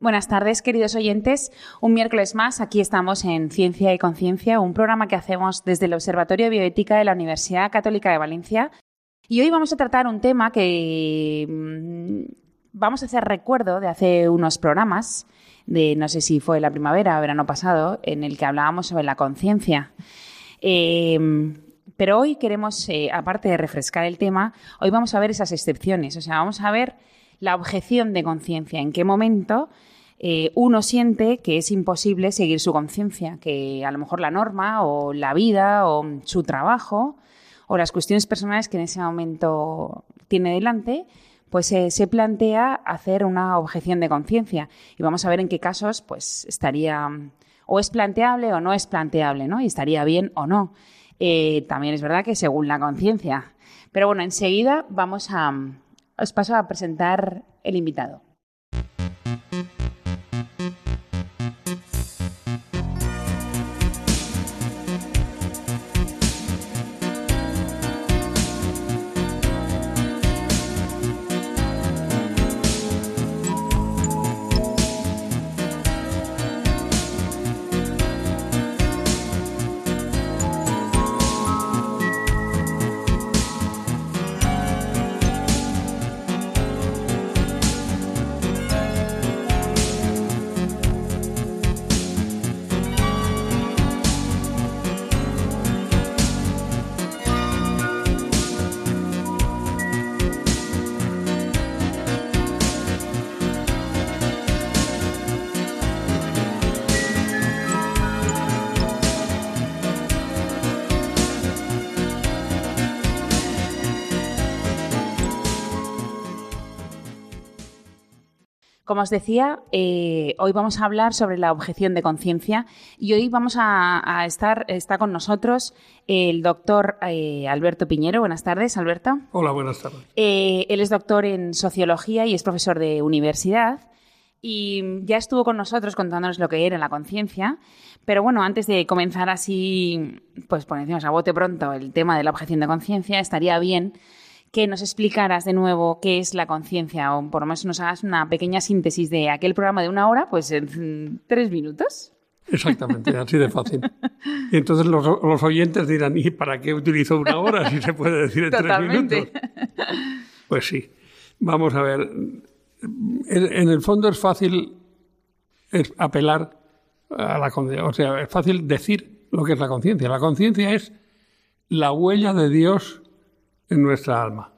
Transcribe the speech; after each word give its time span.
Buenas 0.00 0.28
tardes, 0.28 0.62
queridos 0.62 0.94
oyentes. 0.94 1.50
Un 1.80 1.92
miércoles 1.92 2.36
más, 2.36 2.60
aquí 2.60 2.80
estamos 2.80 3.24
en 3.24 3.50
Ciencia 3.50 3.92
y 3.92 3.98
Conciencia, 3.98 4.60
un 4.60 4.72
programa 4.72 5.08
que 5.08 5.16
hacemos 5.16 5.64
desde 5.64 5.86
el 5.86 5.94
Observatorio 5.94 6.46
de 6.46 6.50
Bioética 6.50 6.96
de 6.96 7.04
la 7.04 7.14
Universidad 7.14 7.72
Católica 7.72 8.12
de 8.12 8.18
Valencia. 8.18 8.70
Y 9.26 9.40
hoy 9.40 9.50
vamos 9.50 9.72
a 9.72 9.76
tratar 9.76 10.06
un 10.06 10.20
tema 10.20 10.52
que 10.52 11.44
mm, 11.48 12.32
vamos 12.74 13.02
a 13.02 13.06
hacer 13.06 13.24
recuerdo 13.24 13.80
de 13.80 13.88
hace 13.88 14.28
unos 14.28 14.58
programas, 14.58 15.26
de 15.66 15.96
no 15.96 16.08
sé 16.08 16.20
si 16.20 16.38
fue 16.38 16.60
la 16.60 16.70
primavera 16.70 17.18
o 17.18 17.20
verano 17.20 17.44
pasado, 17.44 17.98
en 18.04 18.22
el 18.22 18.38
que 18.38 18.44
hablábamos 18.46 18.86
sobre 18.86 19.02
la 19.02 19.16
conciencia. 19.16 19.90
Em, 20.60 21.60
pero 21.96 22.20
hoy 22.20 22.36
queremos, 22.36 22.88
eh, 22.88 23.10
aparte 23.12 23.48
de 23.48 23.56
refrescar 23.56 24.04
el 24.04 24.16
tema, 24.16 24.54
hoy 24.80 24.90
vamos 24.90 25.16
a 25.16 25.18
ver 25.18 25.32
esas 25.32 25.50
excepciones, 25.50 26.16
o 26.16 26.20
sea, 26.20 26.38
vamos 26.38 26.60
a 26.60 26.70
ver 26.70 26.94
la 27.40 27.56
objeción 27.56 28.12
de 28.12 28.22
conciencia, 28.22 28.80
en 28.80 28.92
qué 28.92 29.02
momento 29.02 29.68
eh, 30.18 30.50
uno 30.54 30.82
siente 30.82 31.38
que 31.38 31.58
es 31.58 31.70
imposible 31.70 32.32
seguir 32.32 32.60
su 32.60 32.72
conciencia, 32.72 33.38
que 33.40 33.84
a 33.84 33.90
lo 33.90 33.98
mejor 33.98 34.20
la 34.20 34.30
norma 34.30 34.82
o 34.82 35.12
la 35.12 35.34
vida 35.34 35.88
o 35.88 36.04
su 36.24 36.42
trabajo 36.42 37.16
o 37.66 37.76
las 37.76 37.92
cuestiones 37.92 38.26
personales 38.26 38.68
que 38.68 38.78
en 38.78 38.84
ese 38.84 39.00
momento 39.00 40.04
tiene 40.26 40.54
delante, 40.54 41.06
pues 41.50 41.66
se 41.66 42.06
plantea 42.06 42.74
hacer 42.74 43.24
una 43.24 43.58
objeción 43.58 44.00
de 44.00 44.08
conciencia. 44.08 44.68
Y 44.98 45.02
vamos 45.02 45.24
a 45.24 45.30
ver 45.30 45.40
en 45.40 45.48
qué 45.48 45.60
casos 45.60 46.02
pues 46.02 46.44
estaría 46.46 47.08
o 47.66 47.78
es 47.78 47.90
planteable 47.90 48.52
o 48.54 48.60
no 48.60 48.72
es 48.72 48.86
planteable, 48.86 49.46
¿no? 49.46 49.60
Y 49.60 49.66
estaría 49.66 50.02
bien 50.04 50.32
o 50.34 50.46
no. 50.46 50.72
Eh, 51.20 51.66
también 51.68 51.94
es 51.94 52.00
verdad 52.00 52.24
que 52.24 52.34
según 52.34 52.66
la 52.66 52.78
conciencia. 52.78 53.52
Pero 53.92 54.06
bueno, 54.06 54.22
enseguida 54.22 54.86
vamos 54.88 55.28
a... 55.30 55.52
Os 56.16 56.32
paso 56.32 56.56
a 56.56 56.66
presentar 56.66 57.44
el 57.62 57.76
invitado. 57.76 58.22
Como 118.98 119.04
os 119.04 119.10
decía, 119.10 119.60
eh, 119.70 120.34
hoy 120.40 120.50
vamos 120.50 120.80
a 120.80 120.84
hablar 120.84 121.14
sobre 121.14 121.38
la 121.38 121.52
objeción 121.52 121.94
de 121.94 122.02
conciencia 122.02 122.66
y 122.98 123.12
hoy 123.12 123.28
vamos 123.28 123.54
a, 123.56 124.24
estar 124.26 124.64
está 124.66 124.98
con 124.98 125.12
nosotros 125.12 125.72
el 126.08 126.42
doctor 126.42 126.98
eh, 127.02 127.46
Alberto 127.46 127.86
Piñero. 127.86 128.18
Buenas 128.18 128.42
tardes, 128.42 128.76
Alberto. 128.76 129.20
Hola, 129.30 129.52
buenas 129.52 129.80
tardes. 129.80 130.00
Eh, 130.16 130.66
él 130.68 130.80
es 130.80 130.90
doctor 130.90 131.26
en 131.26 131.54
sociología 131.54 132.26
y 132.26 132.34
es 132.34 132.42
profesor 132.42 132.80
de 132.80 133.00
universidad 133.00 133.88
y 134.42 135.04
ya 135.04 135.16
estuvo 135.16 135.44
con 135.44 135.56
nosotros 135.56 135.94
contándonos 135.94 136.40
lo 136.40 136.48
que 136.48 136.66
era 136.66 136.76
la 136.76 136.88
conciencia. 136.88 137.58
Pero 138.04 138.24
bueno, 138.24 138.42
antes 138.42 138.66
de 138.66 138.84
comenzar 138.84 139.30
así, 139.30 140.22
pues 140.48 140.64
por 140.64 140.80
encima 140.80 140.98
a 140.98 141.10
bote 141.10 141.32
pronto 141.32 141.72
el 141.72 141.92
tema 141.92 142.18
de 142.18 142.24
la 142.24 142.30
objeción 142.30 142.58
de 142.58 142.66
conciencia, 142.66 143.20
estaría 143.20 143.60
bien 143.60 143.92
que 144.52 144.66
nos 144.66 144.80
explicaras 144.80 145.44
de 145.44 145.52
nuevo 145.52 146.00
qué 146.00 146.18
es 146.18 146.34
la 146.34 146.46
conciencia 146.46 147.14
o 147.14 147.30
por 147.30 147.42
lo 147.42 147.46
menos 147.46 147.64
nos 147.64 147.80
hagas 147.80 148.02
una 148.02 148.28
pequeña 148.28 148.60
síntesis 148.60 149.10
de 149.10 149.30
aquel 149.30 149.54
programa 149.54 149.82
de 149.82 149.88
una 149.88 150.08
hora, 150.08 150.28
pues 150.30 150.50
en 150.50 151.20
tres 151.26 151.50
minutos. 151.50 152.12
Exactamente, 152.50 153.16
así 153.16 153.36
de 153.36 153.48
fácil. 153.48 153.80
Y 154.50 154.56
entonces 154.56 154.86
los, 154.86 155.42
oyentes 155.42 155.86
dirán, 155.86 156.16
¿y 156.16 156.30
para 156.30 156.60
qué 156.60 156.72
utilizo 156.72 157.18
una 157.18 157.38
hora 157.38 157.68
si 157.70 157.80
se 157.82 157.92
puede 157.92 158.22
decir 158.22 158.44
en 158.44 158.50
tres 158.50 158.80
minutos? 158.80 159.28
Pues 160.48 160.66
sí. 160.66 160.90
Vamos 161.40 161.74
a 161.74 161.82
ver. 161.82 162.10
En, 162.80 163.68
el 163.68 163.80
fondo 163.82 164.08
es 164.08 164.18
fácil 164.18 164.76
apelar 165.98 166.58
a 167.10 167.38
la 167.38 167.50
conciencia. 167.50 167.86
O 167.86 167.92
sea, 167.92 168.22
es 168.22 168.30
fácil 168.30 168.66
decir 168.66 169.26
lo 169.30 169.44
que 169.44 169.52
es 169.52 169.58
la 169.58 169.68
conciencia. 169.68 170.08
La 170.08 170.18
conciencia 170.18 170.72
es 170.72 170.92
la 171.68 171.92
huella 171.92 172.32
de 172.32 172.48
Dios 172.48 173.02
en 173.68 173.82
nuestra 173.82 174.22
alma. 174.22 174.52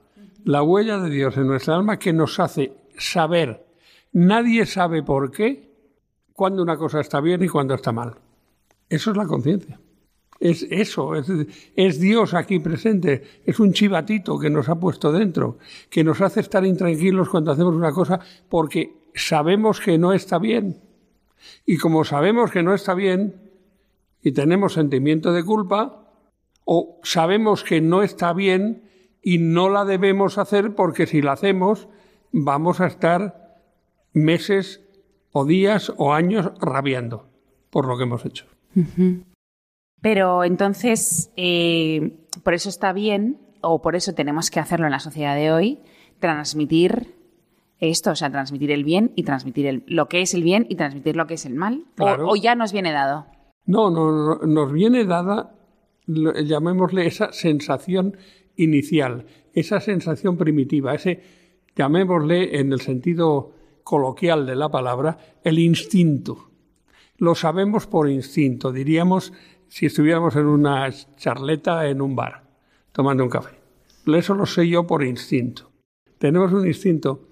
La 0.44 0.62
huella 0.62 0.98
de 0.98 1.10
Dios 1.10 1.36
en 1.36 1.46
nuestra 1.46 1.76
alma 1.76 1.98
que 1.98 2.12
nos 2.12 2.38
hace 2.40 2.72
saber. 2.96 3.66
Nadie 4.12 4.66
sabe 4.66 5.02
por 5.02 5.30
qué, 5.30 5.70
cuando 6.32 6.62
una 6.62 6.76
cosa 6.76 7.00
está 7.00 7.20
bien 7.20 7.42
y 7.42 7.48
cuando 7.48 7.74
está 7.74 7.92
mal. 7.92 8.14
Eso 8.88 9.10
es 9.10 9.16
la 9.16 9.26
conciencia. 9.26 9.78
Es 10.40 10.66
eso, 10.70 11.14
es, 11.14 12.00
Dios 12.00 12.32
aquí 12.32 12.60
presente, 12.60 13.42
es 13.44 13.60
un 13.60 13.74
chivatito 13.74 14.38
que 14.38 14.48
nos 14.48 14.70
ha 14.70 14.80
puesto 14.80 15.12
dentro, 15.12 15.58
que 15.90 16.02
nos 16.02 16.22
hace 16.22 16.40
estar 16.40 16.64
intranquilos 16.64 17.28
cuando 17.28 17.52
hacemos 17.52 17.74
una 17.74 17.92
cosa 17.92 18.18
porque 18.48 19.10
sabemos 19.14 19.80
que 19.80 19.98
no 19.98 20.14
está 20.14 20.38
bien. 20.38 20.80
Y 21.66 21.76
como 21.76 22.04
sabemos 22.04 22.50
que 22.50 22.62
no 22.62 22.72
está 22.72 22.94
bien 22.94 23.50
y 24.22 24.32
tenemos 24.32 24.72
sentimiento 24.72 25.30
de 25.34 25.44
culpa, 25.44 26.10
o 26.64 27.00
sabemos 27.02 27.62
que 27.62 27.82
no 27.82 28.02
está 28.02 28.32
bien 28.32 28.89
y 29.22 29.38
no 29.38 29.68
la 29.68 29.84
debemos 29.84 30.38
hacer 30.38 30.74
porque 30.74 31.06
si 31.06 31.22
la 31.22 31.32
hacemos 31.32 31.88
vamos 32.32 32.80
a 32.80 32.86
estar 32.86 33.60
meses 34.12 34.80
o 35.32 35.44
días 35.44 35.92
o 35.96 36.12
años 36.12 36.52
rabiando 36.60 37.28
por 37.70 37.86
lo 37.86 37.96
que 37.96 38.04
hemos 38.04 38.24
hecho. 38.24 38.46
Pero 40.00 40.44
entonces, 40.44 41.30
eh, 41.36 42.16
por 42.42 42.54
eso 42.54 42.68
está 42.68 42.92
bien, 42.92 43.38
o 43.60 43.82
por 43.82 43.96
eso 43.96 44.14
tenemos 44.14 44.50
que 44.50 44.60
hacerlo 44.60 44.86
en 44.86 44.92
la 44.92 45.00
sociedad 45.00 45.36
de 45.36 45.52
hoy, 45.52 45.80
transmitir 46.18 47.14
esto, 47.78 48.10
o 48.10 48.16
sea, 48.16 48.30
transmitir 48.30 48.70
el 48.70 48.84
bien 48.84 49.12
y 49.16 49.22
transmitir 49.22 49.84
lo 49.86 50.08
que 50.08 50.20
es 50.20 50.34
el 50.34 50.42
bien 50.42 50.66
y 50.68 50.76
transmitir 50.76 51.16
lo 51.16 51.26
que 51.26 51.34
es 51.34 51.46
el 51.46 51.54
mal. 51.54 51.84
O, 51.98 52.36
ya 52.36 52.54
nos 52.54 52.72
viene 52.72 52.92
dado. 52.92 53.26
No, 53.66 53.90
no, 53.90 54.38
nos 54.38 54.72
viene 54.72 55.04
dada, 55.04 55.54
llamémosle 56.06 57.06
esa 57.06 57.32
sensación 57.32 58.16
inicial, 58.62 59.26
esa 59.52 59.80
sensación 59.80 60.36
primitiva, 60.36 60.94
ese, 60.94 61.22
llamémosle 61.76 62.60
en 62.60 62.72
el 62.72 62.80
sentido 62.80 63.52
coloquial 63.82 64.46
de 64.46 64.56
la 64.56 64.68
palabra, 64.68 65.18
el 65.42 65.58
instinto. 65.58 66.50
Lo 67.18 67.34
sabemos 67.34 67.86
por 67.86 68.08
instinto, 68.08 68.72
diríamos 68.72 69.32
si 69.68 69.86
estuviéramos 69.86 70.36
en 70.36 70.46
una 70.46 70.90
charleta 71.16 71.88
en 71.88 72.00
un 72.00 72.16
bar, 72.16 72.44
tomando 72.92 73.24
un 73.24 73.30
café. 73.30 73.56
Eso 74.06 74.34
lo 74.34 74.46
sé 74.46 74.68
yo 74.68 74.86
por 74.86 75.04
instinto. 75.04 75.70
Tenemos 76.18 76.52
un 76.52 76.66
instinto, 76.66 77.28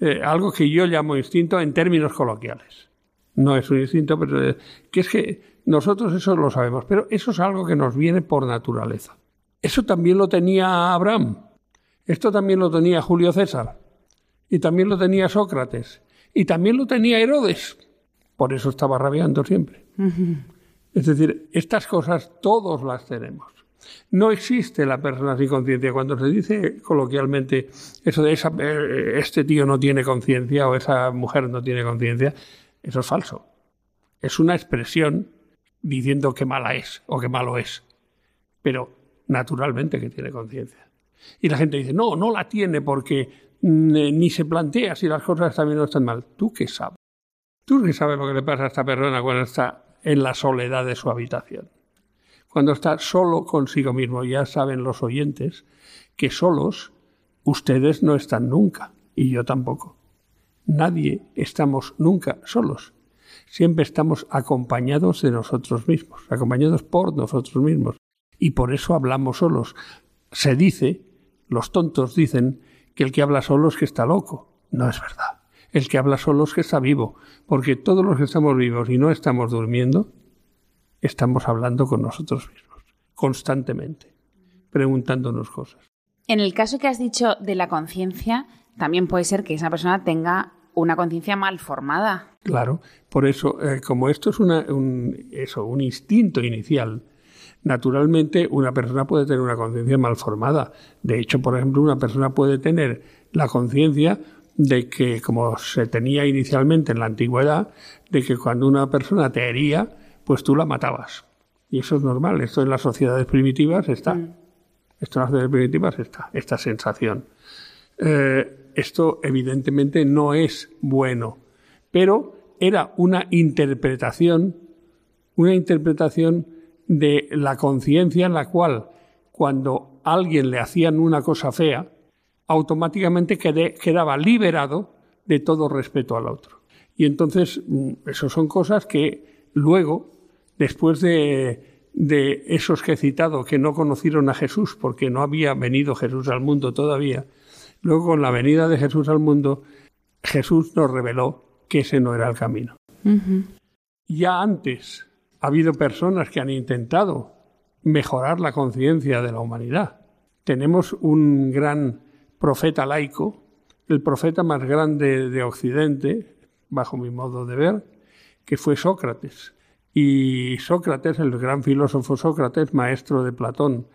eh, 0.00 0.20
algo 0.22 0.52
que 0.52 0.68
yo 0.68 0.86
llamo 0.86 1.16
instinto 1.16 1.60
en 1.60 1.72
términos 1.72 2.12
coloquiales. 2.12 2.88
No 3.34 3.56
es 3.56 3.70
un 3.70 3.80
instinto, 3.80 4.18
pero 4.18 4.50
eh, 4.50 4.56
que 4.90 5.00
es 5.00 5.08
que 5.08 5.60
nosotros 5.64 6.12
eso 6.14 6.36
lo 6.36 6.50
sabemos, 6.50 6.84
pero 6.86 7.06
eso 7.10 7.30
es 7.30 7.40
algo 7.40 7.64
que 7.64 7.76
nos 7.76 7.96
viene 7.96 8.22
por 8.22 8.46
naturaleza. 8.46 9.16
Eso 9.62 9.84
también 9.84 10.18
lo 10.18 10.28
tenía 10.28 10.92
Abraham. 10.92 11.46
Esto 12.04 12.32
también 12.32 12.58
lo 12.58 12.70
tenía 12.70 13.00
Julio 13.00 13.32
César. 13.32 13.78
Y 14.48 14.58
también 14.58 14.88
lo 14.88 14.98
tenía 14.98 15.28
Sócrates. 15.28 16.02
Y 16.34 16.44
también 16.44 16.76
lo 16.76 16.86
tenía 16.86 17.20
Herodes. 17.20 17.78
Por 18.36 18.52
eso 18.52 18.70
estaba 18.70 18.98
rabiando 18.98 19.44
siempre. 19.44 19.86
Es 20.92 21.06
decir, 21.06 21.48
estas 21.52 21.86
cosas 21.86 22.30
todos 22.42 22.82
las 22.82 23.06
tenemos. 23.06 23.52
No 24.10 24.30
existe 24.30 24.84
la 24.84 25.00
persona 25.00 25.36
sin 25.36 25.48
conciencia. 25.48 25.92
Cuando 25.92 26.18
se 26.18 26.26
dice 26.26 26.82
coloquialmente 26.82 27.70
eso 28.04 28.22
de 28.22 28.32
esa, 28.32 28.52
eh, 28.58 29.18
este 29.18 29.44
tío 29.44 29.64
no 29.64 29.78
tiene 29.78 30.04
conciencia 30.04 30.68
o 30.68 30.74
esa 30.74 31.10
mujer 31.10 31.48
no 31.48 31.62
tiene 31.62 31.82
conciencia, 31.82 32.34
eso 32.82 33.00
es 33.00 33.06
falso. 33.06 33.46
Es 34.20 34.38
una 34.38 34.54
expresión 34.54 35.28
diciendo 35.80 36.34
que 36.34 36.44
mala 36.44 36.74
es 36.74 37.02
o 37.06 37.18
que 37.18 37.28
malo 37.28 37.58
es. 37.58 37.82
Pero 38.62 39.01
naturalmente 39.28 40.00
que 40.00 40.10
tiene 40.10 40.30
conciencia. 40.30 40.88
Y 41.40 41.48
la 41.48 41.56
gente 41.56 41.76
dice, 41.76 41.92
no, 41.92 42.16
no 42.16 42.30
la 42.30 42.48
tiene 42.48 42.80
porque 42.80 43.52
mm, 43.60 43.96
eh, 43.96 44.12
ni 44.12 44.30
se 44.30 44.44
plantea 44.44 44.94
si 44.94 45.08
las 45.08 45.22
cosas 45.22 45.50
están 45.50 45.68
bien 45.68 45.78
o 45.78 45.84
están 45.84 46.04
mal. 46.04 46.24
¿Tú 46.36 46.52
qué 46.52 46.66
sabes? 46.68 46.96
¿Tú 47.64 47.82
qué 47.82 47.92
sabes 47.92 48.18
lo 48.18 48.26
que 48.26 48.34
le 48.34 48.42
pasa 48.42 48.64
a 48.64 48.66
esta 48.66 48.84
persona 48.84 49.22
cuando 49.22 49.44
está 49.44 49.84
en 50.02 50.22
la 50.22 50.34
soledad 50.34 50.84
de 50.84 50.96
su 50.96 51.10
habitación? 51.10 51.70
Cuando 52.48 52.72
está 52.72 52.98
solo 52.98 53.44
consigo 53.44 53.92
mismo. 53.92 54.24
Ya 54.24 54.44
saben 54.46 54.82
los 54.82 55.02
oyentes 55.02 55.64
que 56.16 56.30
solos 56.30 56.92
ustedes 57.44 58.02
no 58.02 58.14
están 58.14 58.48
nunca 58.48 58.92
y 59.14 59.30
yo 59.30 59.44
tampoco. 59.44 59.96
Nadie 60.66 61.22
estamos 61.34 61.94
nunca 61.98 62.40
solos. 62.44 62.92
Siempre 63.46 63.82
estamos 63.82 64.26
acompañados 64.30 65.22
de 65.22 65.30
nosotros 65.30 65.88
mismos, 65.88 66.20
acompañados 66.30 66.82
por 66.82 67.16
nosotros 67.16 67.62
mismos. 67.62 67.96
Y 68.42 68.50
por 68.50 68.74
eso 68.74 68.94
hablamos 68.94 69.36
solos. 69.36 69.76
Se 70.32 70.56
dice, 70.56 71.06
los 71.46 71.70
tontos 71.70 72.16
dicen, 72.16 72.60
que 72.96 73.04
el 73.04 73.12
que 73.12 73.22
habla 73.22 73.40
solo 73.40 73.68
es 73.68 73.76
que 73.76 73.84
está 73.84 74.04
loco. 74.04 74.52
No 74.72 74.90
es 74.90 75.00
verdad. 75.00 75.42
El 75.70 75.86
que 75.86 75.96
habla 75.96 76.18
solo 76.18 76.42
es 76.42 76.52
que 76.52 76.62
está 76.62 76.80
vivo, 76.80 77.14
porque 77.46 77.76
todos 77.76 78.04
los 78.04 78.16
que 78.16 78.24
estamos 78.24 78.56
vivos 78.56 78.90
y 78.90 78.98
no 78.98 79.12
estamos 79.12 79.52
durmiendo, 79.52 80.12
estamos 81.00 81.46
hablando 81.46 81.86
con 81.86 82.02
nosotros 82.02 82.50
mismos, 82.52 82.82
constantemente, 83.14 84.12
preguntándonos 84.70 85.48
cosas. 85.48 85.80
En 86.26 86.40
el 86.40 86.52
caso 86.52 86.80
que 86.80 86.88
has 86.88 86.98
dicho 86.98 87.36
de 87.38 87.54
la 87.54 87.68
conciencia, 87.68 88.48
también 88.76 89.06
puede 89.06 89.22
ser 89.22 89.44
que 89.44 89.54
esa 89.54 89.70
persona 89.70 90.02
tenga 90.02 90.54
una 90.74 90.96
conciencia 90.96 91.36
mal 91.36 91.60
formada. 91.60 92.36
Claro, 92.42 92.80
por 93.08 93.24
eso, 93.24 93.62
eh, 93.62 93.80
como 93.80 94.08
esto 94.08 94.30
es 94.30 94.40
un, 94.40 95.28
eso, 95.30 95.64
un 95.64 95.80
instinto 95.80 96.40
inicial, 96.40 97.04
naturalmente 97.64 98.48
una 98.50 98.72
persona 98.72 99.06
puede 99.06 99.26
tener 99.26 99.40
una 99.40 99.56
conciencia 99.56 99.98
mal 99.98 100.16
formada. 100.16 100.72
De 101.02 101.18
hecho, 101.18 101.40
por 101.40 101.56
ejemplo, 101.56 101.82
una 101.82 101.96
persona 101.96 102.30
puede 102.30 102.58
tener 102.58 103.02
la 103.32 103.48
conciencia 103.48 104.18
de 104.56 104.88
que, 104.88 105.20
como 105.20 105.56
se 105.58 105.86
tenía 105.86 106.26
inicialmente 106.26 106.92
en 106.92 106.98
la 106.98 107.06
antigüedad, 107.06 107.72
de 108.10 108.22
que 108.22 108.36
cuando 108.36 108.66
una 108.66 108.90
persona 108.90 109.32
te 109.32 109.48
hería, 109.48 109.88
pues 110.24 110.42
tú 110.42 110.54
la 110.54 110.66
matabas. 110.66 111.24
Y 111.70 111.78
eso 111.78 111.96
es 111.96 112.02
normal, 112.02 112.40
esto 112.42 112.62
en 112.62 112.68
las 112.68 112.82
sociedades 112.82 113.26
primitivas 113.26 113.88
está. 113.88 114.14
Mm. 114.14 114.34
Esto 115.00 115.18
en 115.18 115.22
las 115.22 115.30
sociedades 115.30 115.50
primitivas 115.50 115.98
está, 115.98 116.30
esta 116.32 116.58
sensación. 116.58 117.24
Eh, 117.98 118.70
esto 118.74 119.20
evidentemente 119.22 120.04
no 120.04 120.34
es 120.34 120.70
bueno, 120.80 121.38
pero 121.90 122.36
era 122.60 122.92
una 122.96 123.26
interpretación, 123.30 124.56
una 125.36 125.54
interpretación 125.54 126.46
de 126.86 127.28
la 127.30 127.56
conciencia 127.56 128.26
en 128.26 128.34
la 128.34 128.48
cual 128.48 128.88
cuando 129.30 130.00
a 130.04 130.14
alguien 130.14 130.50
le 130.50 130.58
hacían 130.58 131.00
una 131.00 131.22
cosa 131.22 131.52
fea, 131.52 131.90
automáticamente 132.46 133.38
quedaba 133.38 134.16
liberado 134.16 134.94
de 135.24 135.40
todo 135.40 135.68
respeto 135.68 136.16
al 136.16 136.26
otro. 136.26 136.60
Y 136.96 137.06
entonces, 137.06 137.62
mm, 137.66 137.92
eso 138.06 138.28
son 138.28 138.48
cosas 138.48 138.86
que 138.86 139.48
luego, 139.54 140.10
después 140.58 141.00
de, 141.00 141.88
de 141.94 142.44
esos 142.46 142.82
que 142.82 142.92
he 142.92 142.96
citado, 142.96 143.44
que 143.44 143.58
no 143.58 143.72
conocieron 143.74 144.28
a 144.28 144.34
Jesús 144.34 144.76
porque 144.80 145.10
no 145.10 145.22
había 145.22 145.54
venido 145.54 145.94
Jesús 145.94 146.28
al 146.28 146.40
mundo 146.40 146.74
todavía, 146.74 147.26
luego 147.80 148.06
con 148.06 148.22
la 148.22 148.30
venida 148.30 148.68
de 148.68 148.78
Jesús 148.78 149.08
al 149.08 149.18
mundo, 149.18 149.62
Jesús 150.22 150.76
nos 150.76 150.90
reveló 150.90 151.64
que 151.68 151.80
ese 151.80 152.00
no 152.00 152.14
era 152.14 152.28
el 152.28 152.36
camino. 152.36 152.76
Ya 154.06 154.40
antes 154.40 155.06
ha 155.42 155.48
habido 155.48 155.72
personas 155.72 156.30
que 156.30 156.40
han 156.40 156.50
intentado 156.50 157.34
mejorar 157.82 158.38
la 158.38 158.52
conciencia 158.52 159.22
de 159.22 159.32
la 159.32 159.40
humanidad. 159.40 160.00
Tenemos 160.44 160.92
un 160.92 161.50
gran 161.50 162.00
profeta 162.38 162.86
laico, 162.86 163.42
el 163.88 164.02
profeta 164.02 164.44
más 164.44 164.62
grande 164.62 165.30
de 165.30 165.42
Occidente, 165.42 166.36
bajo 166.68 166.96
mi 166.96 167.10
modo 167.10 167.44
de 167.44 167.56
ver, 167.56 167.84
que 168.44 168.56
fue 168.56 168.76
Sócrates. 168.76 169.52
Y 169.92 170.58
Sócrates, 170.58 171.18
el 171.18 171.36
gran 171.38 171.64
filósofo 171.64 172.16
Sócrates, 172.16 172.72
maestro 172.72 173.24
de 173.24 173.32
Platón 173.32 173.88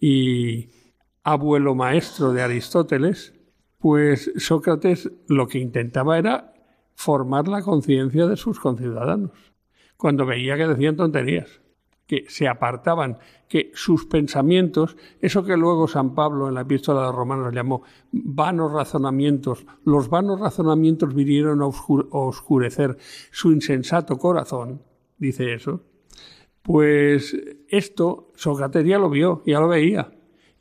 y 0.00 0.68
abuelo 1.22 1.76
maestro 1.76 2.32
de 2.32 2.42
Aristóteles, 2.42 3.34
pues 3.78 4.32
Sócrates 4.36 5.12
lo 5.28 5.46
que 5.46 5.60
intentaba 5.60 6.18
era 6.18 6.54
formar 6.96 7.46
la 7.46 7.62
conciencia 7.62 8.26
de 8.26 8.36
sus 8.36 8.58
conciudadanos, 8.58 9.47
cuando 9.98 10.24
veía 10.24 10.56
que 10.56 10.66
decían 10.66 10.96
tonterías 10.96 11.60
que 12.08 12.24
se 12.26 12.48
apartaban, 12.48 13.18
que 13.48 13.70
sus 13.74 14.06
pensamientos, 14.06 14.96
eso 15.20 15.44
que 15.44 15.58
luego 15.58 15.86
San 15.86 16.14
Pablo 16.14 16.48
en 16.48 16.54
la 16.54 16.62
epístola 16.62 17.00
de 17.00 17.06
los 17.08 17.14
romanos 17.14 17.54
llamó 17.54 17.82
vanos 18.10 18.72
razonamientos, 18.72 19.66
los 19.84 20.08
vanos 20.08 20.40
razonamientos 20.40 21.14
vinieron 21.14 21.60
a 21.60 21.66
oscurecer 21.66 22.96
su 23.30 23.52
insensato 23.52 24.16
corazón, 24.16 24.82
dice 25.18 25.52
eso, 25.52 25.82
pues 26.62 27.36
esto 27.68 28.32
Sócrates 28.34 28.86
ya 28.86 28.98
lo 28.98 29.10
vio, 29.10 29.42
ya 29.44 29.60
lo 29.60 29.68
veía. 29.68 30.10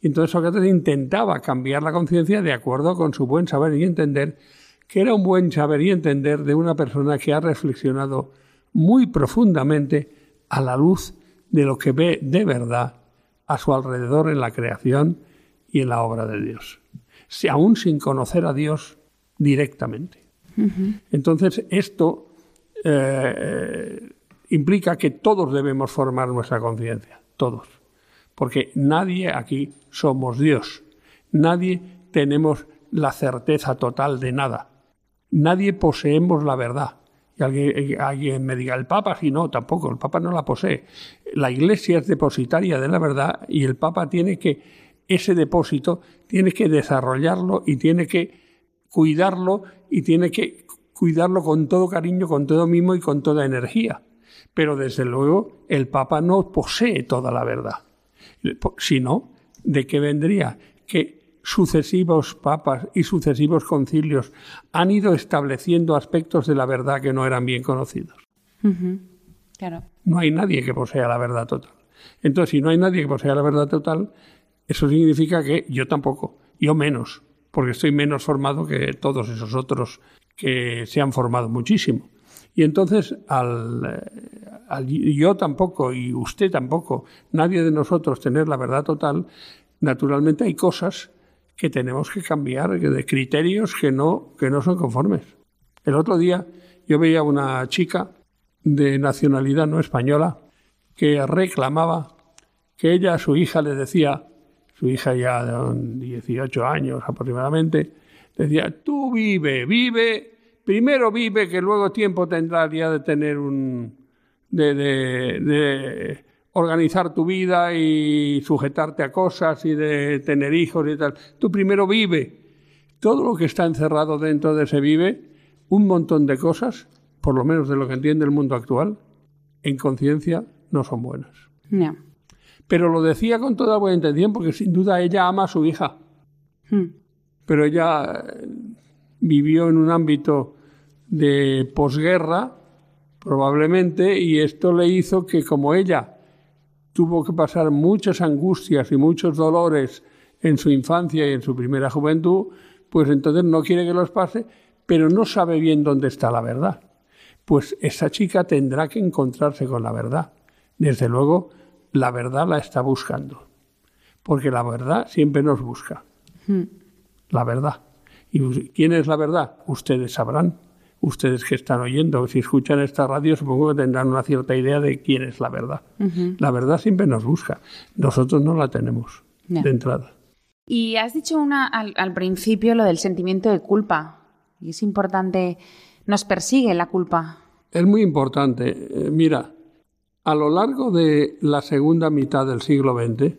Entonces 0.01 0.31
Sócrates 0.31 0.66
intentaba 0.66 1.39
cambiar 1.39 1.81
la 1.81 1.94
conciencia 1.94 2.42
de 2.42 2.51
acuerdo 2.51 2.95
con 2.95 3.13
su 3.13 3.25
buen 3.25 3.48
saber 3.48 3.74
y 3.74 3.86
entender, 3.86 4.38
que 4.86 5.00
era 5.00 5.13
un 5.13 5.24
buen 5.24 5.50
saber 5.53 5.82
y 5.82 5.91
entender 5.91 6.44
de 6.44 6.56
una 6.56 6.75
persona 6.75 7.17
que 7.17 7.34
ha 7.34 7.39
reflexionado 7.39 8.32
muy 8.77 9.07
profundamente 9.07 10.13
a 10.50 10.62
la 10.62 10.77
luz 10.77 11.15
de 11.50 11.63
lo 11.63 11.79
que 11.79 11.93
ve 11.93 12.19
de 12.22 12.46
verdad 12.46 12.93
a 13.48 13.57
su 13.57 13.74
alrededor 13.74 14.29
en 14.29 14.39
la 14.39 14.51
creación 14.51 15.17
y 15.72 15.81
en 15.81 15.89
la 15.89 16.03
obra 16.03 16.27
de 16.27 16.39
Dios, 16.39 16.79
si, 17.27 17.48
aún 17.48 17.75
sin 17.75 17.98
conocer 17.98 18.46
a 18.46 18.53
Dios 18.53 19.00
directamente. 19.39 20.27
Entonces, 21.12 21.65
esto 21.69 22.36
eh, 22.84 24.10
implica 24.50 24.96
que 24.96 25.10
todos 25.10 25.51
debemos 25.51 25.89
formar 25.89 26.29
nuestra 26.29 26.60
conciencia, 26.60 27.19
todos, 27.36 27.67
porque 28.36 28.72
nadie 28.75 29.34
aquí 29.34 29.74
somos 29.89 30.38
Dios, 30.38 30.84
nadie 31.31 31.81
tenemos 32.12 32.67
la 32.91 33.12
certeza 33.12 33.75
total 33.75 34.19
de 34.19 34.31
nada, 34.34 34.69
nadie 35.31 35.74
poseemos 35.74 36.43
la 36.43 36.55
verdad, 36.55 36.98
y 37.39 37.96
alguien, 37.96 38.46
me 38.46 38.56
diga, 38.56 38.75
el 38.75 38.88
Papa, 38.88 39.15
si 39.20 39.32
no, 39.32 39.50
tampoco, 39.50 39.91
el 39.91 39.98
Papa 39.98 40.20
no 40.20 40.32
la 40.32 40.44
posee. 40.44 40.86
La 41.34 41.51
Iglesia 41.51 42.00
es 42.00 42.08
depositaria 42.08 42.79
de 42.79 42.88
la 42.88 43.00
verdad 43.00 43.41
y 43.48 43.63
el 43.63 43.75
Papa 43.75 44.10
tiene 44.10 44.39
que, 44.39 44.62
ese 45.08 45.36
depósito, 45.36 46.01
tiene 46.27 46.51
que 46.51 46.67
desarrollarlo 46.67 47.63
y 47.65 47.77
tiene 47.77 48.08
que 48.08 48.48
cuidarlo 48.89 49.63
y 49.89 50.01
tiene 50.01 50.32
que 50.32 50.65
cuidarlo 50.94 51.44
con 51.44 51.67
todo 51.67 51.88
cariño, 51.88 52.27
con 52.27 52.48
todo 52.48 52.67
mimo 52.67 52.96
y 52.96 53.00
con 53.00 53.22
toda 53.22 53.46
energía. 53.46 54.01
Pero 54.53 54.75
desde 54.75 55.06
luego 55.06 55.65
el 55.70 55.88
Papa 55.88 56.22
no 56.22 56.51
posee 56.51 57.03
toda 57.03 57.32
la 57.32 57.44
verdad. 57.44 57.86
Si 58.77 59.00
no, 59.00 59.32
¿de 59.63 59.86
qué 59.86 60.00
vendría? 60.00 60.58
Que 60.86 61.16
sucesivos 61.48 62.36
papas 62.36 62.89
y 62.94 63.04
sucesivos 63.04 63.63
concilios 63.63 64.34
han 64.74 64.92
ido 64.92 65.13
estableciendo 65.13 65.96
aspectos 65.96 66.46
de 66.46 66.56
la 66.56 66.66
verdad 66.66 67.00
que 67.01 67.13
no 67.13 67.25
eran 67.25 67.46
bien 67.46 67.63
conocidos. 67.63 68.18
claro. 69.58 69.84
No 70.04 70.20
hay 70.20 70.30
nadie 70.30 70.62
que 70.62 70.74
posea 70.74 71.08
la 71.08 71.18
verdad 71.18 71.48
total. 71.48 71.72
Entonces, 72.22 72.50
si 72.50 72.60
no 72.60 72.70
hay 72.70 72.77
nadie 72.77 73.01
que 73.01 73.08
posea 73.08 73.34
la 73.34 73.42
verdad 73.42 73.70
total, 73.70 74.12
eso 74.68 74.89
significa 74.89 75.42
que 75.42 75.66
yo 75.70 75.88
tampoco, 75.88 76.38
yo 76.60 76.75
menos, 76.75 77.24
porque 77.51 77.72
estoy 77.72 77.94
menos 77.94 78.25
formado 78.25 78.68
que 78.68 78.92
todos 78.92 79.30
esos 79.30 79.56
otros 79.56 80.01
que 80.36 80.86
se 80.86 81.00
han 81.00 81.13
formado 81.13 81.48
muchísimo. 81.48 82.10
Y 82.56 82.63
entonces, 82.63 83.16
al, 83.30 83.84
eh, 83.86 84.51
al, 84.68 84.86
yo 84.86 85.38
tampoco 85.38 85.94
y 85.94 86.13
usted 86.13 86.51
tampoco, 86.51 87.06
nadie 87.32 87.63
de 87.63 87.72
nosotros 87.72 88.20
tener 88.20 88.50
la 88.50 88.58
verdad 88.58 88.84
total, 88.84 89.27
naturalmente 89.80 90.44
hay 90.44 90.54
cosas 90.54 91.12
que 91.58 91.70
tenemos 91.70 92.12
que 92.12 92.22
cambiar 92.22 92.80
de 92.80 93.06
criterios 93.06 93.76
que 93.76 93.92
no, 93.92 94.34
que 94.40 94.50
no 94.50 94.62
son 94.62 94.78
conformes. 94.78 95.24
El 95.84 95.96
otro 95.96 96.18
día 96.18 96.46
yo 96.88 97.00
veía 97.00 97.24
una 97.24 97.68
chica 97.68 98.12
de 98.64 99.00
nacionalidad 99.00 99.66
no 99.66 99.80
española 99.80 100.40
que 100.96 101.26
reclamaba 101.26 102.16
que 102.76 102.94
ella 102.94 103.16
a 103.16 103.18
su 103.18 103.36
hija 103.36 103.62
le 103.62 103.74
decía, 103.74 104.28
su 104.76 104.88
hija 104.88 105.16
ya 105.16 105.44
de 105.44 106.00
18 106.00 106.66
años 106.66 107.02
aproximadamente, 107.06 107.92
decía, 108.36 108.84
tú 108.84 109.12
vive, 109.14 109.66
vive, 109.66 110.60
primero 110.64 111.12
vive 111.12 111.50
que 111.50 111.62
luego 111.62 111.92
tiempo 111.92 112.28
tendrás 112.28 112.72
ya 112.72 112.92
de 112.92 113.00
tener 113.00 113.38
un, 113.38 113.98
de, 114.50 116.24
organizar 116.58 117.14
tu 117.14 117.24
vida 117.24 117.72
y 117.76 118.42
sujetarte 118.42 119.04
a 119.04 119.12
cosas 119.12 119.64
y 119.64 119.76
de 119.76 120.20
tener 120.20 120.56
hijos 120.56 120.88
y 120.88 120.98
tal. 120.98 121.14
Tú 121.38 121.52
primero 121.52 121.86
vive. 121.86 122.42
Todo 123.00 123.24
lo 123.24 123.36
que 123.36 123.46
está 123.46 123.66
encerrado 123.66 124.18
dentro 124.18 124.56
de 124.56 124.64
ese 124.64 124.82
vive, 124.82 125.22
un 125.70 125.86
montón 125.86 126.26
de 126.26 126.36
cosas, 126.36 126.88
por 127.22 127.36
lo 127.36 127.46
menos 127.46 127.70
de 127.70 127.76
lo 127.76 127.88
que 127.88 127.94
entiende 127.94 128.26
el 128.26 128.32
mundo 128.32 128.56
actual, 128.56 128.98
en 129.62 129.78
conciencia 129.78 130.46
no 130.72 130.84
son 130.84 131.04
buenas. 131.04 131.30
Pero 132.68 132.90
lo 132.90 133.04
decía 133.04 133.38
con 133.38 133.56
toda 133.56 133.78
buena 133.78 133.98
intención 133.98 134.34
porque 134.34 134.52
sin 134.52 134.74
duda 134.74 135.00
ella 135.00 135.28
ama 135.28 135.44
a 135.44 135.48
su 135.48 135.64
hija. 135.64 136.00
Hmm. 136.72 136.86
Pero 137.46 137.66
ella 137.66 138.14
eh, 138.14 138.48
vivió 139.20 139.70
en 139.70 139.78
un 139.78 139.92
ámbito 139.92 140.56
de 141.06 141.72
posguerra, 141.76 142.58
probablemente, 143.20 144.20
y 144.20 144.40
esto 144.40 144.74
le 144.74 144.88
hizo 144.88 145.28
que 145.28 145.44
como 145.44 145.76
ella 145.76 146.16
tuvo 146.98 147.24
que 147.24 147.32
pasar 147.32 147.70
muchas 147.70 148.22
angustias 148.22 148.92
y 148.92 148.98
muchos 148.98 149.38
dolores 149.38 150.04
en 150.42 150.58
su 150.58 150.72
infancia 150.72 151.30
y 151.30 151.34
en 151.34 151.44
su 151.44 151.56
primera 151.56 151.92
juventud, 151.92 152.48
pues 152.89 153.08
entonces 153.08 153.44
no 153.44 153.62
quiere 153.62 153.86
que 153.86 153.94
los 153.94 154.10
pase, 154.10 154.48
pero 154.88 155.08
no 155.08 155.24
sabe 155.24 155.60
bien 155.60 155.84
dónde 155.84 156.08
está 156.08 156.32
la 156.32 156.42
verdad. 156.42 156.80
Pues 157.46 157.77
esa 157.82 158.10
chica 158.10 158.46
tendrá 158.46 158.88
que 158.88 158.98
encontrarse 158.98 159.68
con 159.68 159.84
la 159.84 159.92
verdad. 159.92 160.34
Desde 160.80 161.08
luego, 161.08 161.51
la 161.92 162.10
verdad 162.10 162.48
la 162.48 162.58
está 162.58 162.82
buscando, 162.82 163.48
porque 164.24 164.50
la 164.50 164.63
verdad 164.63 165.06
siempre 165.08 165.44
nos 165.44 165.62
busca. 165.62 166.04
Hmm. 166.48 166.63
La 167.30 167.44
verdad. 167.44 167.82
¿Y 168.32 168.70
quién 168.70 168.92
es 168.92 169.06
la 169.06 169.18
verdad? 169.18 169.58
Ustedes 169.68 170.13
sabrán 170.13 170.60
ustedes 171.01 171.44
que 171.44 171.56
están 171.56 171.80
oyendo, 171.82 172.27
si 172.27 172.39
escuchan 172.39 172.80
esta 172.80 173.08
radio, 173.08 173.36
supongo 173.36 173.70
que 173.70 173.82
tendrán 173.82 174.08
una 174.08 174.24
cierta 174.24 174.56
idea 174.56 174.80
de 174.80 175.01
quién 175.01 175.24
es 175.24 175.39
la 175.39 175.50
verdad. 175.50 175.82
La 176.39 176.51
verdad 176.51 176.80
siempre 176.80 177.08
nos 177.08 177.24
busca. 177.24 177.60
Nosotros 177.96 178.42
no 178.42 178.56
la 178.56 178.70
tenemos 178.70 179.24
de 179.48 179.70
entrada. 179.70 180.13
Y 180.66 180.98
has 180.98 181.13
dicho 181.13 181.38
una, 181.38 181.66
al, 181.68 182.13
principio 182.13 182.75
lo 182.75 182.84
del 182.84 182.98
sentimiento 182.98 183.50
de 183.50 183.62
culpa. 183.62 184.20
Y 184.60 184.72
es 184.72 184.84
importante, 184.84 185.58
nos 186.06 186.25
persigue 186.25 186.74
la 186.74 186.88
culpa. 186.88 187.38
Es 187.72 187.86
muy 187.86 188.01
importante. 188.01 188.70
Eh, 188.70 189.10
mira, 189.10 189.51
a 190.24 190.36
lo 190.36 190.50
largo 190.50 190.92
de 190.92 191.38
la 191.42 191.62
segunda 191.62 192.10
mitad 192.10 192.46
del 192.46 192.62
siglo 192.62 192.96
XX, 192.98 193.34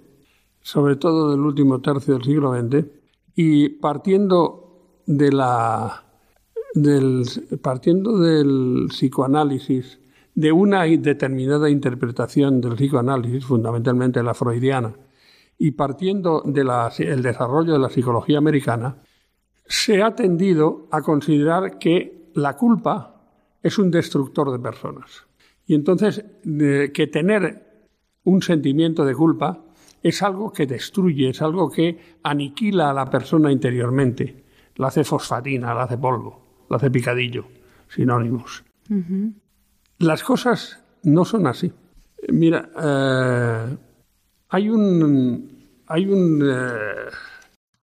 sobre 0.63 0.97
todo 0.97 1.31
del 1.31 1.41
último 1.41 1.81
tercio 1.81 2.15
del 2.15 2.25
siglo 2.25 2.59
XX, 2.59 2.87
y 3.35 3.69
partiendo 3.69 5.03
de 5.07 5.33
la 5.33 6.08
del, 6.83 7.25
partiendo 7.63 8.19
del 8.19 8.87
psicoanálisis, 8.89 9.99
de 10.35 10.53
una 10.53 10.85
determinada 10.85 11.69
interpretación 11.69 12.61
del 12.61 12.77
psicoanálisis, 12.77 13.45
fundamentalmente 13.45 14.23
la 14.23 14.35
freudiana, 14.35 14.95
y 15.59 15.73
partiendo 15.73 16.43
del 16.45 17.23
desarrollo 17.23 17.73
de 17.73 17.79
la 17.81 17.91
psicología 17.91 18.39
americana, 18.39 19.03
se 19.67 20.03
ha 20.03 20.15
tendido 20.15 20.87
a 20.93 21.03
considerar 21.03 21.79
que 21.79 22.31
la 22.35 22.57
culpa 22.57 23.21
es 23.63 23.79
un 23.79 23.91
destructor 23.91 24.53
de 24.53 24.61
personas. 24.61 25.27
Y 25.67 25.75
entonces 25.75 26.25
que 26.43 27.09
tener 27.13 27.83
un 28.25 28.41
sentimiento 28.41 29.05
de 29.05 29.15
culpa 29.15 29.65
es 30.03 30.23
algo 30.23 30.53
que 30.53 30.67
destruye, 30.67 31.31
es 31.31 31.43
algo 31.43 31.71
que 31.71 31.99
aniquila 32.23 32.91
a 32.91 32.95
la 32.95 33.11
persona 33.11 33.51
interiormente, 33.51 34.45
la 34.77 34.87
hace 34.87 35.03
fosfatina, 35.03 35.75
la 35.75 35.83
hace 35.83 35.99
polvo 35.99 36.48
lo 36.69 36.77
hace 36.77 36.91
picadillo, 36.91 37.47
sinónimos. 37.89 38.65
Las 39.99 40.23
cosas 40.23 40.79
no 41.03 41.25
son 41.25 41.47
así. 41.47 41.73
Mira, 42.29 42.71
eh, 42.81 43.77
hay 44.49 44.69
un, 44.69 45.67
hay 45.87 46.07
un 46.07 46.43
eh, 46.43 47.11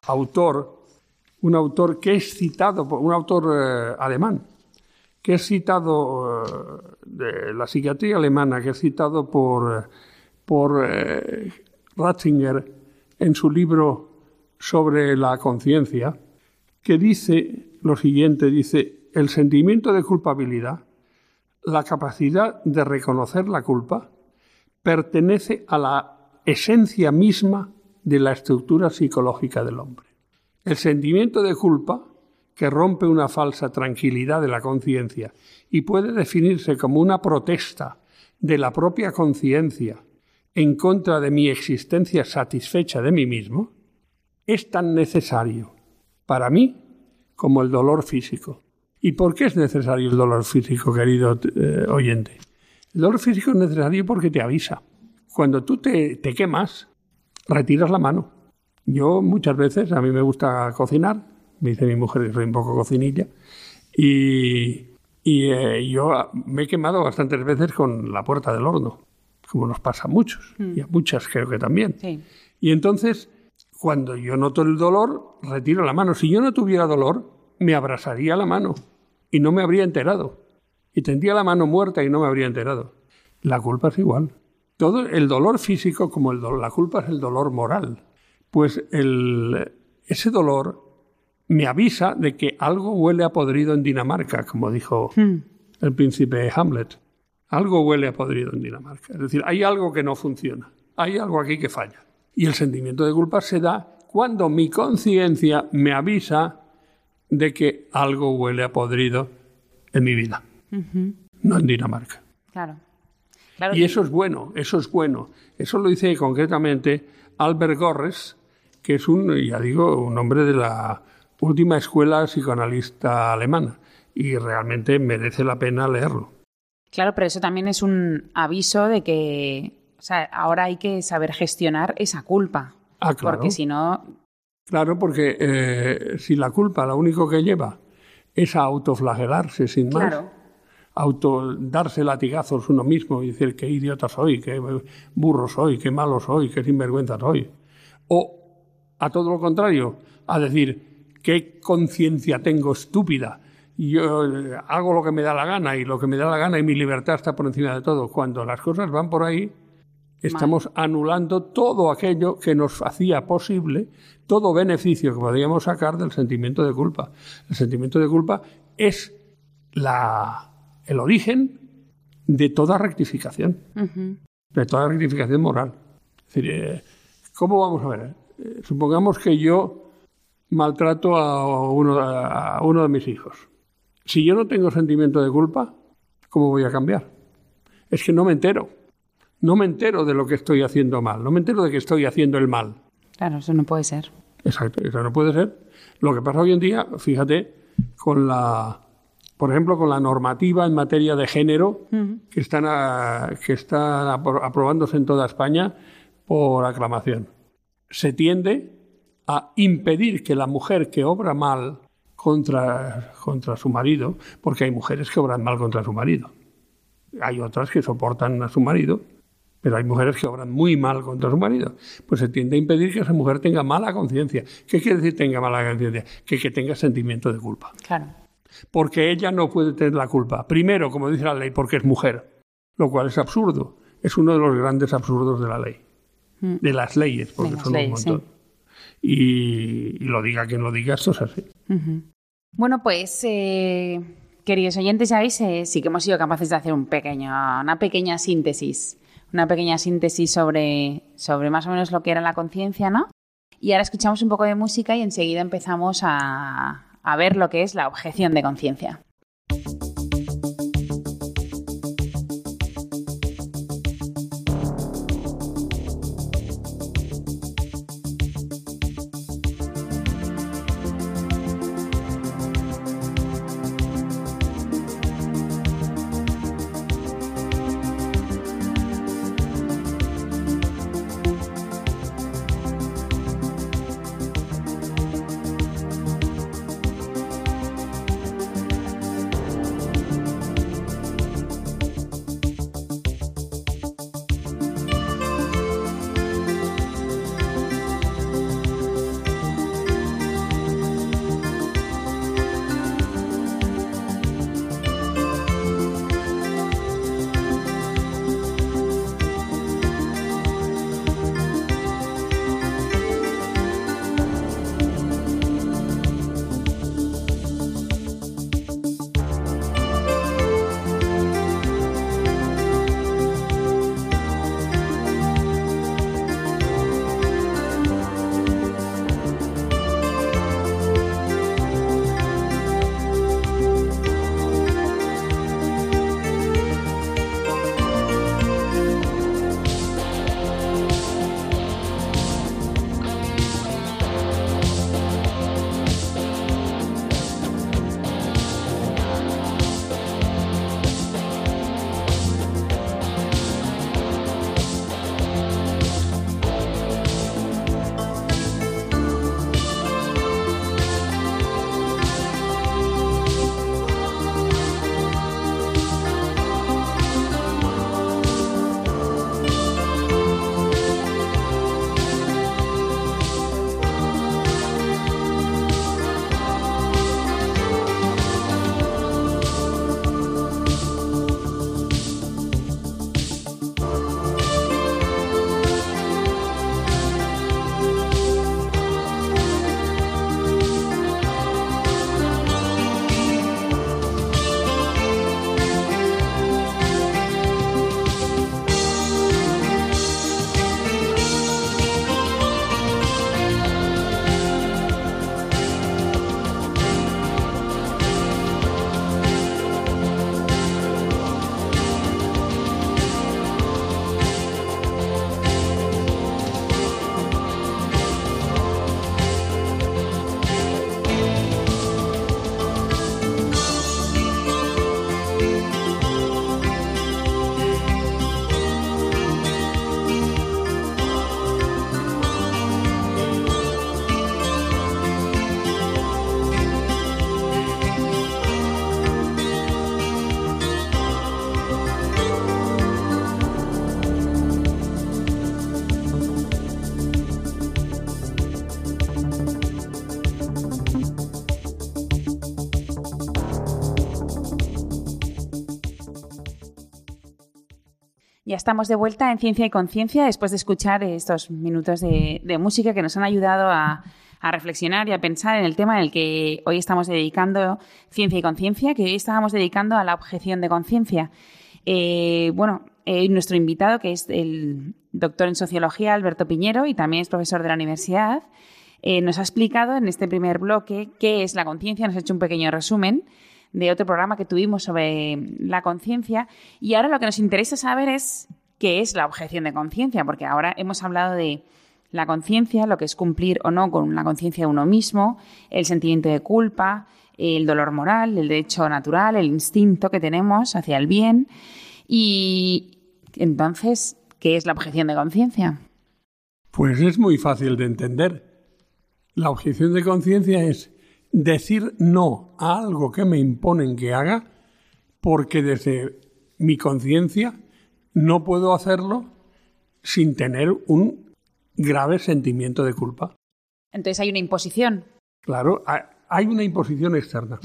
autor, 0.07 0.87
un 1.43 1.55
autor 1.55 2.01
que 2.01 2.15
es 2.15 2.35
citado, 2.35 2.85
un 2.85 3.13
autor 3.13 3.45
eh, 3.55 3.97
alemán, 3.99 4.43
que 5.23 5.35
es 5.35 5.47
citado 5.47 6.83
de 7.07 7.55
la 7.55 7.67
psiquiatría 7.67 8.17
alemana, 8.17 8.61
que 8.61 8.71
es 8.71 8.79
citado 8.79 9.31
por, 9.31 9.89
por 10.45 10.87
Ratzinger 11.97 12.75
en 13.19 13.35
su 13.35 13.51
libro 13.51 14.11
sobre 14.59 15.17
la 15.17 15.39
conciencia, 15.39 16.15
que 16.83 16.99
dice 16.99 17.74
lo 17.85 17.97
siguiente, 17.97 18.51
dice, 18.51 19.11
el 19.13 19.29
sentimiento 19.29 19.93
de 19.93 20.03
culpabilidad, 20.03 20.87
la 21.63 21.85
capacidad 21.85 22.65
de 22.65 22.83
reconocer 22.83 23.47
la 23.47 23.63
culpa, 23.63 24.11
pertenece 24.83 25.65
a 25.69 25.79
la 25.79 26.41
esencia 26.47 27.13
misma 27.13 27.73
de 28.03 28.19
la 28.21 28.33
estructura 28.33 28.89
psicológica 28.89 29.63
del 29.63 29.79
hombre. 29.79 30.07
El 30.65 30.77
sentimiento 30.77 31.43
de 31.43 31.55
culpa, 31.55 32.07
que 32.55 32.71
rompe 32.71 33.05
una 33.05 33.29
falsa 33.29 33.71
tranquilidad 33.71 34.41
de 34.41 34.49
la 34.49 34.63
conciencia 34.63 35.35
y 35.69 35.83
puede 35.83 36.13
definirse 36.13 36.79
como 36.79 37.01
una 37.01 37.21
protesta 37.21 37.99
de 38.39 38.57
la 38.57 38.73
propia 38.73 39.13
conciencia 39.13 40.03
en 40.55 40.77
contra 40.77 41.21
de 41.21 41.31
mi 41.31 41.49
existencia 41.51 42.25
satisfecha 42.25 43.03
de 43.03 43.13
mí 43.13 43.27
mismo, 43.27 43.73
es 44.47 44.71
tan 44.71 44.95
necesario 44.95 45.75
para 46.25 46.49
mí 46.49 46.84
como 47.35 47.63
el 47.63 47.71
dolor 47.71 48.03
físico. 48.03 48.63
¿Y 49.01 49.13
por 49.13 49.35
qué 49.35 49.45
es 49.45 49.57
necesario 49.57 50.11
el 50.11 50.17
dolor 50.17 50.45
físico, 50.45 50.93
querido 50.95 51.39
eh, 51.57 51.85
oyente? 51.89 52.39
El 52.95 53.03
dolor 53.03 53.19
físico 53.19 53.51
es 53.51 53.57
necesario 53.57 54.07
porque 54.07 54.31
te 54.31 54.41
avisa. 54.41 54.83
Cuando 55.33 55.65
tú 55.65 55.79
te, 55.79 56.21
quemas, 56.21 56.89
retiras 57.49 57.91
la 57.91 57.99
mano. 57.99 58.31
Yo 58.87 59.21
muchas 59.21 59.57
veces, 59.57 59.93
a 59.93 60.01
mí 60.01 60.11
me 60.11 60.23
gusta 60.23 60.73
cocinar, 60.77 61.27
me 61.61 61.71
dice 61.71 61.87
mi 61.87 61.97
mujer 61.97 62.27
que 62.27 62.33
soy 62.33 62.45
un 62.45 62.53
poco 62.53 62.75
cocinilla, 62.75 63.27
y, 63.97 64.87
eh, 65.25 65.89
yo 65.91 66.31
me 66.47 66.63
he 66.63 66.67
quemado 66.67 67.03
bastantes 67.03 67.43
veces 67.45 67.73
con 67.73 68.13
la 68.13 68.23
puerta 68.23 68.53
del 68.53 68.67
horno, 68.67 69.01
como 69.51 69.67
nos 69.67 69.81
pasa 69.81 70.05
a 70.05 70.09
muchos, 70.09 70.55
mm. 70.59 70.79
y 70.79 70.81
a 70.81 70.87
muchas 70.87 71.29
creo 71.29 71.49
que 71.49 71.59
también. 71.59 71.97
Y 72.61 72.71
entonces 72.71 73.29
cuando 73.85 74.17
yo 74.17 74.39
noto 74.39 74.63
el 74.63 74.79
dolor, 74.79 75.37
retiro 75.43 75.85
la 75.85 75.93
mano. 75.93 76.15
Si 76.15 76.31
yo 76.31 76.41
no 76.41 76.55
tuviera 76.55 76.87
dolor, 76.87 77.31
me 77.59 77.75
abrasaría 77.75 78.35
la 78.35 78.47
mano 78.47 78.75
y 79.31 79.41
no 79.41 79.53
me 79.53 79.63
habría 79.63 79.85
enterado. 79.85 80.41
Y 80.95 81.03
tendría 81.03 81.35
la 81.35 81.45
mano 81.45 81.67
muerta 81.67 82.03
y 82.03 82.09
no 82.09 82.21
me 82.21 82.27
habría 82.27 82.47
enterado. 82.47 82.95
La 83.43 83.61
culpa 83.61 83.89
es 83.89 83.99
igual. 83.99 84.33
Todo 84.79 85.01
el 85.01 85.29
dolor 85.29 85.59
físico 85.59 86.09
como 86.09 86.33
el 86.33 86.41
dolor, 86.41 86.63
la 86.63 86.71
culpa 86.71 87.01
es 87.01 87.11
el 87.11 87.21
dolor 87.21 87.51
moral. 87.51 88.05
Pues 88.51 88.83
ese 88.91 90.31
dolor 90.31 90.83
me 91.49 91.67
avisa 91.67 92.15
de 92.15 92.39
que 92.39 92.57
algo 92.59 92.95
huele 92.95 93.23
a 93.23 93.35
podrido 93.35 93.75
en 93.75 93.83
Dinamarca, 93.83 94.47
como 94.47 94.71
dijo 94.71 95.11
hmm. 95.15 95.35
el 95.83 95.95
príncipe 95.95 96.51
Hamlet. 96.57 96.99
Algo 97.49 97.83
huele 97.83 98.09
a 98.09 98.15
podrido 98.15 98.51
en 98.55 98.63
Dinamarca. 98.63 99.13
Es 99.13 99.19
decir, 99.19 99.43
hay 99.45 99.63
algo 99.63 99.93
que 99.93 100.03
no 100.03 100.17
funciona. 100.17 100.73
Hay 100.97 101.19
algo 101.19 101.39
aquí 101.39 101.59
que 101.59 101.69
falla. 101.69 102.01
Y 102.35 102.47
el 102.47 102.55
sentimiento 102.55 103.05
de 103.07 103.13
culpa 103.13 103.41
se 103.41 103.61
da 103.61 103.97
cuando 104.07 104.49
mi 104.49 104.71
conciencia 104.71 105.67
me 105.73 105.93
avisa 105.93 106.61
de 107.29 107.53
que 107.53 107.89
algo 107.93 108.37
huele 108.37 108.63
a 108.63 108.73
podrido 108.73 109.29
en 109.93 110.05
mi 110.05 110.15
vida, 110.15 110.43
no 111.43 111.59
en 111.59 111.67
Dinamarca. 111.67 112.23
Claro. 112.53 112.77
Y 113.73 113.85
eso 113.85 114.03
es 114.03 114.11
bueno, 114.11 114.53
eso 114.57 114.79
es 114.79 114.91
bueno. 114.91 115.31
Eso 115.59 115.79
lo 115.79 115.89
dice 115.89 116.15
concretamente 116.17 117.09
Albert 117.39 117.79
Gorres, 117.79 118.37
que 118.83 118.97
es 118.97 119.09
un, 119.09 119.35
ya 119.37 119.61
digo, 119.61 120.05
un 120.05 120.19
hombre 120.19 120.45
de 120.45 120.55
la 120.55 121.03
última 121.41 121.79
escuela 121.79 122.25
psicoanalista 122.25 123.33
alemana 123.33 123.79
y 124.15 124.37
realmente 124.37 124.99
merece 124.99 125.45
la 125.45 125.59
pena 125.59 125.89
leerlo. 125.89 126.33
Claro, 126.91 127.15
pero 127.15 127.27
eso 127.27 127.41
también 127.41 127.69
es 127.69 127.83
un 127.83 128.31
aviso 128.35 128.87
de 128.87 129.03
que 129.03 129.73
sea, 130.05 130.25
ahora 130.25 130.65
hay 130.65 130.77
que 130.77 131.01
saber 131.03 131.33
gestionar 131.33 131.95
esa 131.97 132.23
culpa. 132.23 132.75
Ah, 133.01 133.15
claro. 133.15 133.39
Porque 133.39 133.51
si 133.51 133.67
no. 133.67 134.05
Claro, 134.67 134.99
porque 134.99 135.37
eh, 135.39 136.19
si 136.19 136.37
la 136.37 136.51
culpa 136.51 136.87
lo 136.87 136.97
único 136.97 137.29
que 137.29 137.43
lleva 137.43 137.79
es 138.35 138.55
a 138.57 138.61
autoflagelarse 138.61 139.69
sin 139.69 139.89
más. 139.89 140.09
Claro. 140.09 140.31
Auto, 140.97 141.57
darse 141.57 142.05
latigazos 142.05 142.69
uno 142.69 142.85
mismo 142.85 143.23
y 143.23 143.29
decir 143.29 143.57
qué 143.57 143.69
idiota 143.69 144.09
soy, 144.09 144.41
qué 144.41 144.61
burro 145.15 145.49
soy, 145.49 145.79
qué 145.79 145.91
malo 145.91 146.21
soy, 146.21 146.51
qué 146.51 146.63
sinvergüenza 146.63 147.19
soy. 147.19 147.51
O, 148.09 148.31
a 148.99 149.11
todo 149.11 149.31
lo 149.31 149.41
contrario, 149.41 149.97
a 150.27 150.39
decir 150.39 151.15
qué 151.23 151.59
conciencia 151.59 152.43
tengo 152.43 152.73
estúpida, 152.73 153.41
yo 153.77 154.25
eh, 154.25 154.61
hago 154.69 154.93
lo 154.93 155.03
que 155.03 155.11
me 155.11 155.23
da 155.23 155.35
la 155.35 155.47
gana 155.47 155.77
y 155.77 155.85
lo 155.85 155.99
que 155.99 156.07
me 156.07 156.17
da 156.17 156.31
la 156.31 156.39
gana 156.39 156.59
y 156.59 156.63
mi 156.63 156.75
libertad 156.75 157.17
está 157.17 157.35
por 157.35 157.47
encima 157.47 157.75
de 157.75 157.83
todo. 157.83 158.09
Cuando 158.09 158.45
las 158.45 158.61
cosas 158.61 158.91
van 158.91 159.11
por 159.11 159.25
ahí, 159.25 159.51
Estamos 160.25 160.71
anulando 160.75 161.43
todo 161.43 161.91
aquello 161.91 162.39
que 162.39 162.55
nos 162.55 162.81
hacía 162.81 163.27
posible, 163.27 163.91
todo 164.27 164.55
beneficio 164.55 165.13
que 165.13 165.21
podíamos 165.21 165.65
sacar 165.65 165.99
del 165.99 166.13
sentimiento 166.13 166.65
de 166.65 166.73
culpa. 166.73 167.13
El 167.51 167.55
sentimiento 167.55 167.99
de 167.99 168.09
culpa 168.09 168.41
es 168.79 169.15
la, 169.75 170.51
el 170.87 170.99
origen 170.99 171.61
de 172.27 172.49
toda 172.49 172.79
rectificación, 172.79 173.59
de 174.49 174.65
toda 174.65 174.89
rectificación 174.89 175.43
moral. 175.43 175.75
Es 176.27 176.35
decir, 176.35 176.51
eh, 176.51 176.83
¿cómo 177.35 177.61
vamos 177.61 177.85
a 177.85 177.89
ver? 177.89 178.15
Eh, 178.39 178.61
supongamos 178.65 179.19
que 179.19 179.37
yo 179.37 179.91
maltrato 180.49 181.17
a 181.17 181.71
uno, 181.71 182.01
a 182.01 182.63
uno 182.63 182.81
de 182.81 182.89
mis 182.89 183.07
hijos. 183.09 183.37
Si 184.07 184.25
yo 184.25 184.35
no 184.35 184.47
tengo 184.47 184.71
sentimiento 184.71 185.23
de 185.23 185.31
culpa, 185.31 185.75
¿cómo 186.31 186.49
voy 186.49 186.65
a 186.65 186.71
cambiar? 186.71 187.11
Es 187.91 188.03
que 188.03 188.13
no 188.15 188.25
me 188.25 188.33
entero. 188.33 188.84
No 189.41 189.57
me 189.57 189.65
entero 189.65 190.05
de 190.05 190.15
lo 190.15 190.27
que 190.27 190.35
estoy 190.35 190.63
haciendo 190.63 191.03
mal. 191.03 191.23
No 191.23 191.31
me 191.31 191.41
entero 191.41 191.63
de 191.63 191.71
que 191.71 191.77
estoy 191.77 192.05
haciendo 192.07 192.39
el 192.39 192.49
mal. 192.49 192.75
Claro, 193.17 193.39
eso 193.39 193.55
no 193.55 193.65
puede 193.65 193.85
ser. 193.85 194.11
Exacto, 194.45 194.83
eso 194.83 195.03
no 195.03 195.13
puede 195.13 195.33
ser. 195.33 195.59
Lo 196.01 196.15
que 196.15 196.23
pasa 196.23 196.41
hoy 196.41 196.53
en 196.53 196.61
día, 196.61 196.87
fíjate, 196.99 197.55
con 197.97 198.27
la, 198.27 198.81
por 199.37 199.51
ejemplo, 199.51 199.77
con 199.77 199.91
la 199.91 200.01
normativa 200.01 200.67
en 200.67 200.75
materia 200.75 201.17
de 201.17 201.27
género 201.27 201.89
que 202.31 202.41
están, 202.41 202.65
que 203.45 203.53
están 203.53 204.09
aprobándose 204.09 204.97
en 204.97 205.07
toda 205.07 205.27
España 205.27 205.75
por 206.27 206.65
aclamación. 206.65 207.29
Se 207.91 208.13
tiende 208.13 208.73
a 209.27 209.53
impedir 209.57 210.23
que 210.23 210.35
la 210.35 210.47
mujer 210.47 210.91
que 210.91 211.05
obra 211.05 211.35
mal 211.35 211.79
contra, 212.15 213.13
contra 213.23 213.57
su 213.57 213.69
marido, 213.69 214.17
porque 214.41 214.65
hay 214.65 214.71
mujeres 214.71 215.11
que 215.11 215.21
obran 215.21 215.43
mal 215.43 215.59
contra 215.59 215.83
su 215.83 215.93
marido. 215.93 216.31
Hay 217.21 217.41
otras 217.41 217.71
que 217.71 217.83
soportan 217.83 218.43
a 218.43 218.49
su 218.49 218.61
marido, 218.61 219.01
pero 219.65 219.79
hay 219.79 219.85
mujeres 219.85 220.17
que 220.17 220.27
obran 220.27 220.51
muy 220.51 220.77
mal 220.77 221.01
contra 221.01 221.31
su 221.31 221.39
marido. 221.39 221.75
Pues 222.07 222.21
se 222.21 222.29
tiende 222.29 222.57
a 222.57 222.59
impedir 222.59 222.93
que 222.93 223.01
esa 223.01 223.15
mujer 223.15 223.39
tenga 223.39 223.63
mala 223.63 223.95
conciencia. 223.95 224.45
¿Qué 224.67 224.79
quiere 224.79 224.99
decir 224.99 225.17
tenga 225.17 225.41
mala 225.41 225.67
conciencia? 225.67 226.05
Que, 226.27 226.39
que 226.39 226.51
tenga 226.51 226.75
sentimiento 226.75 227.33
de 227.33 227.39
culpa. 227.39 227.73
Claro. 227.83 228.09
Porque 228.71 229.11
ella 229.11 229.33
no 229.33 229.49
puede 229.49 229.73
tener 229.73 229.95
la 229.95 230.07
culpa. 230.07 230.47
Primero, 230.47 230.91
como 230.91 231.11
dice 231.11 231.25
la 231.25 231.33
ley, 231.33 231.51
porque 231.51 231.79
es 231.79 231.85
mujer, 231.85 232.43
lo 232.77 232.91
cual 232.91 233.07
es 233.07 233.17
absurdo. 233.17 233.79
Es 234.03 234.19
uno 234.19 234.35
de 234.35 234.39
los 234.39 234.55
grandes 234.55 234.93
absurdos 234.93 235.41
de 235.41 235.49
la 235.49 235.59
ley. 235.59 235.81
Mm. 236.43 236.57
De 236.61 236.73
las 236.75 236.99
leyes, 236.99 237.33
porque 237.33 237.57
son 237.57 237.75
un 237.75 237.89
montón. 237.89 238.25
Y, 239.01 239.99
lo 240.01 240.21
diga 240.21 240.45
quien 240.47 240.63
lo 240.63 240.73
diga, 240.73 240.97
esto 240.97 241.13
es 241.13 241.23
así. 241.23 241.43
Bueno, 242.53 242.83
pues, 242.83 243.19
eh, 243.25 243.99
queridos 244.45 244.77
oyentes, 244.77 245.09
ya 245.09 245.21
veis, 245.21 245.41
eh, 245.41 245.65
sí 245.65 245.81
que 245.81 245.89
hemos 245.89 246.05
sido 246.05 246.19
capaces 246.19 246.51
de 246.51 246.57
hacer 246.57 246.75
un 246.75 246.85
pequeño, 246.85 247.31
una 247.31 247.79
pequeña 247.79 248.19
síntesis, 248.19 248.99
una 249.35 249.49
pequeña 249.49 249.77
síntesis 249.79 250.33
sobre, 250.33 251.03
sobre 251.17 251.51
más 251.51 251.67
o 251.67 251.71
menos 251.71 251.91
lo 251.91 252.03
que 252.03 252.13
era 252.13 252.21
la 252.21 252.33
conciencia, 252.33 252.89
¿no? 252.89 253.09
Y 253.61 253.73
ahora 253.73 253.83
escuchamos 253.83 254.23
un 254.23 254.29
poco 254.29 254.45
de 254.45 254.55
música 254.55 254.97
y 254.97 255.03
enseguida 255.03 255.41
empezamos 255.41 256.01
a, 256.03 256.87
a 257.03 257.17
ver 257.17 257.37
lo 257.37 257.51
que 257.51 257.63
es 257.63 257.75
la 257.75 257.89
objeción 257.89 258.33
de 258.33 258.43
conciencia. 258.43 259.01
Ya 458.55 458.59
estamos 458.59 458.87
de 458.87 458.95
vuelta 458.95 459.33
en 459.33 459.39
Ciencia 459.39 459.67
y 459.67 459.71
Conciencia 459.71 460.27
después 460.27 460.53
de 460.53 460.59
escuchar 460.59 461.03
estos 461.03 461.51
minutos 461.51 461.99
de, 462.01 462.57
música 462.61 462.95
que 462.95 463.03
nos 463.03 463.17
han 463.17 463.25
ayudado 463.25 463.69
a, 463.69 464.05
reflexionar 464.41 465.09
y 465.09 465.13
a 465.13 465.21
pensar 465.21 465.59
en 465.59 465.65
el 465.65 465.75
tema 465.75 465.97
en 465.97 466.05
el 466.05 466.13
que 466.13 466.63
hoy 466.65 466.79
estamos 466.79 467.09
dedicando 467.09 467.81
Ciencia 468.11 468.39
y 468.39 468.43
Conciencia, 468.43 468.95
que 468.95 469.03
hoy 469.03 469.17
estábamos 469.17 469.51
dedicando 469.51 469.97
a 469.97 470.05
la 470.05 470.15
objeción 470.15 470.61
de 470.61 470.69
conciencia. 470.69 471.33
Eh, 471.85 472.53
bueno, 472.55 472.83
eh, 473.07 473.29
nuestro 473.29 473.57
invitado, 473.57 473.99
que 473.99 474.13
es 474.13 474.31
el 474.31 474.95
doctor 475.11 475.49
en 475.49 475.57
sociología, 475.57 476.15
Alberto 476.15 476.47
Piñero, 476.47 476.87
y 476.87 476.95
también 476.95 477.23
es 477.23 477.29
profesor 477.29 477.61
de 477.61 477.71
la 477.71 477.75
universidad, 477.75 478.45
eh, 479.03 479.21
nos 479.21 479.41
ha 479.41 479.43
explicado 479.43 479.97
en 479.97 480.07
este 480.07 480.29
primer 480.29 480.61
bloque 480.61 481.09
qué 481.19 481.43
es 481.43 481.57
la 481.57 481.65
conciencia, 481.65 482.07
nos 482.07 482.15
ha 482.15 482.21
hecho 482.21 482.35
un 482.35 482.39
pequeño 482.39 482.71
resumen 482.71 483.25
de 483.75 483.91
otro 483.91 484.07
programa 484.07 484.37
que 484.37 484.47
tuvimos 484.47 484.85
sobre 484.85 485.37
la 485.59 485.83
conciencia. 485.83 486.49
Y 486.81 486.95
ahora 486.95 487.09
lo 487.09 487.19
que 487.19 487.27
nos 487.27 487.39
interesa 487.39 487.77
saber 487.77 488.09
es 488.09 488.49
qué 488.79 489.01
es 489.01 489.15
la 489.15 489.27
objeción 489.27 489.65
de 489.65 489.75
conciencia, 489.75 490.25
porque 490.25 490.47
ahora 490.47 490.73
hemos 490.77 491.03
hablado 491.03 491.35
de 491.35 491.65
la 492.13 492.25
conciencia, 492.25 492.87
lo 492.87 492.97
que 492.97 493.05
es 493.05 493.17
cumplir 493.17 493.59
o 493.65 493.73
no 493.73 493.91
con 493.91 494.15
la 494.15 494.23
conciencia 494.23 494.63
de 494.63 494.71
uno 494.71 494.87
mismo, 494.87 495.39
el 495.71 495.85
sentimiento 495.85 496.29
de 496.29 496.41
culpa, 496.41 497.09
el 497.37 497.67
dolor 497.67 497.91
moral, 497.91 498.39
el 498.39 498.47
derecho 498.47 498.89
natural, 498.89 499.35
el 499.35 499.47
instinto 499.47 500.09
que 500.09 500.21
tenemos 500.21 500.77
hacia 500.77 500.97
el 500.97 501.09
bien. 501.09 501.49
Y 502.07 503.01
entonces, 503.35 504.17
¿qué 504.39 504.57
es 504.57 504.67
la 504.67 504.73
objeción 504.73 505.09
de 505.09 505.17
conciencia? 505.17 505.81
Pues 506.71 507.01
es 507.01 507.19
muy 507.19 507.39
fácil 507.39 507.77
de 507.77 507.87
entender. 507.87 508.55
La 509.35 509.51
objeción 509.51 509.93
de 509.95 510.05
conciencia 510.05 510.63
es 510.63 510.94
decir 511.35 511.97
no 511.99 512.55
a 512.59 512.79
algo 512.79 513.11
que 513.11 513.25
me 513.25 513.39
imponen 513.39 513.97
que 513.97 514.15
haga 514.15 514.45
porque 515.21 515.63
desde 515.63 516.21
mi 516.59 516.77
conciencia 516.77 517.59
no 518.13 518.45
puedo 518.45 518.73
hacerlo 518.73 519.25
sin 520.03 520.37
tener 520.37 520.71
un 520.87 521.35
grave 521.75 522.21
sentimiento 522.21 522.85
de 522.85 522.95
culpa. 522.95 523.35
Entonces 523.91 524.21
hay 524.21 524.31
una 524.31 524.39
imposición. 524.39 525.05
Claro, 525.41 525.83
hay 526.29 526.47
una 526.47 526.63
imposición 526.63 527.17
externa. 527.17 527.59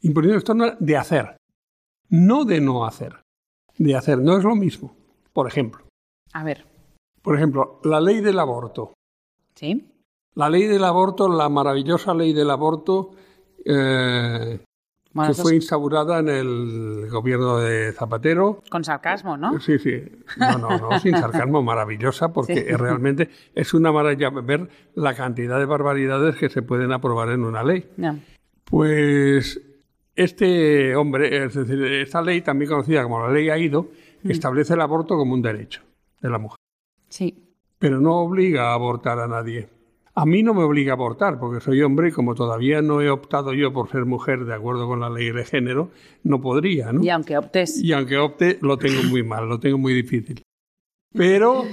Imposición 0.00 0.36
externa 0.36 0.76
de 0.80 0.96
hacer, 0.96 1.36
no 2.08 2.44
de 2.44 2.60
no 2.60 2.84
hacer. 2.84 3.22
De 3.78 3.94
hacer, 3.94 4.18
no 4.18 4.36
es 4.36 4.42
lo 4.42 4.56
mismo. 4.56 4.96
Por 5.32 5.46
ejemplo. 5.46 5.86
A 6.32 6.42
ver. 6.42 6.66
Por 7.22 7.36
ejemplo, 7.36 7.80
la 7.84 8.00
ley 8.00 8.20
del 8.20 8.40
aborto. 8.40 8.94
Sí. 9.54 9.88
La 10.34 10.48
ley 10.48 10.66
del 10.66 10.84
aborto, 10.84 11.28
la 11.28 11.48
maravillosa 11.48 12.14
ley 12.14 12.32
del 12.32 12.50
aborto, 12.50 13.10
eh, 13.64 14.60
que 15.14 15.34
fue 15.34 15.56
instaurada 15.56 16.20
en 16.20 16.28
el 16.28 17.08
gobierno 17.10 17.58
de 17.58 17.92
Zapatero. 17.92 18.62
Con 18.70 18.82
sarcasmo, 18.82 19.36
¿no? 19.36 19.60
Sí, 19.60 19.78
sí. 19.78 20.02
No, 20.38 20.56
no, 20.56 20.78
no, 20.78 20.98
sin 21.00 21.16
sarcasmo, 21.16 21.62
maravillosa, 21.62 22.32
porque 22.32 22.74
realmente 22.78 23.28
es 23.54 23.74
una 23.74 23.92
maravilla 23.92 24.30
ver 24.30 24.68
la 24.94 25.14
cantidad 25.14 25.58
de 25.58 25.66
barbaridades 25.66 26.36
que 26.36 26.48
se 26.48 26.62
pueden 26.62 26.92
aprobar 26.92 27.28
en 27.30 27.44
una 27.44 27.62
ley. 27.62 27.86
Pues 28.64 29.60
este 30.14 30.96
hombre, 30.96 31.44
es 31.44 31.54
decir, 31.54 31.82
esta 31.84 32.22
ley, 32.22 32.40
también 32.40 32.70
conocida 32.70 33.02
como 33.02 33.20
la 33.20 33.32
ley 33.32 33.50
AIDO, 33.50 33.90
mm. 34.22 34.30
establece 34.30 34.74
el 34.74 34.80
aborto 34.80 35.16
como 35.16 35.34
un 35.34 35.42
derecho 35.42 35.82
de 36.20 36.30
la 36.30 36.38
mujer. 36.38 36.58
Sí. 37.08 37.54
Pero 37.78 38.00
no 38.00 38.16
obliga 38.16 38.70
a 38.70 38.74
abortar 38.74 39.18
a 39.18 39.26
nadie. 39.26 39.68
A 40.14 40.26
mí 40.26 40.42
no 40.42 40.52
me 40.52 40.62
obliga 40.62 40.92
a 40.92 40.94
abortar, 40.94 41.38
porque 41.38 41.60
soy 41.60 41.80
hombre 41.80 42.08
y 42.08 42.12
como 42.12 42.34
todavía 42.34 42.82
no 42.82 43.00
he 43.00 43.08
optado 43.08 43.54
yo 43.54 43.72
por 43.72 43.90
ser 43.90 44.04
mujer 44.04 44.44
de 44.44 44.54
acuerdo 44.54 44.86
con 44.86 45.00
la 45.00 45.08
ley 45.08 45.30
de 45.30 45.44
género, 45.44 45.90
no 46.22 46.40
podría, 46.40 46.92
¿no? 46.92 47.02
Y 47.02 47.08
aunque 47.08 47.38
optes. 47.38 47.82
Y 47.82 47.92
aunque 47.92 48.18
opte, 48.18 48.58
lo 48.60 48.76
tengo 48.76 49.02
muy 49.04 49.22
mal, 49.22 49.48
lo 49.48 49.58
tengo 49.58 49.78
muy 49.78 49.94
difícil. 49.94 50.42
Pero 51.14 51.64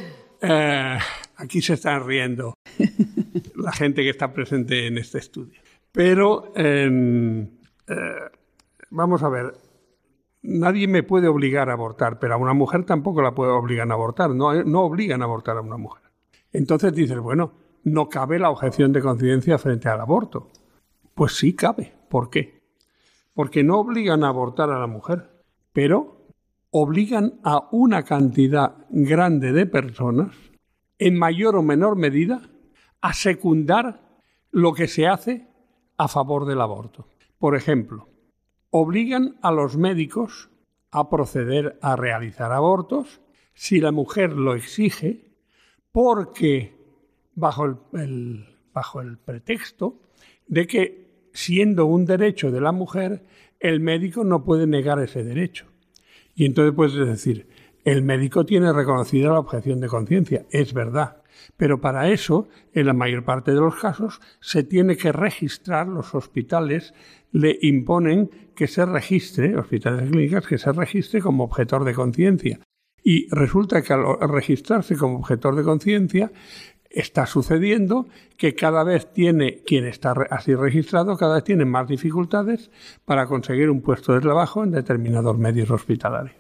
eh, 0.42 0.98
aquí 1.36 1.62
se 1.62 1.74
están 1.74 2.08
riendo 2.08 2.54
la 3.56 3.74
gente 3.74 4.04
que 4.04 4.10
está 4.10 4.32
presente 4.32 4.88
en 4.88 4.98
este 4.98 5.18
estudio. 5.18 5.60
Pero 5.92 6.54
eh, 6.56 7.50
vamos 8.90 9.22
a 9.24 9.30
ver, 9.30 9.54
nadie 10.44 10.88
me 10.88 11.04
puede 11.04 11.28
obligar 11.28 11.70
a 11.70 11.74
abortar, 11.74 12.20
pero 12.20 12.36
a 12.36 12.38
una 12.38 12.54
mujer 12.54 12.86
tampoco 12.86 13.22
la 13.22 13.34
puedo 13.36 13.58
obligar 13.58 13.90
a 13.92 13.94
abortar, 13.94 14.30
no, 14.30 14.64
no 14.64 14.82
obligan 14.82 15.22
a 15.22 15.26
abortar 15.26 15.58
a 15.58 15.62
una 15.62 15.78
mujer. 15.78 16.04
Entonces 16.52 16.94
dices, 16.94 17.20
bueno, 17.20 17.54
no 17.84 18.10
cabe 18.10 18.40
la 18.40 18.50
objeción 18.50 18.92
de 18.94 19.02
conciencia 19.02 19.58
frente 19.58 19.90
al 19.90 20.02
aborto. 20.02 20.50
Pues 21.14 21.38
sí 21.38 21.54
cabe. 21.54 21.94
¿Por 22.10 22.30
qué? 22.30 22.62
Porque 23.34 23.64
no 23.64 23.80
obligan 23.80 24.24
a 24.24 24.30
abortar 24.30 24.70
a 24.70 24.80
la 24.80 24.88
mujer, 24.88 25.30
pero 25.74 26.28
obligan 26.72 27.40
a 27.44 27.68
una 27.72 28.04
cantidad 28.04 28.76
grande 28.90 29.54
de 29.54 29.66
personas, 29.66 30.36
en 30.98 31.18
mayor 31.18 31.56
o 31.56 31.64
menor 31.64 31.96
medida, 31.96 32.42
a 33.02 33.14
secundar 33.14 34.02
lo 34.52 34.74
que 34.74 34.88
se 34.88 35.08
hace 35.08 35.48
a 35.98 36.08
favor 36.08 36.46
del 36.46 36.62
aborto. 36.62 37.08
Por 37.38 37.56
ejemplo, 37.56 38.10
obligan 38.70 39.38
a 39.42 39.52
los 39.52 39.78
médicos 39.78 40.50
a 40.92 41.10
proceder 41.10 41.78
a 41.82 41.96
realizar 41.96 42.52
abortos 42.52 43.22
si 43.54 43.80
la 43.80 43.92
mujer 43.92 44.34
lo 44.34 44.56
exige, 44.56 45.36
porque 45.92 46.79
bajo 47.40 47.66
el, 47.94 48.46
bajo 48.74 49.02
el 49.02 49.18
pretexto 49.18 50.00
de 50.48 50.68
que, 50.68 51.30
siendo 51.34 51.86
un 51.86 52.06
derecho 52.06 52.52
de 52.52 52.62
la 52.62 52.72
mujer, 52.72 53.24
el 53.60 53.80
médico 53.80 54.24
no 54.24 54.44
puede 54.44 54.68
negar 54.68 55.00
ese 55.00 55.24
derecho. 55.24 55.66
Y 56.36 56.46
entonces 56.46 56.74
puedes 56.76 56.96
decir, 56.96 57.48
el 57.84 58.02
médico 58.02 58.46
tiene 58.46 58.72
reconocida 58.72 59.30
la 59.30 59.40
objeción 59.40 59.80
de 59.80 59.88
conciencia, 59.88 60.46
es 60.52 60.74
verdad, 60.74 61.20
pero 61.58 61.82
para 61.82 62.10
eso, 62.10 62.48
en 62.74 62.86
la 62.86 62.94
mayor 62.94 63.24
parte 63.24 63.52
de 63.52 63.60
los 63.60 63.76
casos, 63.76 64.22
se 64.40 64.64
tiene 64.64 64.98
que 64.98 65.12
registrar, 65.12 65.88
los 65.88 66.14
hospitales 66.16 66.94
le 67.32 67.58
imponen 67.62 68.30
que 68.56 68.68
se 68.68 68.86
registre, 68.86 69.58
hospitales 69.58 70.10
clínicas, 70.10 70.48
que 70.48 70.58
se 70.58 70.72
registre 70.72 71.22
como 71.22 71.44
objetor 71.44 71.84
de 71.84 71.94
conciencia. 71.94 72.60
Y 73.02 73.30
resulta 73.30 73.82
que 73.82 73.94
al 73.94 74.04
registrarse 74.30 74.98
como 74.98 75.18
objetor 75.18 75.56
de 75.56 75.64
conciencia, 75.64 76.32
está 76.90 77.26
sucediendo 77.26 78.08
que 78.38 78.56
cada 78.56 78.84
vez 78.84 79.12
tiene, 79.14 79.62
quien 79.64 79.86
está 79.86 80.14
así 80.32 80.56
registrado, 80.56 81.18
cada 81.18 81.36
vez 81.36 81.44
tiene 81.44 81.66
más 81.66 81.88
dificultades 81.88 82.72
para 83.06 83.28
conseguir 83.28 83.70
un 83.70 83.82
puesto 83.82 84.14
de 84.14 84.22
trabajo 84.22 84.64
en 84.64 84.72
determinados 84.72 85.38
medios 85.38 85.70
hospitalarios. 85.70 86.36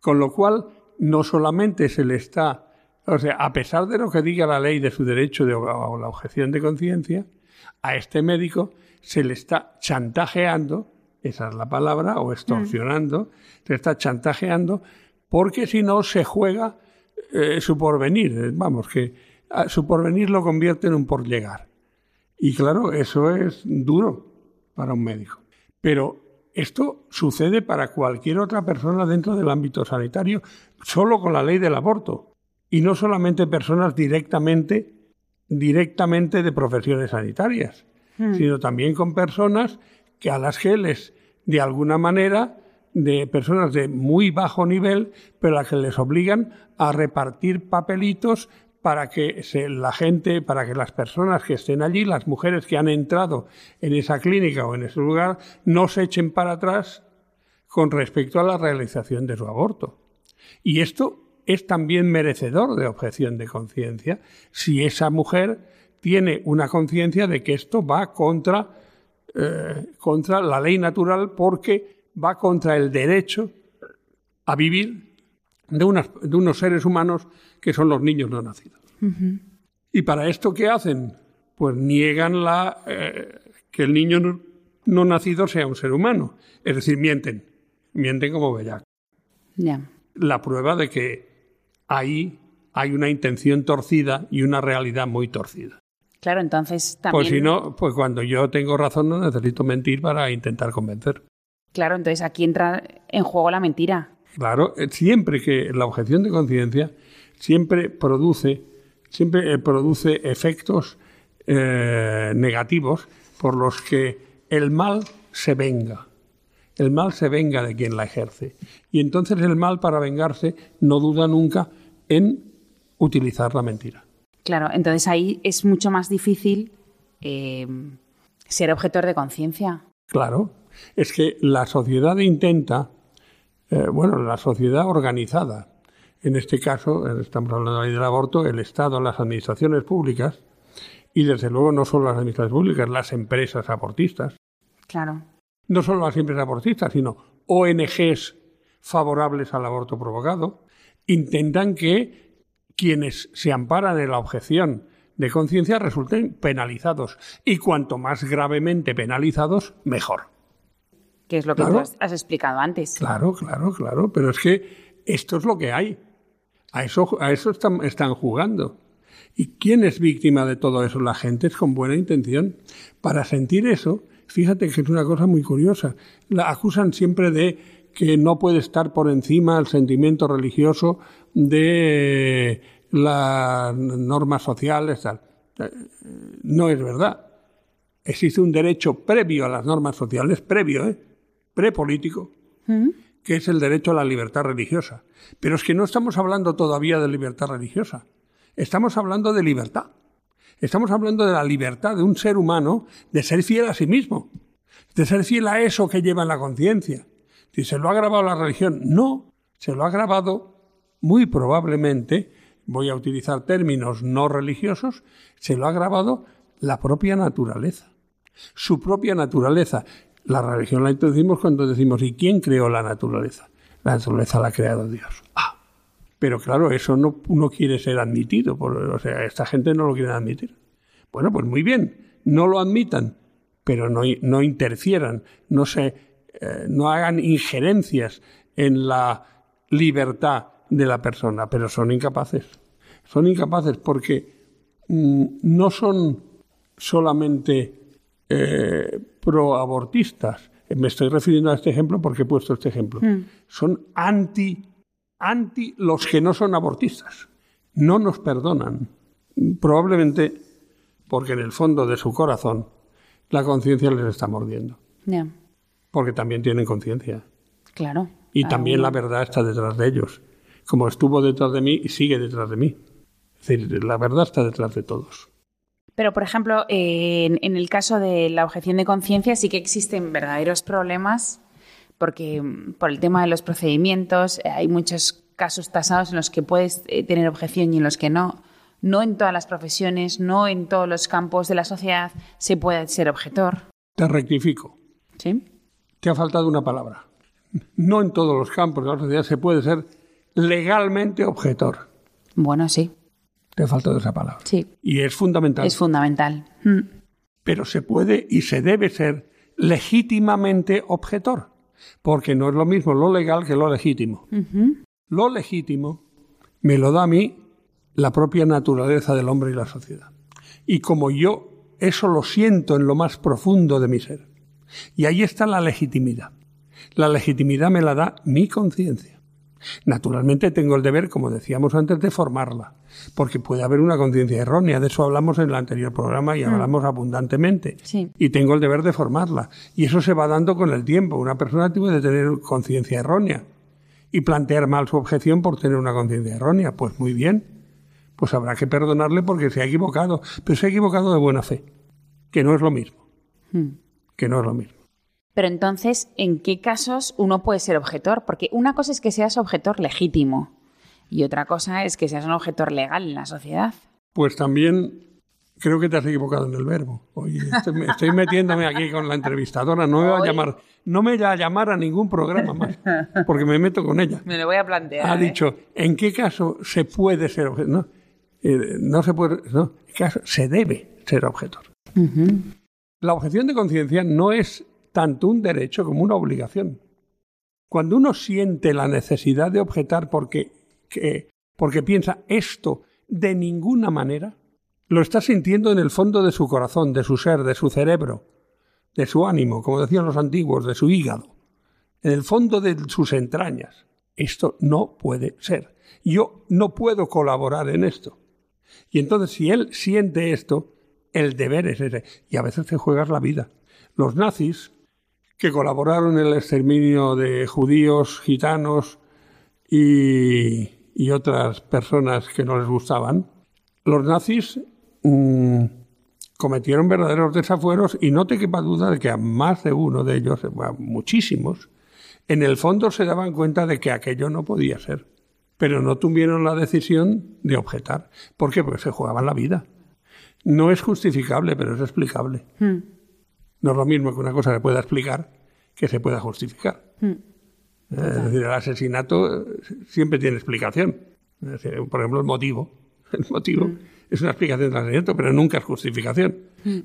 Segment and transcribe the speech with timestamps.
[0.00, 0.66] Con lo cual,
[0.98, 2.72] no solamente se le está,
[3.06, 5.98] o sea, a pesar de lo que diga la ley de su derecho de, o
[5.98, 7.26] la objeción de conciencia,
[7.82, 10.90] a este médico se le está chantajeando,
[11.22, 13.30] esa es la palabra, o extorsionando,
[13.64, 14.82] se le está chantajeando,
[15.28, 16.78] porque si no se juega
[17.32, 18.52] eh, su porvenir.
[18.54, 19.33] Vamos, que
[19.68, 21.68] su porvenir lo convierte en un por llegar.
[22.38, 24.26] Y claro, eso es duro
[24.74, 25.40] para un médico.
[25.80, 30.42] Pero esto sucede para cualquier otra persona dentro del ámbito sanitario,
[30.82, 32.32] solo con la ley del aborto.
[32.70, 34.94] Y no solamente personas directamente,
[35.48, 37.86] directamente de profesiones sanitarias,
[38.18, 38.34] hmm.
[38.34, 39.78] sino también con personas
[40.18, 41.12] que a las que les,
[41.44, 42.56] de alguna manera,
[42.94, 48.48] de personas de muy bajo nivel, pero a las que les obligan a repartir papelitos
[48.84, 52.90] para que la gente, para que las personas que estén allí, las mujeres que han
[52.90, 53.46] entrado
[53.80, 57.02] en esa clínica o en ese lugar, no se echen para atrás
[57.66, 59.98] con respecto a la realización de su aborto.
[60.62, 64.20] Y esto es también merecedor de objeción de conciencia
[64.50, 65.60] si esa mujer
[66.00, 68.68] tiene una conciencia de que esto va contra,
[69.34, 73.50] eh, contra la ley natural porque va contra el derecho
[74.44, 75.13] a vivir
[75.78, 77.26] de, de unos seres humanos
[77.60, 78.80] que son los niños no nacidos.
[79.92, 81.14] ¿Y para esto qué hacen?
[81.54, 83.38] Pues niegan la, eh,
[83.70, 84.40] que el niño
[84.86, 86.34] no, nacido sea un ser humano.
[86.64, 87.44] Es decir, mienten.
[87.92, 88.82] Mienten como bellac.
[90.14, 91.28] La prueba de que
[91.86, 92.40] ahí
[92.72, 95.78] hay una intención torcida y una realidad muy torcida.
[96.20, 97.20] Claro, entonces también...
[97.20, 101.22] Pues si no, pues cuando yo tengo razón no necesito mentir para intentar convencer.
[101.72, 104.13] Claro, entonces aquí entra en juego la mentira.
[104.34, 106.90] Claro, eh, siempre que la objeción de conciencia
[107.38, 108.62] siempre produce,
[109.08, 110.98] siempre eh, produce efectos
[111.46, 113.06] eh, negativos
[113.40, 114.18] por los que
[114.50, 116.08] el mal se venga.
[116.76, 118.56] El mal se venga de quien la ejerce.
[118.90, 121.68] Y entonces el mal, para vengarse, no duda nunca
[122.08, 122.52] en
[122.98, 124.04] utilizar la mentira.
[124.42, 126.72] Claro, entonces ahí es mucho más difícil
[127.20, 129.84] ser objetor de conciencia.
[130.08, 130.50] Claro,
[130.96, 132.90] es que la sociedad intenta,
[133.74, 135.66] eh, bueno, la sociedad organizada,
[136.22, 140.44] en este caso, eh, estamos hablando ahí del aborto, el Estado, las administraciones públicas,
[141.12, 144.36] y desde luego no solo las administraciones públicas, las empresas abortistas.
[144.86, 145.24] Claro.
[145.66, 148.36] No solo las empresas abortistas, sino ONGs
[148.80, 150.66] favorables al aborto provocado,
[151.08, 152.44] intentan que
[152.76, 157.18] quienes se amparan en la objeción de conciencia resulten penalizados.
[157.44, 160.33] Y cuanto más gravemente penalizados, mejor
[161.28, 162.94] que es lo que tú has, explicado antes.
[162.94, 165.98] Claro, claro, claro, pero es que esto es lo que hay.
[166.72, 168.78] A eso, a eso están, están jugando.
[169.36, 171.00] ¿Y quién es víctima de todo eso?
[171.00, 172.56] La gente es con buena intención.
[173.00, 175.96] Para sentir eso, fíjate que es una cosa muy curiosa.
[176.28, 177.58] La acusan siempre de
[177.94, 180.98] que no puede estar por encima el sentimiento religioso
[181.32, 182.60] de
[182.90, 185.20] las normas sociales, tal.
[186.42, 187.26] No es verdad.
[188.04, 190.98] Existe un derecho previo a las normas sociales, previo, ¿eh?
[191.54, 192.30] Prepolítico,
[193.22, 195.04] que es el derecho a la libertad religiosa.
[195.40, 198.06] Pero es que no estamos hablando todavía de libertad religiosa,
[198.56, 199.86] estamos hablando de libertad.
[200.60, 204.30] Estamos hablando de la libertad de un ser humano de ser fiel a sí mismo,
[204.94, 207.06] de ser fiel a eso que lleva en la conciencia.
[207.52, 210.54] Si se lo ha grabado la religión, no, se lo ha grabado
[211.00, 212.32] muy probablemente,
[212.66, 215.02] voy a utilizar términos no religiosos,
[215.38, 216.24] se lo ha grabado
[216.60, 217.90] la propia naturaleza.
[218.54, 219.84] Su propia naturaleza.
[220.24, 223.48] La religión la introducimos cuando decimos, ¿y quién creó la naturaleza?
[223.82, 225.22] La naturaleza la ha creado Dios.
[225.34, 225.60] Ah,
[226.18, 230.10] pero claro, eso no, quiere ser admitido, por, o sea, esta gente no lo quiere
[230.10, 230.56] admitir.
[231.12, 233.18] Bueno, pues muy bien, no lo admitan,
[233.62, 235.86] pero no, no interfieran, no, se,
[236.40, 238.22] eh, no hagan injerencias
[238.56, 239.26] en la
[239.68, 242.46] libertad de la persona, pero son incapaces.
[243.04, 244.32] Son incapaces porque
[244.88, 246.22] mm, no son
[246.76, 247.83] solamente
[248.28, 253.24] eh, proabortistas, me estoy refiriendo a este ejemplo porque he puesto este ejemplo, hmm.
[253.46, 254.64] son anti,
[255.18, 257.28] anti los que no son abortistas.
[257.74, 258.88] No nos perdonan.
[259.60, 260.32] Probablemente
[261.08, 262.68] porque en el fondo de su corazón
[263.30, 264.78] la conciencia les está mordiendo.
[265.90, 267.24] Porque también tienen conciencia.
[267.74, 268.08] Claro.
[268.32, 270.22] Y también la verdad está detrás de ellos.
[270.66, 272.76] Como estuvo detrás de mí y sigue detrás de mí.
[273.40, 275.28] Es decir, la verdad está detrás de todos.
[275.94, 280.62] Pero, por ejemplo, en, el caso de la objeción de conciencia sí que existen verdaderos
[280.62, 281.40] problemas
[281.98, 286.30] porque mm, por el tema de los procedimientos eh, hay muchos casos tasados en los
[286.30, 288.42] que puedes eh, tener objeción y en los que no.
[288.80, 292.86] No en todas las profesiones, no en todos los campos de la sociedad se puede
[292.88, 293.62] ser objetor.
[293.94, 294.76] Te rectifico.
[295.18, 295.44] ¿Sí?
[296.00, 297.06] Te ha faltado una palabra.
[297.76, 299.86] No en todos los campos de la sociedad se puede ser
[300.34, 301.88] legalmente objetor.
[302.34, 302.90] Bueno, sí.
[303.54, 304.40] Te ha faltado esa palabra.
[304.44, 304.66] Sí.
[304.82, 305.66] Y es fundamental.
[305.66, 306.44] Es fundamental.
[306.64, 306.80] Mm.
[307.42, 311.50] Pero se puede y se debe ser legítimamente objetor,
[312.02, 314.28] porque no es lo mismo lo legal que lo legítimo.
[315.08, 316.04] Lo legítimo
[316.60, 317.36] me lo da a mí
[317.94, 320.10] la propia naturaleza del hombre y la sociedad.
[320.66, 324.28] Y como yo eso lo siento en lo más profundo de mi ser.
[324.96, 326.32] Y ahí está la legitimidad.
[326.94, 329.20] La legitimidad me la da mi conciencia.
[329.84, 332.74] Naturalmente tengo el deber, como decíamos antes, de formarla,
[333.14, 334.80] porque puede haber una conciencia errónea.
[334.80, 336.48] De eso hablamos en el anterior programa y mm.
[336.48, 337.76] hablamos abundantemente.
[338.18, 339.50] Y tengo el deber de formarla.
[339.74, 341.16] Y eso se va dando con el tiempo.
[341.16, 343.44] Una persona puede tener conciencia errónea
[344.10, 346.76] y plantear mal su objeción por tener una conciencia errónea.
[346.76, 347.44] Pues muy bien.
[348.16, 350.22] Pues habrá que perdonarle porque se ha equivocado.
[350.44, 351.64] Pero se ha equivocado de buena fe,
[352.30, 353.08] que no es lo mismo.
[353.52, 353.70] Mm.
[354.16, 354.83] Que no es lo mismo.
[355.34, 358.24] Pero entonces, ¿en qué casos uno puede ser objetor?
[358.24, 360.52] Porque una cosa es que seas objetor legítimo
[361.10, 363.74] y otra cosa es que seas un objetor legal en la sociedad.
[364.12, 365.04] Pues también
[365.58, 367.02] creo que te has equivocado en el verbo.
[367.14, 367.40] Oye,
[367.86, 369.86] estoy, metiéndome aquí con la entrevistadora.
[369.88, 372.78] No me va a llamar, no me va a llamar a ningún programa más,
[373.26, 374.22] porque me meto con ella.
[374.24, 375.06] Me lo voy a plantear.
[375.06, 375.18] Ha ¿eh?
[375.18, 377.70] dicho, ¿en qué caso se puede ser objetor?
[377.70, 377.86] No,
[378.42, 381.62] eh, no se puede, no, en caso se debe ser objetor.
[383.00, 384.64] La objeción de conciencia no es
[384.94, 386.80] tanto un derecho como una obligación.
[387.68, 390.52] Cuando uno siente la necesidad de objetar porque,
[391.56, 394.38] porque piensa esto de ninguna manera,
[394.86, 398.28] lo está sintiendo en el fondo de su corazón, de su ser, de su cerebro,
[398.94, 401.34] de su ánimo, como decían los antiguos, de su hígado.
[402.02, 405.74] en el fondo de sus entrañas, esto no puede ser.
[406.04, 408.20] Yo no puedo colaborar en esto.
[408.90, 410.76] Y entonces, si él siente esto,
[411.12, 412.04] el deber es ese.
[412.28, 413.50] Y a veces te juegas la vida.
[413.96, 414.70] Los nazis,
[415.38, 418.98] que colaboraron en el exterminio de judíos, gitanos
[419.68, 420.70] y,
[421.10, 423.26] otras personas que no les gustaban,
[423.84, 424.60] los nazis
[425.02, 425.64] mm,
[426.36, 430.16] cometieron verdaderos desafueros y no te quepa duda de que a más de uno de
[430.16, 431.68] ellos, a muchísimos,
[432.28, 435.06] en el fondo se daban cuenta de que aquello no podía ser.
[435.56, 438.10] Pero no tuvieron la decisión de objetar.
[438.36, 438.64] ¿Por qué?
[438.64, 439.66] Porque se jugaban la vida.
[440.44, 442.44] No es justificable, pero es explicable.
[442.58, 442.78] Hmm.
[443.64, 445.30] No es lo mismo que una cosa se pueda explicar
[445.74, 446.84] que se pueda justificar.
[447.00, 447.12] Hmm.
[447.12, 447.16] Eh,
[447.96, 449.56] es decir, el asesinato eh,
[449.88, 451.00] siempre tiene explicación.
[451.88, 452.70] por ejemplo, el motivo.
[453.12, 453.78] El motivo hmm.
[454.10, 456.36] es una explicación del asesinato, pero nunca es justificación.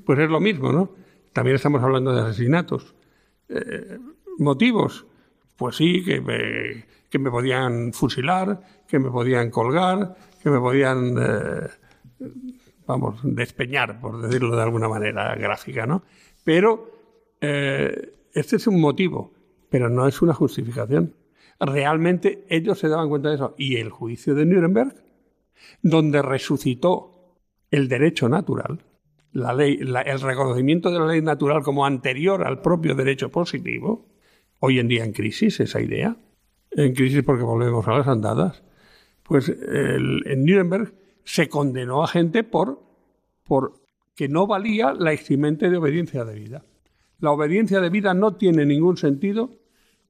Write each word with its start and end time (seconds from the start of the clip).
Pues 0.06 0.18
es 0.20 0.30
lo 0.30 0.40
mismo, 0.40 0.72
¿no? 0.72 0.94
También 1.34 1.56
estamos 1.56 1.82
hablando 1.82 2.14
de 2.14 2.22
asesinatos. 2.22 2.94
Eh, 3.50 3.98
motivos. 4.38 5.04
Pues 5.56 5.76
sí, 5.76 6.02
que 6.02 6.22
me, 6.22 6.86
que 7.10 7.18
me 7.18 7.30
podían 7.30 7.92
fusilar, 7.92 8.58
que 8.88 8.98
me 8.98 9.10
podían 9.10 9.50
colgar, 9.50 10.16
que 10.42 10.48
me 10.48 10.58
podían, 10.58 11.14
eh, 11.18 11.68
vamos, 12.86 13.20
despeñar, 13.22 14.00
por 14.00 14.22
decirlo 14.22 14.56
de 14.56 14.62
alguna 14.62 14.88
manera 14.88 15.34
gráfica, 15.34 15.84
¿no? 15.84 16.04
Pero 16.44 16.90
eh, 17.40 18.12
este 18.32 18.56
es 18.56 18.66
un 18.66 18.80
motivo, 18.80 19.32
pero 19.68 19.88
no 19.88 20.06
es 20.06 20.22
una 20.22 20.34
justificación. 20.34 21.14
Realmente 21.58 22.44
ellos 22.48 22.78
se 22.78 22.88
daban 22.88 23.08
cuenta 23.08 23.28
de 23.28 23.34
eso. 23.36 23.54
Y 23.58 23.76
el 23.76 23.90
juicio 23.90 24.34
de 24.34 24.46
Nuremberg, 24.46 24.94
donde 25.82 26.22
resucitó 26.22 27.36
el 27.70 27.88
derecho 27.88 28.28
natural, 28.28 28.84
la 29.32 29.52
ley, 29.52 29.78
el 29.78 30.20
reconocimiento 30.20 30.90
de 30.90 30.98
la 30.98 31.06
ley 31.06 31.22
natural 31.22 31.62
como 31.62 31.86
anterior 31.86 32.44
al 32.44 32.60
propio 32.62 32.94
derecho 32.94 33.30
positivo, 33.30 34.08
hoy 34.58 34.78
en 34.78 34.88
día 34.88 35.04
en 35.04 35.12
crisis 35.12 35.60
esa 35.60 35.80
idea, 35.80 36.16
en 36.72 36.94
crisis 36.94 37.22
porque 37.22 37.44
volvemos 37.44 37.86
a 37.86 37.98
las 37.98 38.08
andadas, 38.08 38.62
pues 39.22 39.48
en 39.48 40.44
Nuremberg 40.44 40.92
se 41.24 41.48
condenó 41.48 42.02
a 42.02 42.08
gente 42.08 42.42
por, 42.42 42.82
por 43.44 43.79
que 44.20 44.28
no 44.28 44.46
valía 44.46 44.92
la 44.92 45.14
eximente 45.14 45.70
de 45.70 45.78
obediencia 45.78 46.26
de 46.26 46.34
vida. 46.34 46.62
La 47.20 47.30
obediencia 47.30 47.80
de 47.80 47.88
vida 47.88 48.12
no 48.12 48.34
tiene 48.34 48.66
ningún 48.66 48.98
sentido 48.98 49.48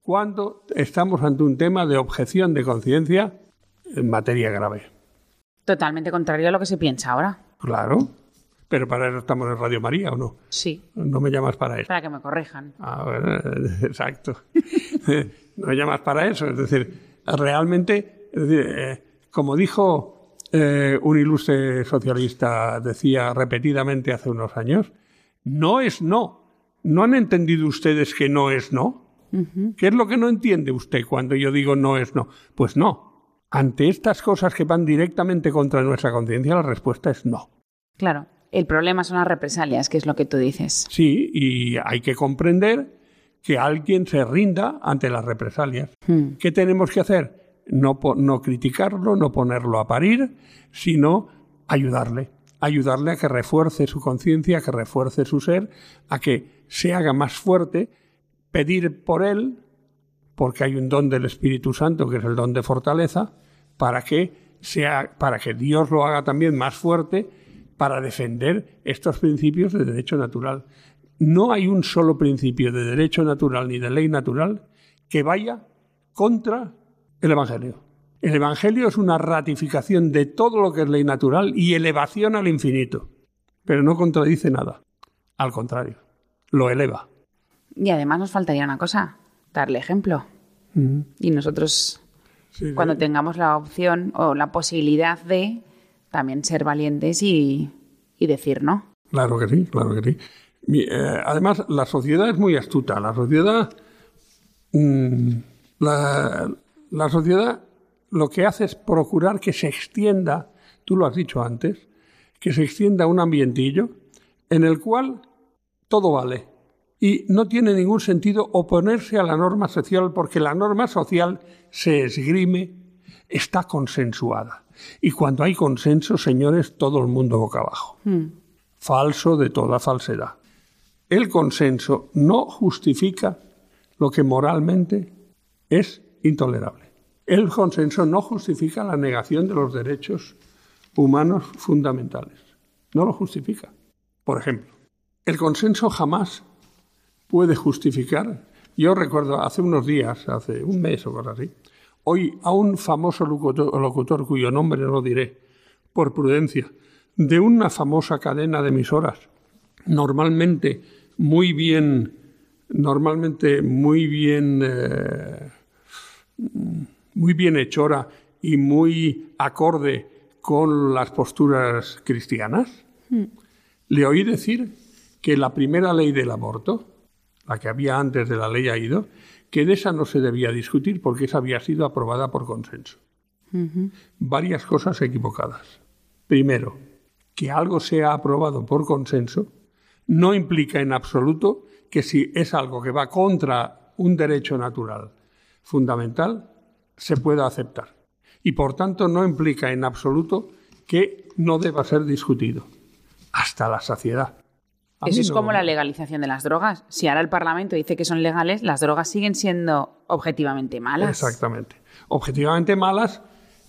cuando 0.03 0.65
estamos 0.75 1.23
ante 1.23 1.45
un 1.45 1.57
tema 1.57 1.87
de 1.87 1.97
objeción 1.97 2.53
de 2.53 2.65
conciencia 2.65 3.35
en 3.95 4.11
materia 4.11 4.51
grave. 4.51 4.83
Totalmente 5.65 6.11
contrario 6.11 6.49
a 6.49 6.51
lo 6.51 6.59
que 6.59 6.67
se 6.67 6.77
piensa 6.77 7.13
ahora. 7.13 7.39
Claro. 7.59 8.09
Pero 8.69 8.89
para 8.89 9.11
eso 9.11 9.19
estamos 9.19 9.47
en 9.47 9.59
Radio 9.59 9.81
María, 9.81 10.11
¿o 10.11 10.17
no? 10.17 10.39
Sí. 10.49 10.83
No 10.97 11.21
me 11.21 11.31
llamas 11.31 11.57
para 11.57 11.79
eso. 11.79 11.87
Para 11.87 12.03
que 12.03 12.09
me 12.09 12.21
corrijan. 12.21 12.75
Ah, 12.81 13.05
bueno, 13.05 13.37
exacto. 13.83 14.39
no 15.57 15.67
me 15.69 15.77
llamas 15.77 16.01
para 16.01 16.27
eso. 16.27 16.49
Es 16.49 16.57
decir, 16.57 17.21
realmente, 17.27 18.29
es 18.33 18.43
decir, 18.43 18.67
eh, 18.77 19.05
como 19.31 19.55
dijo 19.55 20.20
eh, 20.53 20.99
un 21.01 21.19
ilustre 21.19 21.85
socialista, 21.85 22.81
decía 22.81 23.33
repetidamente 23.35 24.13
hace 24.13 24.31
unos 24.31 24.57
años, 24.57 24.93
no 25.45 25.81
es 25.81 26.03
no. 26.03 26.41
¿No 26.83 27.03
han 27.03 27.15
entendido 27.15 27.67
ustedes 27.67 28.15
que 28.15 28.29
no 28.29 28.51
es 28.51 28.73
no? 28.73 29.07
¿Qué 29.77 29.89
es 29.89 29.95
lo 29.95 30.09
que 30.09 30.17
no 30.17 30.29
entiende 30.29 30.73
usted 30.73 31.05
cuando 31.09 31.37
yo 31.37 31.53
digo 31.53 31.77
no 31.77 31.97
es 31.99 32.15
no? 32.15 32.29
Pues 32.55 32.77
no. 32.77 33.11
Ante 33.51 33.89
estas 33.89 34.23
cosas 34.23 34.55
que 34.55 34.65
van 34.65 34.85
directamente 34.85 35.51
contra 35.51 35.83
nuestra 35.83 36.11
conciencia, 36.11 36.55
la 36.55 36.63
respuesta 36.63 37.11
es 37.11 37.27
no. 37.27 37.51
Claro. 37.97 38.27
El 38.51 38.67
problema 38.67 39.05
son 39.05 39.19
las 39.19 39.27
represalias, 39.29 39.89
que 39.89 39.99
es 39.99 40.07
lo 40.07 40.17
que 40.17 40.25
tú 40.25 40.37
dices. 40.37 40.87
Sí, 40.91 41.31
y 41.33 41.77
hay 41.77 42.01
que 42.01 42.17
comprender 42.17 42.99
que 43.43 43.59
alguien 43.59 44.07
se 44.07 44.25
rinda 44.25 44.81
ante 44.83 45.09
las 45.09 45.25
represalias. 45.25 45.91
Hmm. 46.07 46.33
¿Qué 46.39 46.51
tenemos 46.51 46.91
que 46.91 47.01
hacer? 47.01 47.40
No, 47.71 47.99
no 48.17 48.43
criticarlo, 48.43 49.17
no 49.17 49.33
ponerlo 49.33 49.79
a 49.79 49.87
parir, 49.87 50.37
sino 50.73 51.29
ayudarle. 51.67 52.31
Ayudarle 52.61 53.13
a 53.13 53.17
que 53.17 53.29
refuerce 53.29 53.87
su 53.87 54.01
conciencia, 54.01 54.59
a 54.59 54.61
que 54.61 54.73
refuerce 54.73 55.25
su 55.25 55.41
ser, 55.41 55.71
a 56.09 56.19
que 56.19 56.65
se 56.69 56.93
haga 56.93 57.13
más 57.13 57.35
fuerte, 57.35 57.91
pedir 58.51 59.05
por 59.05 59.25
él, 59.25 59.61
porque 60.35 60.65
hay 60.65 60.77
un 60.77 60.89
don 60.89 61.09
del 61.09 61.25
Espíritu 61.25 61.73
Santo, 61.73 62.09
que 62.09 62.19
es 62.19 62.25
el 62.25 62.37
don 62.37 62.53
de 62.53 62.63
fortaleza, 62.63 63.33
para 63.77 64.03
que, 64.03 64.57
sea, 64.61 65.17
para 65.19 65.39
que 65.39 65.55
Dios 65.55 65.91
lo 65.91 66.05
haga 66.05 66.25
también 66.25 66.57
más 66.57 66.75
fuerte 66.75 67.31
para 67.77 68.01
defender 68.01 68.81
estos 68.85 69.19
principios 69.21 69.73
de 69.73 69.85
derecho 69.85 70.17
natural. 70.17 70.67
No 71.19 71.53
hay 71.53 71.67
un 71.67 71.83
solo 71.83 72.19
principio 72.19 72.73
de 72.73 72.85
derecho 72.85 73.23
natural 73.23 73.69
ni 73.69 73.79
de 73.79 73.91
ley 73.91 74.09
natural 74.09 74.67
que 75.09 75.23
vaya 75.23 75.67
contra 76.13 76.75
el 77.21 77.31
Evangelio. 77.31 77.83
El 78.21 78.35
Evangelio 78.35 78.89
es 78.89 78.99
una 78.99 79.17
ratificación 79.19 80.13
de 80.13 80.27
todo 80.27 80.61
lo 80.61 80.73
que 80.73 80.83
es 80.83 80.89
ley 80.89 81.05
natural 81.05 81.53
y 81.55 81.75
elevación 81.75 82.37
al 82.37 82.49
infinito, 82.49 83.09
pero 83.65 83.83
no 83.83 83.97
contradice 83.97 84.51
nada. 84.51 84.83
Al 85.39 85.53
contrario, 85.53 85.97
lo 86.51 86.71
eleva. 86.71 87.09
Y 87.75 87.91
además 87.91 88.19
nos 88.19 88.31
faltaría 88.31 88.65
una 88.65 88.77
cosa, 88.77 89.17
darle 89.55 89.79
ejemplo. 89.79 90.27
Y 91.19 91.31
nosotros, 91.31 92.01
cuando 92.75 92.97
tengamos 92.97 93.37
la 93.37 93.57
opción 93.57 94.13
o 94.15 94.35
la 94.35 94.53
posibilidad 94.53 95.21
de, 95.23 95.63
también 96.11 96.45
ser 96.45 96.63
valientes 96.63 97.23
y, 97.23 97.71
decir 98.19 98.63
no. 98.63 98.85
Claro 99.11 99.39
que 99.39 99.49
sí, 99.49 99.65
claro 99.65 99.95
que 99.95 100.13
sí. 100.13 100.19
Eh, 100.69 101.23
además, 101.25 101.65
la 101.69 101.87
sociedad 101.87 102.29
es 102.29 102.37
muy 102.37 102.57
astuta. 102.57 103.01
La 103.01 103.15
sociedad, 103.15 103.71
mm, 104.73 105.33
la, 105.81 106.51
la, 106.91 107.09
sociedad 107.09 107.63
lo 108.11 108.29
que 108.29 108.47
hace 108.47 108.65
es 108.65 108.75
procurar 108.75 109.41
que 109.41 109.53
se 109.53 109.69
extienda, 109.69 110.51
tú 110.85 110.97
lo 110.97 111.07
has 111.07 111.15
dicho 111.15 111.43
antes, 111.43 111.89
que 112.39 112.53
se 112.53 112.65
extienda 112.65 113.07
un 113.07 113.21
ambientillo 113.21 113.91
en 114.49 114.65
el 114.65 114.81
cual 114.81 115.23
todo 115.89 116.13
vale. 116.13 116.49
Y 116.99 117.25
no 117.29 117.49
tiene 117.49 117.73
ningún 117.73 118.01
sentido 118.01 118.49
oponerse 118.53 119.19
a 119.19 119.23
la 119.23 119.37
norma 119.37 119.69
social 119.69 120.13
porque 120.13 120.41
la 120.41 120.55
norma 120.55 120.87
social 120.87 121.41
se 121.71 122.05
esgrime, 122.05 122.75
está 123.29 123.65
consensuada. 123.65 124.65
Y 125.01 125.11
cuando 125.11 125.45
hay 125.45 125.55
consenso, 125.55 126.19
señores, 126.19 126.77
todo 126.77 127.01
el 127.01 127.07
mundo 127.07 127.39
boca 127.39 127.61
abajo. 127.61 127.99
Hmm. 128.05 128.27
Falso 128.79 129.37
de 129.37 129.51
toda 129.51 129.79
falsedad. 129.79 130.35
El 131.09 131.29
consenso 131.29 132.11
no 132.15 132.47
justifica 132.47 133.39
lo 133.99 134.11
que 134.11 134.23
moralmente 134.23 135.13
es 135.69 136.03
intolerable. 136.23 136.80
El 137.31 137.49
consenso 137.49 138.05
no 138.05 138.21
justifica 138.23 138.83
la 138.83 138.97
negación 138.97 139.47
de 139.47 139.55
los 139.55 139.73
derechos 139.73 140.35
humanos 140.97 141.45
fundamentales. 141.57 142.41
No 142.93 143.05
lo 143.05 143.13
justifica. 143.13 143.73
Por 144.25 144.41
ejemplo, 144.41 144.73
el 145.25 145.37
consenso 145.37 145.89
jamás 145.91 146.43
puede 147.29 147.55
justificar. 147.55 148.49
Yo 148.77 148.97
recuerdo 148.97 149.41
hace 149.41 149.63
unos 149.63 149.87
días, 149.87 150.29
hace 150.29 150.65
un 150.65 150.81
mes 150.81 151.07
o 151.07 151.17
algo 151.17 151.31
así, 151.31 151.49
Hoy 152.03 152.37
a 152.43 152.51
un 152.51 152.77
famoso 152.77 153.25
locutor, 153.25 154.27
cuyo 154.27 154.51
nombre 154.51 154.83
no 154.83 155.01
diré, 155.01 155.39
por 155.93 156.13
prudencia, 156.13 156.69
de 157.15 157.39
una 157.39 157.71
famosa 157.71 158.19
cadena 158.19 158.61
de 158.61 158.71
emisoras, 158.71 159.21
normalmente 159.87 160.83
muy 161.19 161.53
bien, 161.53 162.13
normalmente 162.71 163.63
muy 163.63 164.09
bien, 164.09 164.63
eh, 164.65 165.53
muy 167.21 167.35
bien 167.35 167.59
hechora 167.59 168.09
y 168.41 168.57
muy 168.57 169.35
acorde 169.37 170.09
con 170.41 170.95
las 170.95 171.11
posturas 171.11 172.01
cristianas, 172.03 172.87
hmm. 173.11 173.25
le 173.89 174.07
oí 174.07 174.25
decir 174.25 174.75
que 175.21 175.37
la 175.37 175.53
primera 175.53 175.93
ley 175.93 176.13
del 176.13 176.31
aborto, 176.31 176.87
la 177.47 177.59
que 177.59 177.69
había 177.69 177.99
antes 177.99 178.27
de 178.27 178.37
la 178.37 178.49
ley 178.49 178.71
AIDO, 178.71 179.07
que 179.51 179.67
de 179.67 179.75
esa 179.75 179.93
no 179.93 180.07
se 180.07 180.21
debía 180.21 180.51
discutir 180.51 181.03
porque 181.03 181.27
esa 181.27 181.37
había 181.37 181.61
sido 181.61 181.85
aprobada 181.85 182.31
por 182.31 182.47
consenso. 182.47 182.99
Varias 184.19 184.65
cosas 184.65 185.03
equivocadas. 185.03 185.81
Primero, 186.27 186.79
que 187.35 187.51
algo 187.51 187.81
sea 187.81 188.15
aprobado 188.15 188.65
por 188.65 188.87
consenso 188.87 189.53
no 190.07 190.33
implica 190.33 190.81
en 190.81 190.95
absoluto 190.95 191.67
que 191.91 192.03
si 192.03 192.33
es 192.35 192.55
algo 192.55 192.81
que 192.81 192.93
va 192.93 193.11
contra 193.11 193.93
un 193.99 194.17
derecho 194.17 194.57
natural 194.57 195.11
fundamental, 195.63 196.51
se 197.01 197.17
pueda 197.17 197.47
aceptar. 197.47 197.97
Y 198.43 198.53
por 198.53 198.75
tanto 198.75 199.09
no 199.09 199.25
implica 199.25 199.73
en 199.73 199.85
absoluto 199.85 200.49
que 200.87 201.29
no 201.37 201.59
deba 201.59 201.83
ser 201.83 202.05
discutido 202.05 202.65
hasta 203.33 203.69
la 203.69 203.81
saciedad. 203.81 204.37
Eso 205.07 205.23
es 205.23 205.33
como 205.33 205.51
la 205.51 205.63
legalización 205.63 206.21
de 206.21 206.27
las 206.27 206.43
drogas. 206.43 206.85
Si 206.89 207.09
ahora 207.09 207.23
el 207.23 207.31
Parlamento 207.31 207.75
dice 207.75 207.97
que 207.97 208.05
son 208.05 208.23
legales, 208.23 208.63
las 208.63 208.81
drogas 208.81 209.09
siguen 209.09 209.35
siendo 209.35 210.05
objetivamente 210.09 210.79
malas. 210.79 211.09
Exactamente. 211.09 211.77
Objetivamente 212.09 212.77
malas, 212.77 213.23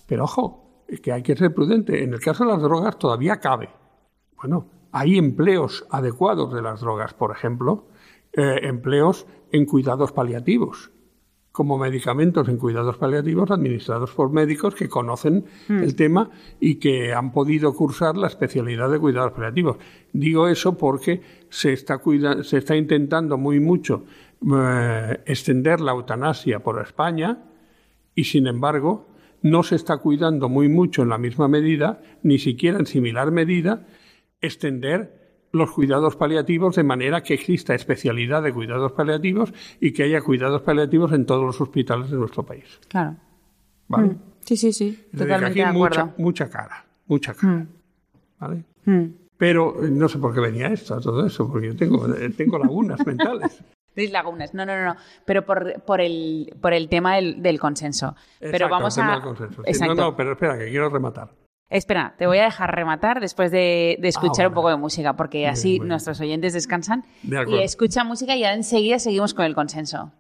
pero 0.08 0.26
ojo, 0.26 0.84
es 0.90 1.00
que 1.00 1.14
hay 1.14 1.24
que 1.24 1.38
ser 1.38 1.54
prudente. 1.54 2.04
En 2.04 2.14
el 2.14 2.20
caso 2.20 2.44
de 2.44 2.52
las 2.52 2.62
drogas 2.62 3.00
todavía 3.00 3.40
cabe. 3.40 3.70
Bueno, 4.36 4.68
hay 4.92 5.18
empleos 5.18 5.86
adecuados 5.90 6.54
de 6.54 6.62
las 6.62 6.82
drogas, 6.82 7.14
por 7.14 7.32
ejemplo, 7.32 7.88
eh, 8.34 8.68
empleos 8.68 9.26
en 9.54 9.66
cuidados 9.66 10.12
paliativos 10.12 10.92
como 11.52 11.78
medicamentos 11.78 12.47
en 12.47 12.58
cuidados 12.58 12.97
paliativos 12.97 13.52
administrados 13.52 14.12
por 14.12 14.32
médicos 14.32 14.74
que 14.74 14.88
conocen 14.88 15.45
hmm. 15.68 15.84
el 15.84 15.95
tema 15.95 16.30
y 16.60 16.76
que 16.76 17.14
han 17.14 17.32
podido 17.32 17.74
cursar 17.74 18.16
la 18.16 18.28
especialidad 18.28 18.89
de 18.89 18.99
cuidados 18.99 19.34
paliativos. 19.34 19.78
Digo 20.14 20.47
eso 20.47 20.78
porque 20.78 21.22
se 21.49 21.74
está, 21.74 22.02
se 22.43 22.58
está 22.58 22.76
intentando 22.76 23.38
muy 23.38 23.60
mucho 23.60 24.06
eh, 24.56 25.20
extender 25.26 25.82
la 25.82 25.91
eutanasia 25.91 26.60
por 26.60 26.82
España 26.82 27.43
y, 28.16 28.24
sin 28.24 28.47
embargo, 28.47 29.08
no 29.41 29.64
se 29.64 29.76
está 29.76 29.97
cuidando 29.97 30.49
muy 30.49 30.70
mucho 30.70 31.02
en 31.02 31.10
la 31.10 31.18
misma 31.18 31.47
medida, 31.47 32.02
ni 32.24 32.39
siquiera 32.39 32.80
en 32.80 32.86
similar 32.86 33.32
medida, 33.32 33.88
extender 34.39 35.21
los 35.52 35.72
cuidados 35.72 36.16
paliativos 36.16 36.76
de 36.76 36.84
manera 36.84 37.22
que 37.22 37.34
exista 37.34 37.76
especialidad 37.76 38.43
de 38.43 38.54
cuidados 38.54 38.91
paliativos 38.93 39.54
y 39.80 39.91
que 39.91 40.04
haya 40.04 40.22
cuidados 40.22 40.62
paliativos 40.62 41.12
en 41.14 41.26
todos 41.26 41.43
los 41.43 41.60
hospitales 41.60 42.10
de 42.10 42.18
nuestro 42.18 42.43
país. 42.43 42.80
Claro. 42.88 43.18
¿Vale? 43.88 44.08
Mm. 44.08 44.20
Sí, 44.41 44.58
sí, 44.58 44.74
sí. 44.74 45.08
Totalmente 45.16 45.60
de 45.60 45.66
acuerdo. 45.66 46.06
Mucha, 46.06 46.16
mucha 46.18 46.49
cara, 46.49 46.86
mucha 47.08 47.34
cara. 47.34 47.54
Mm. 47.54 47.68
¿Vale? 48.39 48.64
Mm. 48.86 49.06
Pero 49.38 49.84
eh, 49.84 49.89
no 49.89 50.08
sé 50.08 50.20
por 50.20 50.34
qué 50.34 50.39
venía 50.39 50.68
esto, 50.68 50.99
todo 50.99 51.26
eso, 51.26 51.47
porque 51.49 51.68
yo 51.68 51.76
tengo, 51.76 52.08
eh, 52.14 52.30
tengo 52.30 52.58
lagunas 52.58 53.06
mentales. 53.06 53.64
lagunas, 53.95 54.54
no, 54.54 54.66
no, 54.66 54.86
no, 54.86 54.95
pero 55.26 55.45
por, 55.45 55.82
por, 55.82 55.99
el, 55.99 56.56
por 56.62 56.74
el 56.74 56.88
tema 56.89 57.16
del, 57.16 57.41
del 57.41 57.60
consenso. 57.60 58.16
pero 58.39 58.70
vamos 58.70 58.97
a... 58.97 59.20
No, 59.20 59.95
no, 59.95 60.16
pero 60.16 60.34
espera, 60.34 60.58
que 60.58 60.70
quiero 60.70 60.89
rematar. 60.89 61.30
Espera, 61.72 62.16
te 62.18 62.28
voy 62.28 62.38
a 62.38 62.44
dejar 62.44 62.76
rematar 62.76 63.22
después 63.22 63.50
de, 63.50 63.98
escuchar 64.04 64.46
ah, 64.46 64.50
un 64.50 64.54
poco 64.54 64.70
de 64.70 64.76
música, 64.76 65.16
porque 65.16 65.48
así 65.48 65.80
nuestros 65.80 66.20
oyentes 66.20 66.52
descansan. 66.52 67.06
Y 67.24 67.60
escuchan 67.60 68.08
música 68.08 68.36
y 68.36 68.44
enseguida 68.44 69.00
seguimos 69.00 69.34
con 69.34 69.46
el 69.46 69.56
consenso. 69.56 70.12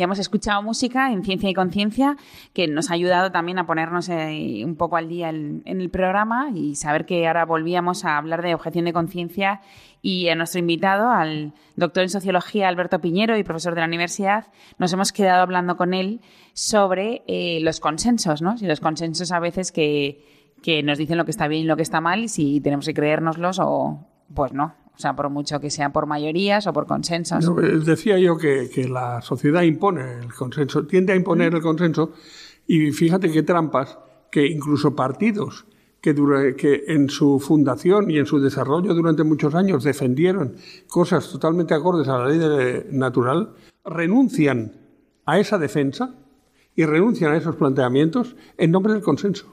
Ya 0.00 0.04
hemos 0.04 0.18
escuchado 0.18 0.62
música 0.62 1.12
en 1.12 1.22
Ciencia 1.22 1.50
y 1.50 1.52
Conciencia 1.52 2.16
que 2.54 2.66
nos 2.66 2.90
ha 2.90 2.94
ayudado 2.94 3.32
también 3.32 3.58
a 3.58 3.66
ponernos 3.66 4.08
eh, 4.08 4.62
un 4.64 4.74
poco 4.74 4.96
al 4.96 5.10
día 5.10 5.28
en, 5.28 5.60
el 5.66 5.90
programa 5.90 6.48
y 6.54 6.74
saber 6.76 7.04
que 7.04 7.28
ahora 7.28 7.44
volvíamos 7.44 8.06
a 8.06 8.16
hablar 8.16 8.40
de 8.40 8.54
objeción 8.54 8.86
de 8.86 8.94
conciencia 8.94 9.60
y 10.00 10.30
a 10.30 10.34
nuestro 10.36 10.58
invitado, 10.58 11.10
al 11.10 11.52
doctor 11.76 12.04
en 12.04 12.08
sociología 12.08 12.68
Alberto 12.68 13.02
Piñero 13.02 13.36
y 13.36 13.44
profesor 13.44 13.74
de 13.74 13.82
la 13.82 13.88
universidad, 13.88 14.46
nos 14.78 14.90
hemos 14.94 15.12
quedado 15.12 15.42
hablando 15.42 15.76
con 15.76 15.92
él 15.92 16.22
sobre 16.54 17.22
eh, 17.26 17.58
los 17.60 17.78
consensos, 17.78 18.40
¿no? 18.40 18.54
Y 18.58 18.64
los 18.64 18.80
consensos 18.80 19.30
a 19.32 19.38
veces 19.38 19.70
que, 19.70 20.54
que 20.62 20.82
nos 20.82 20.96
dicen 20.96 21.18
lo 21.18 21.26
que 21.26 21.30
está 21.30 21.46
bien 21.46 21.64
y 21.64 21.66
lo 21.66 21.76
que 21.76 21.82
está 21.82 22.00
mal 22.00 22.24
y 22.24 22.28
si 22.28 22.62
tenemos 22.62 22.86
que 22.86 22.94
creérnoslos 22.94 23.58
o 23.60 24.00
pues 24.34 24.54
no. 24.54 24.74
O 25.00 25.02
sea, 25.02 25.16
por 25.16 25.30
mucho 25.30 25.58
que 25.60 25.70
sea 25.70 25.94
por 25.94 26.04
mayorías 26.04 26.66
o 26.66 26.74
por 26.74 26.86
consensos. 26.86 27.42
Eh, 27.42 27.78
decía 27.82 28.18
yo 28.18 28.36
que, 28.36 28.68
la 28.86 29.22
sociedad 29.22 29.62
impone 29.62 30.18
el 30.18 30.34
consenso, 30.34 30.86
tiende 30.86 31.14
a 31.14 31.16
imponer 31.16 31.54
el 31.54 31.62
consenso 31.62 32.12
y 32.66 32.90
fíjate 32.92 33.32
qué 33.32 33.42
trampas 33.42 33.98
que 34.30 34.46
incluso 34.46 34.94
partidos 34.94 35.64
que, 36.02 36.14
que 36.54 36.84
en 36.88 37.08
su 37.08 37.40
fundación 37.40 38.10
y 38.10 38.18
en 38.18 38.26
su 38.26 38.40
desarrollo 38.40 38.92
durante 38.92 39.24
muchos 39.24 39.54
años 39.54 39.84
defendieron 39.84 40.56
cosas 40.86 41.30
totalmente 41.30 41.72
acordes 41.72 42.06
a 42.08 42.18
la 42.18 42.28
ley 42.28 42.84
natural, 42.90 43.54
renuncian 43.82 44.72
a 45.24 45.38
esa 45.38 45.56
defensa 45.56 46.14
y 46.76 46.84
renuncian 46.84 47.32
a 47.32 47.38
esos 47.38 47.56
planteamientos 47.56 48.36
en 48.58 48.70
nombre 48.70 48.92
del 48.92 49.00
consenso. 49.00 49.46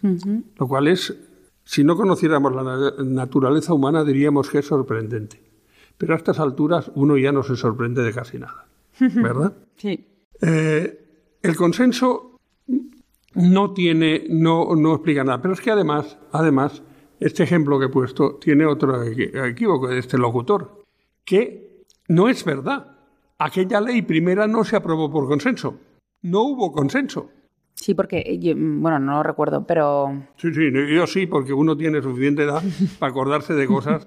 Lo 0.00 0.68
cual 0.68 0.86
es 0.86 1.12
si 1.66 1.82
no 1.82 1.96
conociéramos 1.96 2.54
la 2.54 2.92
naturaleza 3.04 3.74
humana 3.74 4.04
diríamos 4.04 4.48
que 4.48 4.60
es 4.60 4.66
sorprendente. 4.66 5.42
Pero 5.98 6.14
a 6.14 6.16
estas 6.16 6.38
alturas 6.38 6.92
uno 6.94 7.18
ya 7.18 7.32
no 7.32 7.42
se 7.42 7.56
sorprende 7.56 8.04
de 8.04 8.12
casi 8.12 8.38
nada. 8.38 8.68
¿Verdad? 9.00 9.52
Sí. 9.76 10.06
Eh, 10.40 11.36
el 11.42 11.56
consenso 11.56 12.38
no 13.34 13.72
tiene, 13.72 14.26
no, 14.30 14.76
no 14.76 14.94
explica 14.94 15.24
nada. 15.24 15.42
Pero 15.42 15.54
es 15.54 15.60
que 15.60 15.72
además, 15.72 16.16
además, 16.30 16.84
este 17.18 17.42
ejemplo 17.42 17.80
que 17.80 17.86
he 17.86 17.90
puesto 17.90 18.36
tiene 18.36 18.64
otro 18.64 19.02
equívoco 19.02 19.88
de 19.88 19.98
este 19.98 20.18
locutor, 20.18 20.84
que 21.24 21.84
no 22.06 22.28
es 22.28 22.44
verdad. 22.44 22.96
Aquella 23.38 23.80
ley 23.80 24.02
primera 24.02 24.46
no 24.46 24.62
se 24.62 24.76
aprobó 24.76 25.10
por 25.10 25.26
consenso. 25.26 25.80
No 26.22 26.42
hubo 26.42 26.70
consenso. 26.70 27.30
Sí, 27.76 27.94
porque, 27.94 28.22
eh, 28.26 28.54
mm, 28.54 28.80
bueno, 28.80 28.98
no 28.98 29.12
lo 29.16 29.22
recuerdo, 29.22 29.66
pero... 29.66 30.24
Sí, 30.36 30.52
sí, 30.52 30.70
yo 30.72 31.06
sí, 31.06 31.26
porque 31.26 31.52
uno 31.52 31.76
tiene 31.76 32.02
suficiente 32.02 32.42
edad 32.42 32.62
para 32.98 33.10
acordarse 33.10 33.54
de 33.54 33.66
cosas. 33.66 34.06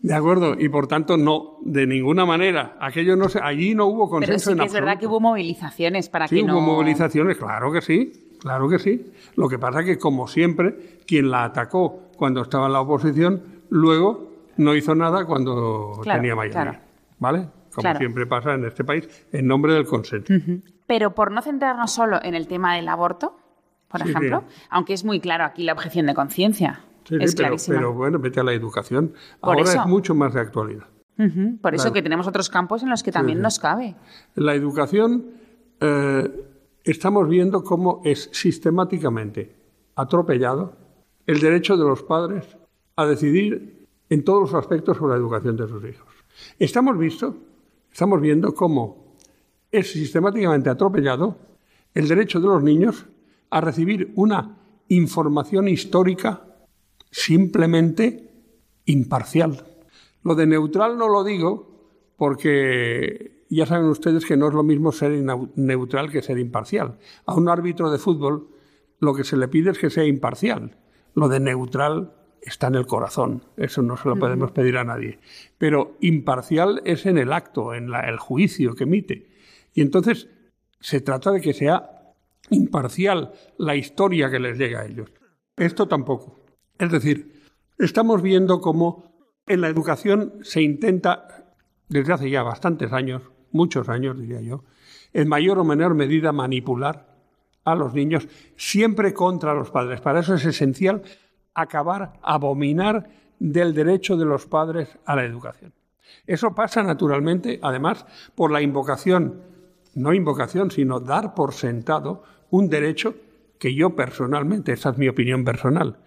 De 0.00 0.14
acuerdo, 0.14 0.54
y 0.58 0.68
por 0.68 0.86
tanto 0.86 1.16
no, 1.16 1.56
de 1.62 1.86
ninguna 1.86 2.24
manera. 2.26 2.76
Aquello 2.80 3.16
no 3.16 3.28
se, 3.28 3.40
allí 3.40 3.74
no 3.74 3.86
hubo 3.86 4.08
consenso 4.08 4.50
Pero 4.50 4.56
sí 4.56 4.60
que 4.60 4.66
es 4.66 4.72
verdad 4.72 4.98
que 4.98 5.06
hubo 5.06 5.20
movilizaciones 5.20 6.08
para 6.08 6.28
que 6.28 6.36
no... 6.36 6.40
Sí, 6.40 6.50
hubo 6.50 6.60
movilizaciones, 6.60 7.36
claro 7.38 7.72
que 7.72 7.80
sí, 7.80 8.12
claro 8.38 8.68
que 8.68 8.78
sí. 8.78 9.10
Lo 9.36 9.48
que 9.48 9.58
pasa 9.58 9.80
es 9.80 9.86
que, 9.86 9.98
como 9.98 10.28
siempre, 10.28 10.98
quien 11.06 11.30
la 11.30 11.44
atacó 11.44 12.10
cuando 12.16 12.42
estaba 12.42 12.66
en 12.66 12.74
la 12.74 12.82
oposición, 12.82 13.42
luego 13.70 14.28
no 14.58 14.74
hizo 14.74 14.94
nada 14.94 15.24
cuando 15.24 16.00
tenía 16.04 16.36
mayoría. 16.36 16.82
¿Vale? 17.18 17.48
Como 17.74 17.94
siempre 17.96 18.26
pasa 18.26 18.54
en 18.54 18.66
este 18.66 18.84
país, 18.84 19.08
en 19.32 19.46
nombre 19.46 19.72
del 19.72 19.86
consenso. 19.86 20.32
Pero 20.88 21.14
por 21.14 21.30
no 21.30 21.42
centrarnos 21.42 21.92
solo 21.92 22.18
en 22.22 22.34
el 22.34 22.48
tema 22.48 22.74
del 22.74 22.88
aborto, 22.88 23.36
por 23.88 24.00
ejemplo, 24.00 24.44
aunque 24.70 24.94
es 24.94 25.04
muy 25.04 25.20
claro 25.20 25.44
aquí 25.44 25.62
la 25.62 25.74
objeción 25.74 26.06
de 26.06 26.14
conciencia. 26.14 26.80
es 27.10 27.34
pero, 27.36 27.56
pero, 27.68 27.92
bueno, 27.92 28.18
vete 28.18 28.40
a 28.40 28.42
la 28.42 28.54
educación. 28.54 29.12
Ahora 29.42 29.62
es 29.62 29.86
mucho 29.86 30.14
más 30.14 30.34
de 30.34 30.40
actualidad. 30.40 30.86
Por 31.60 31.74
eso 31.74 31.92
que 31.92 32.02
tenemos 32.02 32.26
otros 32.26 32.48
campos 32.48 32.82
en 32.82 32.90
los 32.90 33.02
que 33.02 33.12
también 33.12 33.40
nos 33.40 33.58
cabe. 33.58 33.96
La 34.34 34.54
educación 34.54 35.26
eh, 35.80 36.44
estamos 36.84 37.28
viendo 37.28 37.62
cómo 37.62 38.00
es 38.04 38.30
sistemáticamente 38.32 39.54
atropellado 39.94 40.76
el 41.26 41.40
derecho 41.40 41.76
de 41.76 41.84
los 41.84 42.02
padres 42.02 42.56
a 42.96 43.04
decidir 43.04 43.86
en 44.08 44.24
todos 44.24 44.40
los 44.40 44.54
aspectos 44.54 44.96
sobre 44.96 45.12
la 45.12 45.18
educación 45.18 45.56
de 45.56 45.68
sus 45.68 45.84
hijos. 45.84 46.08
Estamos, 46.58 46.96
visto, 46.96 47.36
estamos 47.92 48.20
viendo 48.20 48.54
cómo 48.54 49.07
es 49.70 49.92
sistemáticamente 49.92 50.70
atropellado 50.70 51.36
el 51.94 52.08
derecho 52.08 52.40
de 52.40 52.46
los 52.46 52.62
niños 52.62 53.06
a 53.50 53.60
recibir 53.60 54.12
una 54.14 54.58
información 54.88 55.68
histórica 55.68 56.42
simplemente 57.10 58.30
imparcial. 58.84 59.64
Lo 60.22 60.34
de 60.34 60.46
neutral 60.46 60.98
no 60.98 61.08
lo 61.08 61.24
digo 61.24 61.68
porque 62.16 63.44
ya 63.50 63.66
saben 63.66 63.86
ustedes 63.86 64.24
que 64.24 64.36
no 64.36 64.48
es 64.48 64.54
lo 64.54 64.62
mismo 64.62 64.92
ser 64.92 65.12
neutral 65.56 66.10
que 66.10 66.22
ser 66.22 66.38
imparcial. 66.38 66.98
A 67.26 67.34
un 67.34 67.48
árbitro 67.48 67.90
de 67.90 67.98
fútbol 67.98 68.48
lo 69.00 69.14
que 69.14 69.24
se 69.24 69.36
le 69.36 69.48
pide 69.48 69.70
es 69.70 69.78
que 69.78 69.90
sea 69.90 70.04
imparcial. 70.04 70.76
Lo 71.14 71.28
de 71.28 71.40
neutral 71.40 72.12
está 72.42 72.68
en 72.68 72.76
el 72.76 72.86
corazón, 72.86 73.44
eso 73.56 73.82
no 73.82 73.96
se 73.96 74.08
lo 74.08 74.16
podemos 74.16 74.52
pedir 74.52 74.76
a 74.76 74.84
nadie. 74.84 75.18
Pero 75.56 75.96
imparcial 76.00 76.82
es 76.84 77.06
en 77.06 77.18
el 77.18 77.32
acto, 77.32 77.74
en 77.74 77.92
el 77.92 78.18
juicio 78.18 78.74
que 78.74 78.84
emite. 78.84 79.26
Y 79.78 79.80
entonces 79.80 80.28
se 80.80 81.00
trata 81.00 81.30
de 81.30 81.40
que 81.40 81.54
sea 81.54 82.12
imparcial 82.50 83.30
la 83.58 83.76
historia 83.76 84.28
que 84.28 84.40
les 84.40 84.58
llega 84.58 84.80
a 84.80 84.86
ellos. 84.86 85.12
Esto 85.56 85.86
tampoco. 85.86 86.40
Es 86.76 86.90
decir, 86.90 87.44
estamos 87.78 88.20
viendo 88.20 88.60
cómo 88.60 89.04
en 89.46 89.60
la 89.60 89.68
educación 89.68 90.34
se 90.42 90.62
intenta, 90.62 91.54
desde 91.88 92.12
hace 92.12 92.28
ya 92.28 92.42
bastantes 92.42 92.92
años, 92.92 93.22
muchos 93.52 93.88
años 93.88 94.18
diría 94.18 94.40
yo, 94.40 94.64
en 95.12 95.28
mayor 95.28 95.60
o 95.60 95.64
menor 95.64 95.94
medida 95.94 96.32
manipular 96.32 97.14
a 97.62 97.76
los 97.76 97.94
niños, 97.94 98.26
siempre 98.56 99.14
contra 99.14 99.54
los 99.54 99.70
padres. 99.70 100.00
Para 100.00 100.18
eso 100.18 100.34
es 100.34 100.44
esencial 100.44 101.02
acabar, 101.54 102.14
abominar 102.22 103.10
del 103.38 103.74
derecho 103.74 104.16
de 104.16 104.24
los 104.24 104.44
padres 104.46 104.98
a 105.04 105.14
la 105.14 105.24
educación. 105.24 105.72
Eso 106.26 106.52
pasa 106.52 106.82
naturalmente, 106.82 107.60
además, 107.62 108.06
por 108.34 108.50
la 108.50 108.60
invocación 108.60 109.46
no 109.98 110.14
invocación, 110.14 110.70
sino 110.70 111.00
dar 111.00 111.34
por 111.34 111.52
sentado 111.52 112.22
un 112.50 112.68
derecho 112.70 113.14
que 113.58 113.74
yo 113.74 113.96
personalmente, 113.96 114.72
esa 114.72 114.90
es 114.90 114.98
mi 114.98 115.08
opinión 115.08 115.44
personal, 115.44 115.98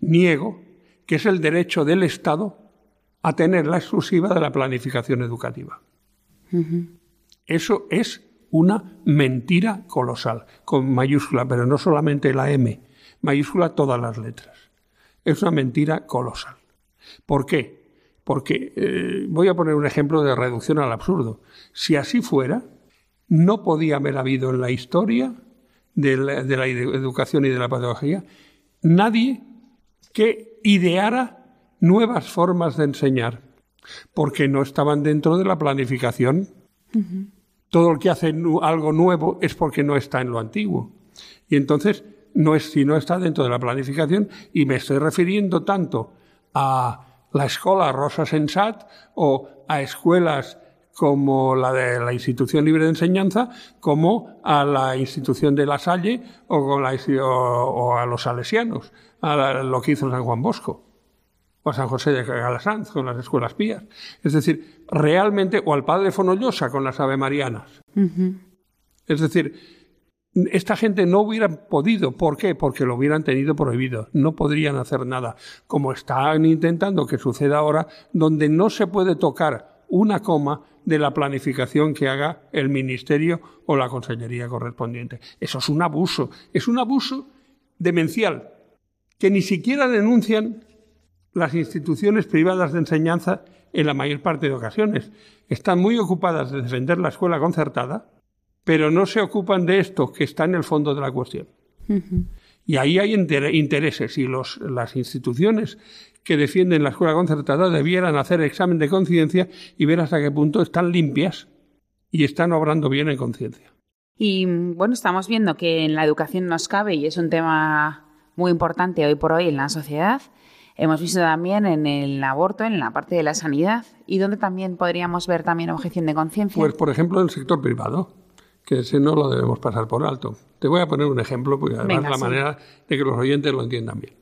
niego, 0.00 0.62
que 1.06 1.16
es 1.16 1.26
el 1.26 1.40
derecho 1.40 1.84
del 1.84 2.02
Estado 2.02 2.58
a 3.22 3.34
tener 3.34 3.66
la 3.66 3.78
exclusiva 3.78 4.32
de 4.32 4.40
la 4.40 4.52
planificación 4.52 5.22
educativa. 5.22 5.82
Eso 7.46 7.86
es 7.90 8.26
una 8.50 8.98
mentira 9.04 9.84
colosal, 9.86 10.46
con 10.64 10.92
mayúscula, 10.92 11.46
pero 11.46 11.66
no 11.66 11.78
solamente 11.78 12.32
la 12.32 12.50
M, 12.50 12.80
mayúscula 13.20 13.74
todas 13.74 14.00
las 14.00 14.18
letras. 14.18 14.56
Es 15.24 15.42
una 15.42 15.50
mentira 15.50 16.06
colosal. 16.06 16.56
¿Por 17.26 17.46
qué? 17.46 17.80
Porque 18.24 18.72
eh, 18.76 19.26
voy 19.28 19.48
a 19.48 19.54
poner 19.54 19.74
un 19.74 19.86
ejemplo 19.86 20.22
de 20.22 20.34
reducción 20.34 20.78
al 20.78 20.92
absurdo. 20.92 21.40
Si 21.72 21.96
así 21.96 22.22
fuera, 22.22 22.64
no 23.30 23.62
podía 23.62 23.96
haber 23.96 24.18
habido 24.18 24.50
en 24.50 24.60
la 24.60 24.70
historia 24.70 25.32
de 25.94 26.16
la, 26.16 26.66
educación 26.66 27.44
y 27.46 27.48
de 27.48 27.58
la 27.58 27.68
pedagogía 27.68 28.24
nadie 28.82 29.42
que 30.12 30.58
ideara 30.62 31.44
nuevas 31.78 32.28
formas 32.28 32.76
de 32.76 32.84
enseñar, 32.84 33.40
porque 34.12 34.48
no 34.48 34.62
estaban 34.62 35.02
dentro 35.02 35.38
de 35.38 35.44
la 35.44 35.56
planificación. 35.56 36.48
Todo 37.68 37.92
el 37.92 37.98
que 37.98 38.10
hace 38.10 38.34
algo 38.62 38.92
nuevo 38.92 39.38
es 39.40 39.54
porque 39.54 39.84
no 39.84 39.96
está 39.96 40.20
en 40.20 40.30
lo 40.30 40.40
antiguo. 40.40 40.92
Y 41.48 41.56
entonces, 41.56 42.04
no 42.34 42.56
es, 42.56 42.72
si 42.72 42.84
no 42.84 42.96
está 42.96 43.18
dentro 43.18 43.44
de 43.44 43.50
la 43.50 43.60
planificación, 43.60 44.28
y 44.52 44.66
me 44.66 44.76
estoy 44.76 44.98
refiriendo 44.98 45.62
tanto 45.62 46.12
a 46.52 47.28
la 47.32 47.46
escuela 47.46 47.92
Rosa 47.92 48.26
Sensat 48.26 48.88
o 49.14 49.48
a 49.68 49.80
escuelas 49.82 50.58
como 51.00 51.56
la 51.56 51.72
de 51.72 51.98
la 51.98 52.12
Institución 52.12 52.66
Libre 52.66 52.82
de 52.84 52.90
Enseñanza, 52.90 53.48
como 53.80 54.38
a 54.44 54.66
la 54.66 54.98
institución 54.98 55.54
de 55.54 55.64
La 55.64 55.78
Salle 55.78 56.20
o, 56.46 57.96
a 57.96 58.04
los 58.04 58.24
salesianos, 58.24 58.92
a 59.22 59.62
lo 59.62 59.80
que 59.80 59.92
hizo 59.92 60.10
San 60.10 60.22
Juan 60.22 60.42
Bosco 60.42 60.84
o 61.62 61.70
a 61.70 61.72
San 61.72 61.88
José 61.88 62.10
de 62.10 62.22
Galasanz 62.22 62.90
con 62.90 63.06
las 63.06 63.16
escuelas 63.16 63.54
pías. 63.54 63.82
Es 64.22 64.34
decir, 64.34 64.84
realmente, 64.90 65.62
o 65.64 65.72
al 65.72 65.86
padre 65.86 66.12
Fonollosa 66.12 66.68
con 66.68 66.84
las 66.84 67.00
Ave 67.00 67.16
Marianas. 67.16 67.80
Es 69.06 69.20
decir, 69.20 69.54
esta 70.52 70.76
gente 70.76 71.06
no 71.06 71.20
hubiera 71.20 71.66
podido. 71.66 72.12
¿Por 72.12 72.36
qué? 72.36 72.54
Porque 72.54 72.84
lo 72.84 72.96
hubieran 72.96 73.24
tenido 73.24 73.56
prohibido. 73.56 74.08
No 74.12 74.36
podrían 74.36 74.76
hacer 74.76 75.06
nada. 75.06 75.36
Como 75.66 75.92
están 75.92 76.44
intentando 76.44 77.06
que 77.06 77.16
suceda 77.16 77.56
ahora, 77.56 77.86
donde 78.12 78.50
no 78.50 78.68
se 78.68 78.86
puede 78.86 79.16
tocar 79.16 79.80
una 79.88 80.20
coma 80.20 80.66
de 80.84 80.98
la 80.98 81.12
planificación 81.12 81.94
que 81.94 82.08
haga 82.08 82.42
el 82.52 82.68
ministerio 82.68 83.40
o 83.66 83.76
la 83.76 83.88
consellería 83.88 84.48
correspondiente. 84.48 85.20
Eso 85.38 85.58
es 85.58 85.68
un 85.68 85.82
abuso, 85.82 86.30
es 86.52 86.68
un 86.68 86.78
abuso 86.78 87.28
demencial 87.78 88.50
que 89.18 89.30
ni 89.30 89.42
siquiera 89.42 89.88
denuncian 89.88 90.64
las 91.32 91.54
instituciones 91.54 92.26
privadas 92.26 92.72
de 92.72 92.80
enseñanza 92.80 93.44
en 93.72 93.86
la 93.86 93.94
mayor 93.94 94.20
parte 94.22 94.48
de 94.48 94.54
ocasiones. 94.54 95.12
Están 95.48 95.78
muy 95.78 95.98
ocupadas 95.98 96.50
de 96.50 96.62
defender 96.62 96.98
la 96.98 97.10
escuela 97.10 97.38
concertada 97.38 98.10
pero 98.64 98.90
no 98.90 99.06
se 99.06 99.20
ocupan 99.20 99.66
de 99.66 99.80
esto 99.80 100.12
que 100.12 100.24
está 100.24 100.44
en 100.44 100.54
el 100.54 100.64
fondo 100.64 100.94
de 100.94 101.00
la 101.00 101.10
cuestión. 101.10 101.48
Y 102.66 102.76
ahí 102.76 102.98
hay 102.98 103.14
intereses 103.14 104.16
y 104.18 104.24
los, 104.24 104.58
las 104.58 104.94
instituciones 104.94 105.78
que 106.24 106.36
defienden 106.36 106.82
la 106.82 106.90
escuela 106.90 107.14
concertada 107.14 107.70
debieran 107.70 108.16
hacer 108.16 108.40
examen 108.40 108.78
de 108.78 108.88
conciencia 108.88 109.48
y 109.76 109.86
ver 109.86 110.00
hasta 110.00 110.20
qué 110.20 110.30
punto 110.30 110.62
están 110.62 110.92
limpias 110.92 111.48
y 112.10 112.24
están 112.24 112.52
obrando 112.52 112.88
bien 112.88 113.08
en 113.08 113.16
conciencia. 113.16 113.72
Y 114.16 114.44
bueno, 114.44 114.92
estamos 114.92 115.28
viendo 115.28 115.56
que 115.56 115.84
en 115.84 115.94
la 115.94 116.04
educación 116.04 116.46
nos 116.46 116.68
cabe 116.68 116.94
y 116.94 117.06
es 117.06 117.16
un 117.16 117.30
tema 117.30 118.04
muy 118.36 118.50
importante 118.50 119.06
hoy 119.06 119.14
por 119.14 119.32
hoy 119.32 119.48
en 119.48 119.56
la 119.56 119.68
sociedad. 119.68 120.20
Hemos 120.76 121.00
visto 121.00 121.20
también 121.20 121.66
en 121.66 121.86
el 121.86 122.22
aborto, 122.22 122.64
en 122.64 122.78
la 122.78 122.90
parte 122.90 123.14
de 123.14 123.22
la 123.22 123.34
sanidad, 123.34 123.84
y 124.06 124.18
donde 124.18 124.36
también 124.36 124.76
podríamos 124.76 125.26
ver 125.26 125.42
también 125.42 125.70
objeción 125.70 126.06
de 126.06 126.14
conciencia. 126.14 126.60
Pues, 126.60 126.74
por 126.74 126.90
ejemplo, 126.90 127.20
en 127.20 127.24
el 127.24 127.30
sector 127.30 127.60
privado, 127.60 128.14
que 128.64 128.80
ese 128.80 129.00
no 129.00 129.14
lo 129.14 129.28
debemos 129.28 129.58
pasar 129.58 129.88
por 129.88 130.06
alto. 130.06 130.36
Te 130.58 130.68
voy 130.68 130.80
a 130.80 130.86
poner 130.86 131.06
un 131.06 131.20
ejemplo, 131.20 131.58
porque 131.58 131.76
además 131.76 132.10
la 132.10 132.18
manera 132.18 132.58
de 132.88 132.96
que 132.96 133.04
los 133.04 133.16
oyentes 133.16 133.52
lo 133.52 133.62
entiendan 133.62 134.00
bien. 134.00 134.14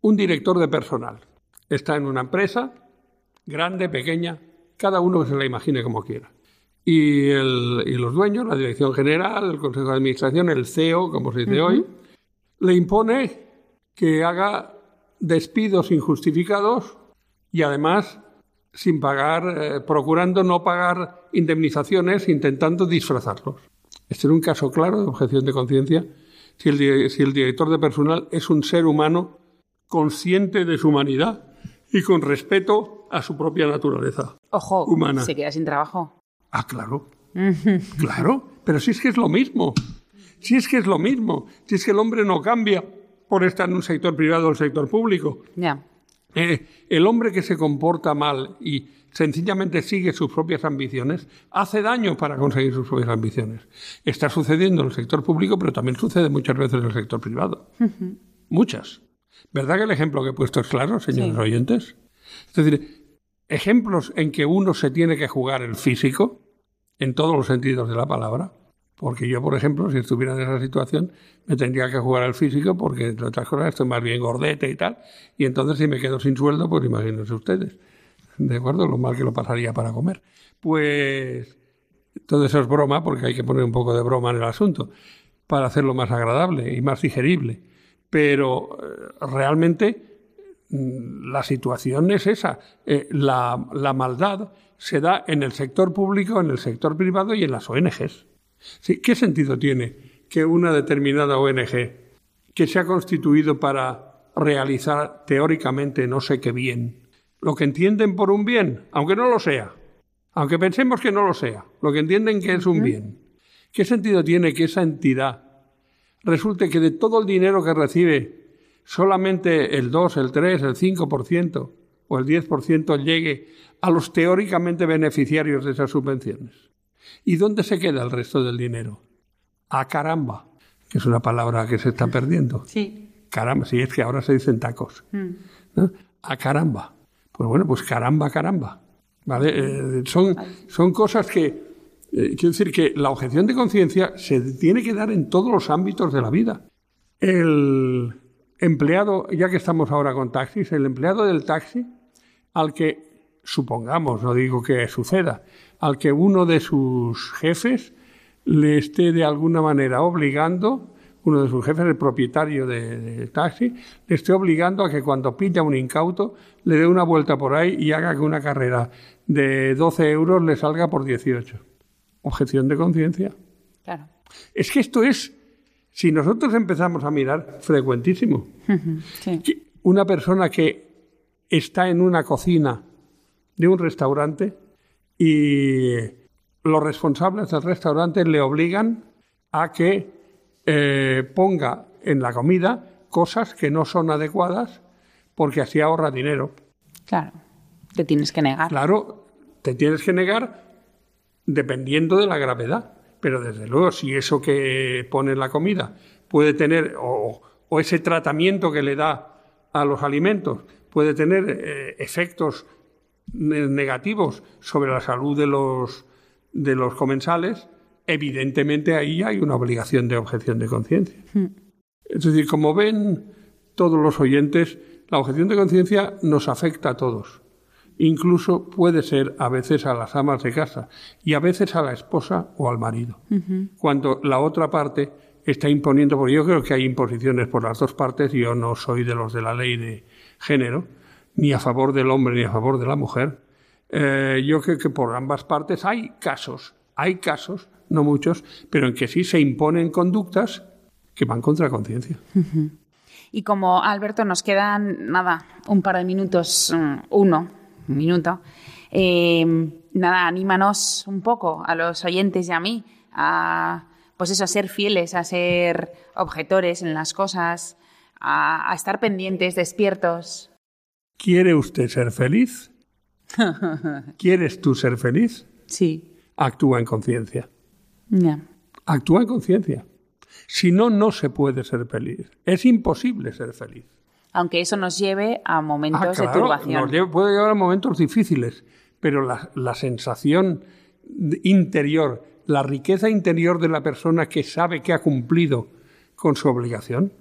Un 0.00 0.16
director 0.16 0.58
de 0.58 0.68
personal 0.68 1.20
está 1.70 1.96
en 1.96 2.06
una 2.06 2.22
empresa, 2.22 2.74
grande, 3.46 3.88
pequeña, 3.88 4.38
cada 4.76 5.00
uno 5.00 5.22
que 5.22 5.30
se 5.30 5.36
la 5.36 5.44
imagine 5.46 5.82
como 5.82 6.02
quiera. 6.02 6.30
Y, 6.84 7.30
el, 7.30 7.84
y 7.86 7.94
los 7.94 8.12
dueños, 8.12 8.46
la 8.46 8.56
dirección 8.56 8.92
general, 8.92 9.50
el 9.50 9.58
consejo 9.58 9.88
de 9.88 9.96
administración, 9.96 10.50
el 10.50 10.66
CEO, 10.66 11.10
como 11.10 11.32
se 11.32 11.40
dice 11.40 11.60
hoy, 11.60 11.86
le 12.58 12.74
impone 12.74 13.46
que 13.94 14.24
haga 14.24 14.74
despidos 15.20 15.90
injustificados 15.90 16.96
y 17.52 17.62
además 17.62 18.18
sin 18.72 19.00
pagar, 19.00 19.58
eh, 19.58 19.80
procurando 19.80 20.42
no 20.42 20.62
pagar 20.64 21.28
indemnizaciones, 21.32 22.28
intentando 22.28 22.86
disfrazarlos. 22.86 23.56
Este 24.08 24.26
es 24.26 24.32
un 24.32 24.40
caso 24.40 24.70
claro 24.70 25.02
de 25.02 25.08
objeción 25.08 25.44
de 25.44 25.52
conciencia. 25.52 26.06
Si 26.56 26.68
el, 26.68 27.10
si 27.10 27.22
el 27.22 27.32
director 27.32 27.68
de 27.70 27.78
personal 27.78 28.28
es 28.30 28.48
un 28.50 28.62
ser 28.62 28.86
humano 28.86 29.38
consciente 29.86 30.64
de 30.64 30.78
su 30.78 30.88
humanidad 30.88 31.49
y 31.92 32.02
con 32.02 32.22
respeto 32.22 33.06
a 33.10 33.22
su 33.22 33.36
propia 33.36 33.66
naturaleza 33.66 34.36
Ojo, 34.50 34.84
humana. 34.84 35.22
se 35.22 35.34
queda 35.34 35.50
sin 35.50 35.64
trabajo. 35.64 36.22
Ah, 36.50 36.66
claro. 36.66 37.06
claro. 37.98 38.48
Pero 38.64 38.80
si 38.80 38.90
es 38.92 39.00
que 39.00 39.08
es 39.08 39.16
lo 39.16 39.28
mismo. 39.28 39.74
Si 40.40 40.56
es 40.56 40.68
que 40.68 40.78
es 40.78 40.86
lo 40.86 40.98
mismo. 40.98 41.46
Si 41.66 41.74
es 41.76 41.84
que 41.84 41.90
el 41.90 41.98
hombre 41.98 42.24
no 42.24 42.40
cambia 42.40 42.84
por 43.28 43.44
estar 43.44 43.68
en 43.68 43.76
un 43.76 43.82
sector 43.82 44.14
privado 44.16 44.48
o 44.48 44.50
el 44.50 44.56
sector 44.56 44.88
público. 44.88 45.42
Ya. 45.56 45.84
Eh, 46.34 46.66
el 46.88 47.06
hombre 47.06 47.32
que 47.32 47.42
se 47.42 47.56
comporta 47.56 48.14
mal 48.14 48.56
y 48.60 48.88
sencillamente 49.12 49.82
sigue 49.82 50.12
sus 50.12 50.32
propias 50.32 50.64
ambiciones, 50.64 51.28
hace 51.50 51.82
daño 51.82 52.16
para 52.16 52.36
conseguir 52.36 52.72
sus 52.72 52.88
propias 52.88 53.08
ambiciones. 53.08 53.62
Está 54.04 54.28
sucediendo 54.28 54.82
en 54.82 54.88
el 54.88 54.94
sector 54.94 55.22
público, 55.22 55.58
pero 55.58 55.72
también 55.72 55.96
sucede 55.96 56.28
muchas 56.28 56.56
veces 56.56 56.80
en 56.80 56.86
el 56.86 56.92
sector 56.92 57.20
privado. 57.20 57.70
Muchas. 58.48 59.02
¿Verdad 59.52 59.76
que 59.76 59.84
el 59.84 59.90
ejemplo 59.90 60.22
que 60.22 60.30
he 60.30 60.34
puesto 60.34 60.60
es 60.60 60.68
claro, 60.68 61.00
señores 61.00 61.36
oyentes? 61.36 61.96
Es 62.48 62.54
decir, 62.54 63.18
ejemplos 63.48 64.12
en 64.16 64.30
que 64.32 64.46
uno 64.46 64.74
se 64.74 64.90
tiene 64.90 65.16
que 65.16 65.28
jugar 65.28 65.62
el 65.62 65.74
físico, 65.74 66.40
en 66.98 67.14
todos 67.14 67.34
los 67.34 67.46
sentidos 67.46 67.88
de 67.88 67.96
la 67.96 68.06
palabra, 68.06 68.52
porque 68.94 69.26
yo, 69.26 69.40
por 69.40 69.56
ejemplo, 69.56 69.90
si 69.90 69.96
estuviera 69.96 70.34
en 70.34 70.42
esa 70.42 70.60
situación, 70.60 71.12
me 71.46 71.56
tendría 71.56 71.90
que 71.90 71.98
jugar 71.98 72.24
el 72.24 72.34
físico 72.34 72.76
porque, 72.76 73.08
entre 73.08 73.26
otras 73.26 73.48
cosas, 73.48 73.68
estoy 73.68 73.86
más 73.86 74.02
bien 74.02 74.20
gordete 74.20 74.68
y 74.68 74.76
tal. 74.76 74.98
Y 75.38 75.46
entonces, 75.46 75.78
si 75.78 75.88
me 75.88 75.98
quedo 75.98 76.20
sin 76.20 76.36
sueldo, 76.36 76.68
pues 76.68 76.84
imagínense 76.84 77.32
ustedes. 77.32 77.78
¿De 78.36 78.56
acuerdo? 78.56 78.86
Lo 78.86 78.98
mal 78.98 79.16
que 79.16 79.24
lo 79.24 79.32
pasaría 79.32 79.72
para 79.72 79.92
comer. 79.92 80.20
Pues 80.60 81.56
todo 82.26 82.44
eso 82.44 82.60
es 82.60 82.68
broma, 82.68 83.02
porque 83.02 83.24
hay 83.24 83.34
que 83.34 83.42
poner 83.42 83.64
un 83.64 83.72
poco 83.72 83.96
de 83.96 84.02
broma 84.02 84.30
en 84.30 84.36
el 84.36 84.44
asunto, 84.44 84.90
para 85.46 85.66
hacerlo 85.66 85.94
más 85.94 86.10
agradable 86.10 86.74
y 86.74 86.82
más 86.82 87.00
digerible. 87.00 87.62
Pero 88.10 88.78
eh, 88.82 89.26
realmente 89.32 90.18
mm, 90.68 91.30
la 91.30 91.42
situación 91.42 92.10
es 92.10 92.26
esa. 92.26 92.58
Eh, 92.84 93.08
la, 93.12 93.64
la 93.72 93.92
maldad 93.92 94.52
se 94.76 95.00
da 95.00 95.24
en 95.26 95.42
el 95.42 95.52
sector 95.52 95.92
público, 95.92 96.40
en 96.40 96.50
el 96.50 96.58
sector 96.58 96.96
privado 96.96 97.34
y 97.34 97.44
en 97.44 97.52
las 97.52 97.70
ONGs. 97.70 98.26
¿Qué 99.02 99.14
sentido 99.14 99.58
tiene 99.58 100.24
que 100.28 100.44
una 100.44 100.72
determinada 100.72 101.38
ONG 101.38 101.92
que 102.54 102.66
se 102.66 102.78
ha 102.78 102.84
constituido 102.84 103.58
para 103.58 104.10
realizar 104.36 105.24
teóricamente 105.26 106.06
no 106.06 106.20
sé 106.20 106.40
qué 106.40 106.52
bien, 106.52 107.08
lo 107.40 107.54
que 107.54 107.64
entienden 107.64 108.16
por 108.16 108.30
un 108.30 108.44
bien, 108.44 108.86
aunque 108.92 109.16
no 109.16 109.28
lo 109.28 109.38
sea, 109.38 109.74
aunque 110.32 110.58
pensemos 110.58 111.00
que 111.00 111.12
no 111.12 111.26
lo 111.26 111.34
sea, 111.34 111.64
lo 111.82 111.92
que 111.92 112.00
entienden 112.00 112.40
que 112.40 112.54
es 112.54 112.66
un 112.66 112.82
bien, 112.82 113.18
¿qué 113.72 113.84
sentido 113.84 114.24
tiene 114.24 114.54
que 114.54 114.64
esa 114.64 114.82
entidad 114.82 115.49
resulte 116.22 116.68
que 116.68 116.80
de 116.80 116.90
todo 116.90 117.20
el 117.20 117.26
dinero 117.26 117.64
que 117.64 117.74
recibe 117.74 118.40
solamente 118.84 119.76
el 119.78 119.90
2, 119.90 120.16
el 120.16 120.32
3, 120.32 120.62
el 120.62 120.74
5% 120.74 121.70
o 122.08 122.18
el 122.18 122.26
10% 122.26 123.02
llegue 123.02 123.48
a 123.80 123.90
los 123.90 124.12
teóricamente 124.12 124.86
beneficiarios 124.86 125.64
de 125.64 125.72
esas 125.72 125.90
subvenciones? 125.90 126.70
¿Y 127.24 127.36
dónde 127.36 127.62
se 127.62 127.78
queda 127.78 128.02
el 128.02 128.10
resto 128.10 128.42
del 128.42 128.56
dinero? 128.56 129.02
A 129.68 129.88
caramba, 129.88 130.48
que 130.88 130.98
es 130.98 131.06
una 131.06 131.20
palabra 131.20 131.66
que 131.66 131.78
se 131.78 131.90
está 131.90 132.08
perdiendo. 132.08 132.64
Sí. 132.66 133.26
Caramba, 133.28 133.64
sí, 133.64 133.80
es 133.80 133.92
que 133.92 134.02
ahora 134.02 134.22
se 134.22 134.32
dicen 134.32 134.58
tacos. 134.58 135.04
Mm. 135.12 135.84
A 136.22 136.36
caramba. 136.36 136.94
Pues 137.30 137.48
bueno, 137.48 137.66
pues 137.66 137.82
caramba, 137.82 138.28
caramba. 138.28 138.80
¿Vale? 139.24 139.52
Eh, 139.54 140.02
son, 140.06 140.36
son 140.66 140.92
cosas 140.92 141.26
que, 141.28 141.69
eh, 142.12 142.34
quiero 142.36 142.50
decir 142.50 142.72
que 142.72 142.92
la 142.96 143.10
objeción 143.10 143.46
de 143.46 143.54
conciencia 143.54 144.12
se 144.16 144.40
tiene 144.54 144.82
que 144.82 144.94
dar 144.94 145.10
en 145.10 145.30
todos 145.30 145.52
los 145.52 145.70
ámbitos 145.70 146.12
de 146.12 146.22
la 146.22 146.30
vida. 146.30 146.66
El 147.20 148.14
empleado, 148.58 149.28
ya 149.30 149.48
que 149.48 149.56
estamos 149.56 149.90
ahora 149.90 150.12
con 150.12 150.32
taxis, 150.32 150.72
el 150.72 150.86
empleado 150.86 151.24
del 151.24 151.44
taxi, 151.44 151.86
al 152.52 152.74
que 152.74 153.38
supongamos, 153.44 154.22
no 154.22 154.34
digo 154.34 154.62
que 154.62 154.88
suceda, 154.88 155.42
al 155.78 155.98
que 155.98 156.12
uno 156.12 156.46
de 156.46 156.60
sus 156.60 157.32
jefes 157.32 157.94
le 158.44 158.78
esté 158.78 159.12
de 159.12 159.24
alguna 159.24 159.62
manera 159.62 160.02
obligando, 160.02 160.94
uno 161.22 161.42
de 161.42 161.50
sus 161.50 161.64
jefes, 161.64 161.84
el 161.84 161.96
propietario 161.96 162.66
del 162.66 163.30
taxi, 163.30 163.74
le 164.06 164.14
esté 164.14 164.32
obligando 164.32 164.84
a 164.84 164.90
que 164.90 165.02
cuando 165.02 165.36
pilla 165.36 165.62
un 165.62 165.76
incauto 165.76 166.34
le 166.64 166.76
dé 166.76 166.86
una 166.86 167.02
vuelta 167.02 167.36
por 167.36 167.54
ahí 167.54 167.76
y 167.78 167.92
haga 167.92 168.14
que 168.14 168.20
una 168.20 168.40
carrera 168.40 168.90
de 169.26 169.74
12 169.74 170.10
euros 170.10 170.42
le 170.42 170.56
salga 170.56 170.88
por 170.88 171.04
18. 171.04 171.69
Objeción 172.22 172.68
de 172.68 172.76
conciencia. 172.76 173.32
Claro. 173.84 174.08
Es 174.54 174.70
que 174.70 174.80
esto 174.80 175.02
es, 175.02 175.32
si 175.90 176.12
nosotros 176.12 176.54
empezamos 176.54 177.04
a 177.04 177.10
mirar, 177.10 177.58
frecuentísimo. 177.60 178.46
Sí. 179.20 179.66
Una 179.82 180.04
persona 180.04 180.50
que 180.50 180.90
está 181.48 181.88
en 181.88 182.00
una 182.00 182.22
cocina 182.22 182.82
de 183.56 183.68
un 183.68 183.78
restaurante 183.78 184.54
y 185.18 185.96
los 186.62 186.82
responsables 186.82 187.50
del 187.50 187.62
restaurante 187.62 188.24
le 188.24 188.40
obligan 188.40 189.04
a 189.52 189.72
que 189.72 190.10
eh, 190.64 191.30
ponga 191.34 191.86
en 192.02 192.20
la 192.20 192.32
comida 192.32 192.86
cosas 193.08 193.54
que 193.54 193.70
no 193.70 193.84
son 193.84 194.10
adecuadas 194.10 194.80
porque 195.34 195.60
así 195.60 195.80
ahorra 195.80 196.10
dinero. 196.10 196.52
Claro, 197.06 197.32
te 197.94 198.04
tienes 198.04 198.32
que 198.32 198.42
negar. 198.42 198.68
Claro, 198.68 199.26
te 199.62 199.74
tienes 199.74 200.02
que 200.02 200.12
negar 200.12 200.69
dependiendo 201.46 202.16
de 202.16 202.26
la 202.26 202.38
gravedad. 202.38 202.94
Pero 203.20 203.40
desde 203.42 203.66
luego, 203.66 203.92
si 203.92 204.14
eso 204.14 204.40
que 204.40 205.06
pone 205.10 205.32
en 205.32 205.38
la 205.38 205.50
comida 205.50 205.96
puede 206.28 206.54
tener, 206.54 206.94
o, 206.98 207.42
ese 207.78 207.98
tratamiento 207.98 208.72
que 208.72 208.82
le 208.82 208.96
da 208.96 209.42
a 209.72 209.84
los 209.84 210.02
alimentos, 210.02 210.64
puede 210.90 211.14
tener 211.14 211.44
eh, 211.48 211.96
efectos 211.98 212.66
negativos 213.32 214.42
sobre 214.60 214.90
la 214.90 215.00
salud 215.00 215.38
de 215.38 215.46
los, 215.46 216.06
de 216.52 216.74
los 216.74 216.94
comensales, 216.94 217.68
evidentemente 218.06 218.96
ahí 218.96 219.22
hay 219.22 219.38
una 219.38 219.54
obligación 219.54 220.08
de 220.08 220.16
objeción 220.16 220.58
de 220.58 220.66
conciencia. 220.66 221.22
Hmm. 221.32 221.46
Es 222.04 222.24
decir, 222.24 222.46
como 222.46 222.74
ven 222.74 223.32
todos 223.74 224.00
los 224.00 224.18
oyentes, 224.18 224.78
la 225.08 225.18
objeción 225.18 225.48
de 225.48 225.56
conciencia 225.56 226.14
nos 226.22 226.48
afecta 226.48 226.90
a 226.90 226.96
todos. 226.96 227.42
Incluso 228.02 228.70
puede 228.70 229.02
ser 229.02 229.34
a 229.38 229.50
veces 229.50 229.84
a 229.84 229.92
las 229.92 230.16
amas 230.16 230.42
de 230.42 230.52
casa 230.52 230.88
y 231.22 231.34
a 231.34 231.38
veces 231.38 231.76
a 231.76 231.82
la 231.82 231.92
esposa 231.92 232.48
o 232.56 232.70
al 232.70 232.78
marido. 232.78 233.20
Cuando 233.76 234.20
la 234.24 234.38
otra 234.38 234.70
parte 234.70 235.12
está 235.44 235.68
imponiendo, 235.68 236.16
porque 236.16 236.32
yo 236.32 236.46
creo 236.46 236.62
que 236.62 236.72
hay 236.72 236.84
imposiciones 236.84 237.46
por 237.48 237.62
las 237.62 237.78
dos 237.78 237.92
partes, 237.92 238.32
yo 238.32 238.54
no 238.54 238.74
soy 238.74 239.04
de 239.04 239.14
los 239.14 239.34
de 239.34 239.42
la 239.42 239.52
ley 239.52 239.76
de 239.76 240.06
género, 240.38 240.86
ni 241.34 241.52
a 241.52 241.58
favor 241.58 241.92
del 241.92 242.10
hombre 242.10 242.36
ni 242.36 242.44
a 242.44 242.50
favor 242.50 242.78
de 242.78 242.86
la 242.86 242.96
mujer. 242.96 243.42
Eh, 243.90 244.42
yo 244.46 244.62
creo 244.62 244.78
que 244.78 244.88
por 244.88 245.14
ambas 245.14 245.44
partes 245.44 245.84
hay 245.84 246.12
casos, 246.18 246.74
hay 246.96 247.16
casos, 247.16 247.68
no 247.90 248.02
muchos, 248.02 248.42
pero 248.70 248.88
en 248.88 248.94
que 248.94 249.08
sí 249.08 249.24
se 249.24 249.40
imponen 249.40 249.90
conductas 249.90 250.62
que 251.14 251.26
van 251.26 251.42
contra 251.42 251.66
la 251.66 251.70
conciencia. 251.70 252.18
Y 253.30 253.42
como 253.42 253.82
Alberto 253.82 254.24
nos 254.24 254.42
quedan 254.42 255.10
nada, 255.12 255.44
un 255.68 255.82
par 255.82 255.96
de 255.96 256.04
minutos, 256.06 256.74
mm, 256.74 257.08
uno, 257.90 257.98
minuto, 257.98 258.40
eh, 258.90 259.44
nada, 259.92 260.26
anímanos 260.26 261.04
un 261.06 261.20
poco 261.20 261.62
a 261.66 261.74
los 261.74 262.04
oyentes 262.04 262.48
y 262.48 262.52
a 262.52 262.60
mí 262.60 262.84
a, 263.12 263.88
pues 264.16 264.30
eso, 264.30 264.44
a 264.44 264.46
ser 264.46 264.68
fieles, 264.68 265.14
a 265.14 265.24
ser 265.24 265.92
objetores 266.14 266.82
en 266.82 266.94
las 266.94 267.12
cosas, 267.12 267.76
a, 268.20 268.70
a 268.70 268.74
estar 268.74 269.00
pendientes, 269.00 269.54
despiertos. 269.54 270.50
¿Quiere 271.16 271.54
usted 271.54 271.88
ser 271.88 272.12
feliz? 272.12 272.70
¿Quieres 274.18 274.60
tú 274.60 274.74
ser 274.74 274.96
feliz? 274.96 275.46
Sí. 275.66 276.16
Actúa 276.36 276.78
en 276.78 276.84
conciencia. 276.84 277.48
Ya. 278.08 278.40
Actúa 278.86 279.22
en 279.22 279.28
conciencia. 279.28 279.86
Si 280.46 280.72
no, 280.72 280.90
no 280.90 281.12
se 281.12 281.30
puede 281.30 281.64
ser 281.64 281.86
feliz. 281.86 282.30
Es 282.44 282.64
imposible 282.64 283.32
ser 283.32 283.52
feliz. 283.52 283.86
Aunque 284.32 284.60
eso 284.60 284.76
nos 284.76 284.98
lleve 284.98 285.40
a 285.44 285.60
momentos 285.60 286.00
Ah, 286.18 286.22
de 286.22 286.28
turbación. 286.28 286.90
nos 286.90 287.10
puede 287.10 287.32
llevar 287.32 287.50
a 287.50 287.54
momentos 287.54 287.98
difíciles, 287.98 288.64
pero 289.00 289.22
la, 289.22 289.50
la 289.54 289.74
sensación 289.74 290.64
interior, 291.42 292.24
la 292.46 292.62
riqueza 292.62 293.08
interior 293.08 293.60
de 293.60 293.68
la 293.68 293.82
persona 293.82 294.26
que 294.28 294.42
sabe 294.42 294.82
que 294.82 294.92
ha 294.92 295.00
cumplido 295.00 295.68
con 296.14 296.36
su 296.36 296.48
obligación, 296.48 297.12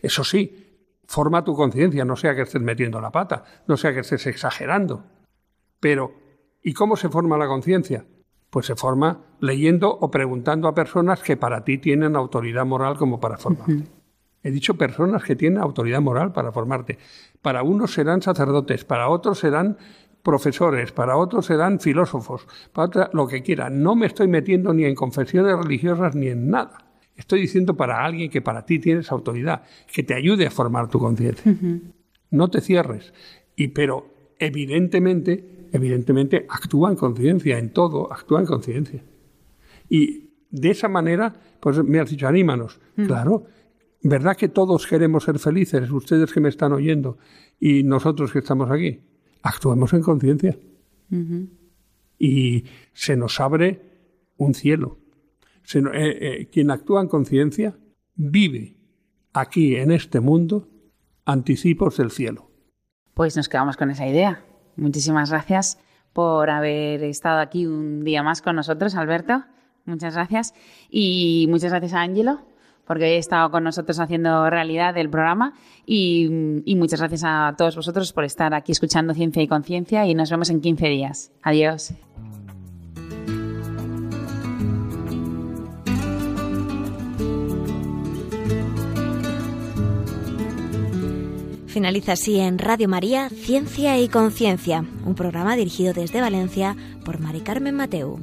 eso 0.00 0.24
sí, 0.24 0.78
forma 1.06 1.44
tu 1.44 1.54
conciencia, 1.54 2.04
no 2.04 2.16
sea 2.16 2.34
que 2.34 2.42
estés 2.42 2.62
metiendo 2.62 3.00
la 3.00 3.10
pata, 3.10 3.44
no 3.66 3.76
sea 3.76 3.92
que 3.92 4.00
estés 4.00 4.26
exagerando. 4.26 5.04
Pero, 5.80 6.12
¿y 6.62 6.72
cómo 6.74 6.96
se 6.96 7.08
forma 7.08 7.36
la 7.38 7.46
conciencia? 7.46 8.04
Pues 8.50 8.66
se 8.66 8.76
forma 8.76 9.22
leyendo 9.40 9.90
o 9.90 10.10
preguntando 10.10 10.68
a 10.68 10.74
personas 10.74 11.22
que 11.22 11.36
para 11.36 11.64
ti 11.64 11.78
tienen 11.78 12.14
autoridad 12.14 12.66
moral 12.66 12.96
como 12.98 13.18
para 13.18 13.38
formarte. 13.38 13.84
He 14.42 14.50
dicho 14.50 14.74
personas 14.74 15.22
que 15.22 15.36
tienen 15.36 15.58
autoridad 15.58 16.00
moral 16.00 16.32
para 16.32 16.52
formarte. 16.52 16.98
Para 17.40 17.62
unos 17.62 17.92
serán 17.92 18.22
sacerdotes, 18.22 18.84
para 18.84 19.08
otros 19.08 19.38
serán 19.38 19.76
profesores, 20.22 20.92
para 20.92 21.16
otros 21.16 21.46
serán 21.46 21.80
filósofos, 21.80 22.46
para 22.72 22.86
otros 22.86 23.08
lo 23.12 23.26
que 23.26 23.42
quieran. 23.42 23.82
No 23.82 23.94
me 23.94 24.06
estoy 24.06 24.28
metiendo 24.28 24.72
ni 24.72 24.84
en 24.84 24.94
confesiones 24.94 25.56
religiosas 25.56 26.14
ni 26.14 26.28
en 26.28 26.48
nada. 26.48 26.78
Estoy 27.16 27.40
diciendo 27.40 27.76
para 27.76 28.04
alguien 28.04 28.30
que 28.30 28.40
para 28.40 28.64
ti 28.64 28.78
tienes 28.78 29.12
autoridad, 29.12 29.62
que 29.92 30.02
te 30.02 30.14
ayude 30.14 30.46
a 30.46 30.50
formar 30.50 30.88
tu 30.88 30.98
conciencia. 30.98 31.54
No 32.30 32.48
te 32.48 32.60
cierres. 32.60 33.12
Y 33.54 33.68
pero 33.68 34.06
evidentemente, 34.38 35.68
evidentemente 35.72 36.46
actúa 36.48 36.90
en 36.90 36.96
conciencia 36.96 37.58
en 37.58 37.72
todo, 37.72 38.12
actúa 38.12 38.40
en 38.40 38.46
conciencia. 38.46 39.04
Y 39.88 40.30
de 40.50 40.70
esa 40.70 40.88
manera, 40.88 41.32
pues 41.60 41.82
me 41.84 42.00
has 42.00 42.10
dicho, 42.10 42.26
anímanos. 42.26 42.80
Claro, 43.06 43.44
¿verdad 44.02 44.36
que 44.36 44.48
todos 44.48 44.86
queremos 44.86 45.24
ser 45.24 45.38
felices? 45.38 45.90
Ustedes 45.90 46.32
que 46.32 46.40
me 46.40 46.48
están 46.48 46.72
oyendo 46.72 47.18
y 47.58 47.82
nosotros 47.82 48.32
que 48.32 48.40
estamos 48.40 48.70
aquí. 48.70 49.00
Actuemos 49.42 49.92
en 49.92 50.02
conciencia. 50.02 50.58
Y 52.18 52.64
se 52.92 53.16
nos 53.16 53.38
abre 53.40 53.80
un 54.36 54.54
cielo. 54.54 54.98
Se 55.62 55.78
eh, 55.78 55.82
eh, 55.92 56.48
quien 56.50 56.70
actúa 56.70 57.02
en 57.02 57.08
conciencia 57.08 57.76
vive 58.14 58.76
aquí 59.32 59.76
en 59.76 59.90
este 59.90 60.20
mundo 60.20 60.68
anticipos 61.24 61.96
del 61.96 62.10
cielo. 62.10 62.50
Pues 63.14 63.36
nos 63.36 63.48
quedamos 63.48 63.76
con 63.76 63.90
esa 63.90 64.06
idea. 64.06 64.44
Muchísimas 64.76 65.30
gracias 65.30 65.78
por 66.12 66.50
haber 66.50 67.02
estado 67.04 67.40
aquí 67.40 67.66
un 67.66 68.04
día 68.04 68.22
más 68.22 68.42
con 68.42 68.56
nosotros, 68.56 68.94
Alberto. 68.94 69.44
Muchas 69.84 70.14
gracias. 70.14 70.54
Y 70.90 71.46
muchas 71.50 71.70
gracias 71.70 71.94
a 71.94 72.02
Ángelo, 72.02 72.40
porque 72.86 73.04
hoy 73.04 73.12
ha 73.12 73.18
estado 73.18 73.50
con 73.50 73.64
nosotros 73.64 73.98
haciendo 74.00 74.48
realidad 74.50 74.96
el 74.96 75.10
programa. 75.10 75.54
Y, 75.86 76.62
y 76.64 76.76
muchas 76.76 77.00
gracias 77.00 77.22
a 77.24 77.54
todos 77.56 77.76
vosotros 77.76 78.12
por 78.12 78.24
estar 78.24 78.54
aquí 78.54 78.72
escuchando 78.72 79.14
Ciencia 79.14 79.42
y 79.42 79.48
Conciencia. 79.48 80.06
Y 80.06 80.14
nos 80.14 80.30
vemos 80.30 80.50
en 80.50 80.60
15 80.60 80.88
días. 80.88 81.32
Adiós. 81.42 81.94
Finaliza 91.72 92.12
así 92.12 92.38
en 92.38 92.58
Radio 92.58 92.86
María 92.86 93.30
Ciencia 93.30 93.98
y 93.98 94.06
Conciencia, 94.08 94.84
un 95.06 95.14
programa 95.14 95.56
dirigido 95.56 95.94
desde 95.94 96.20
Valencia 96.20 96.76
por 97.02 97.18
Mari 97.18 97.40
Carmen 97.40 97.74
Mateu. 97.74 98.18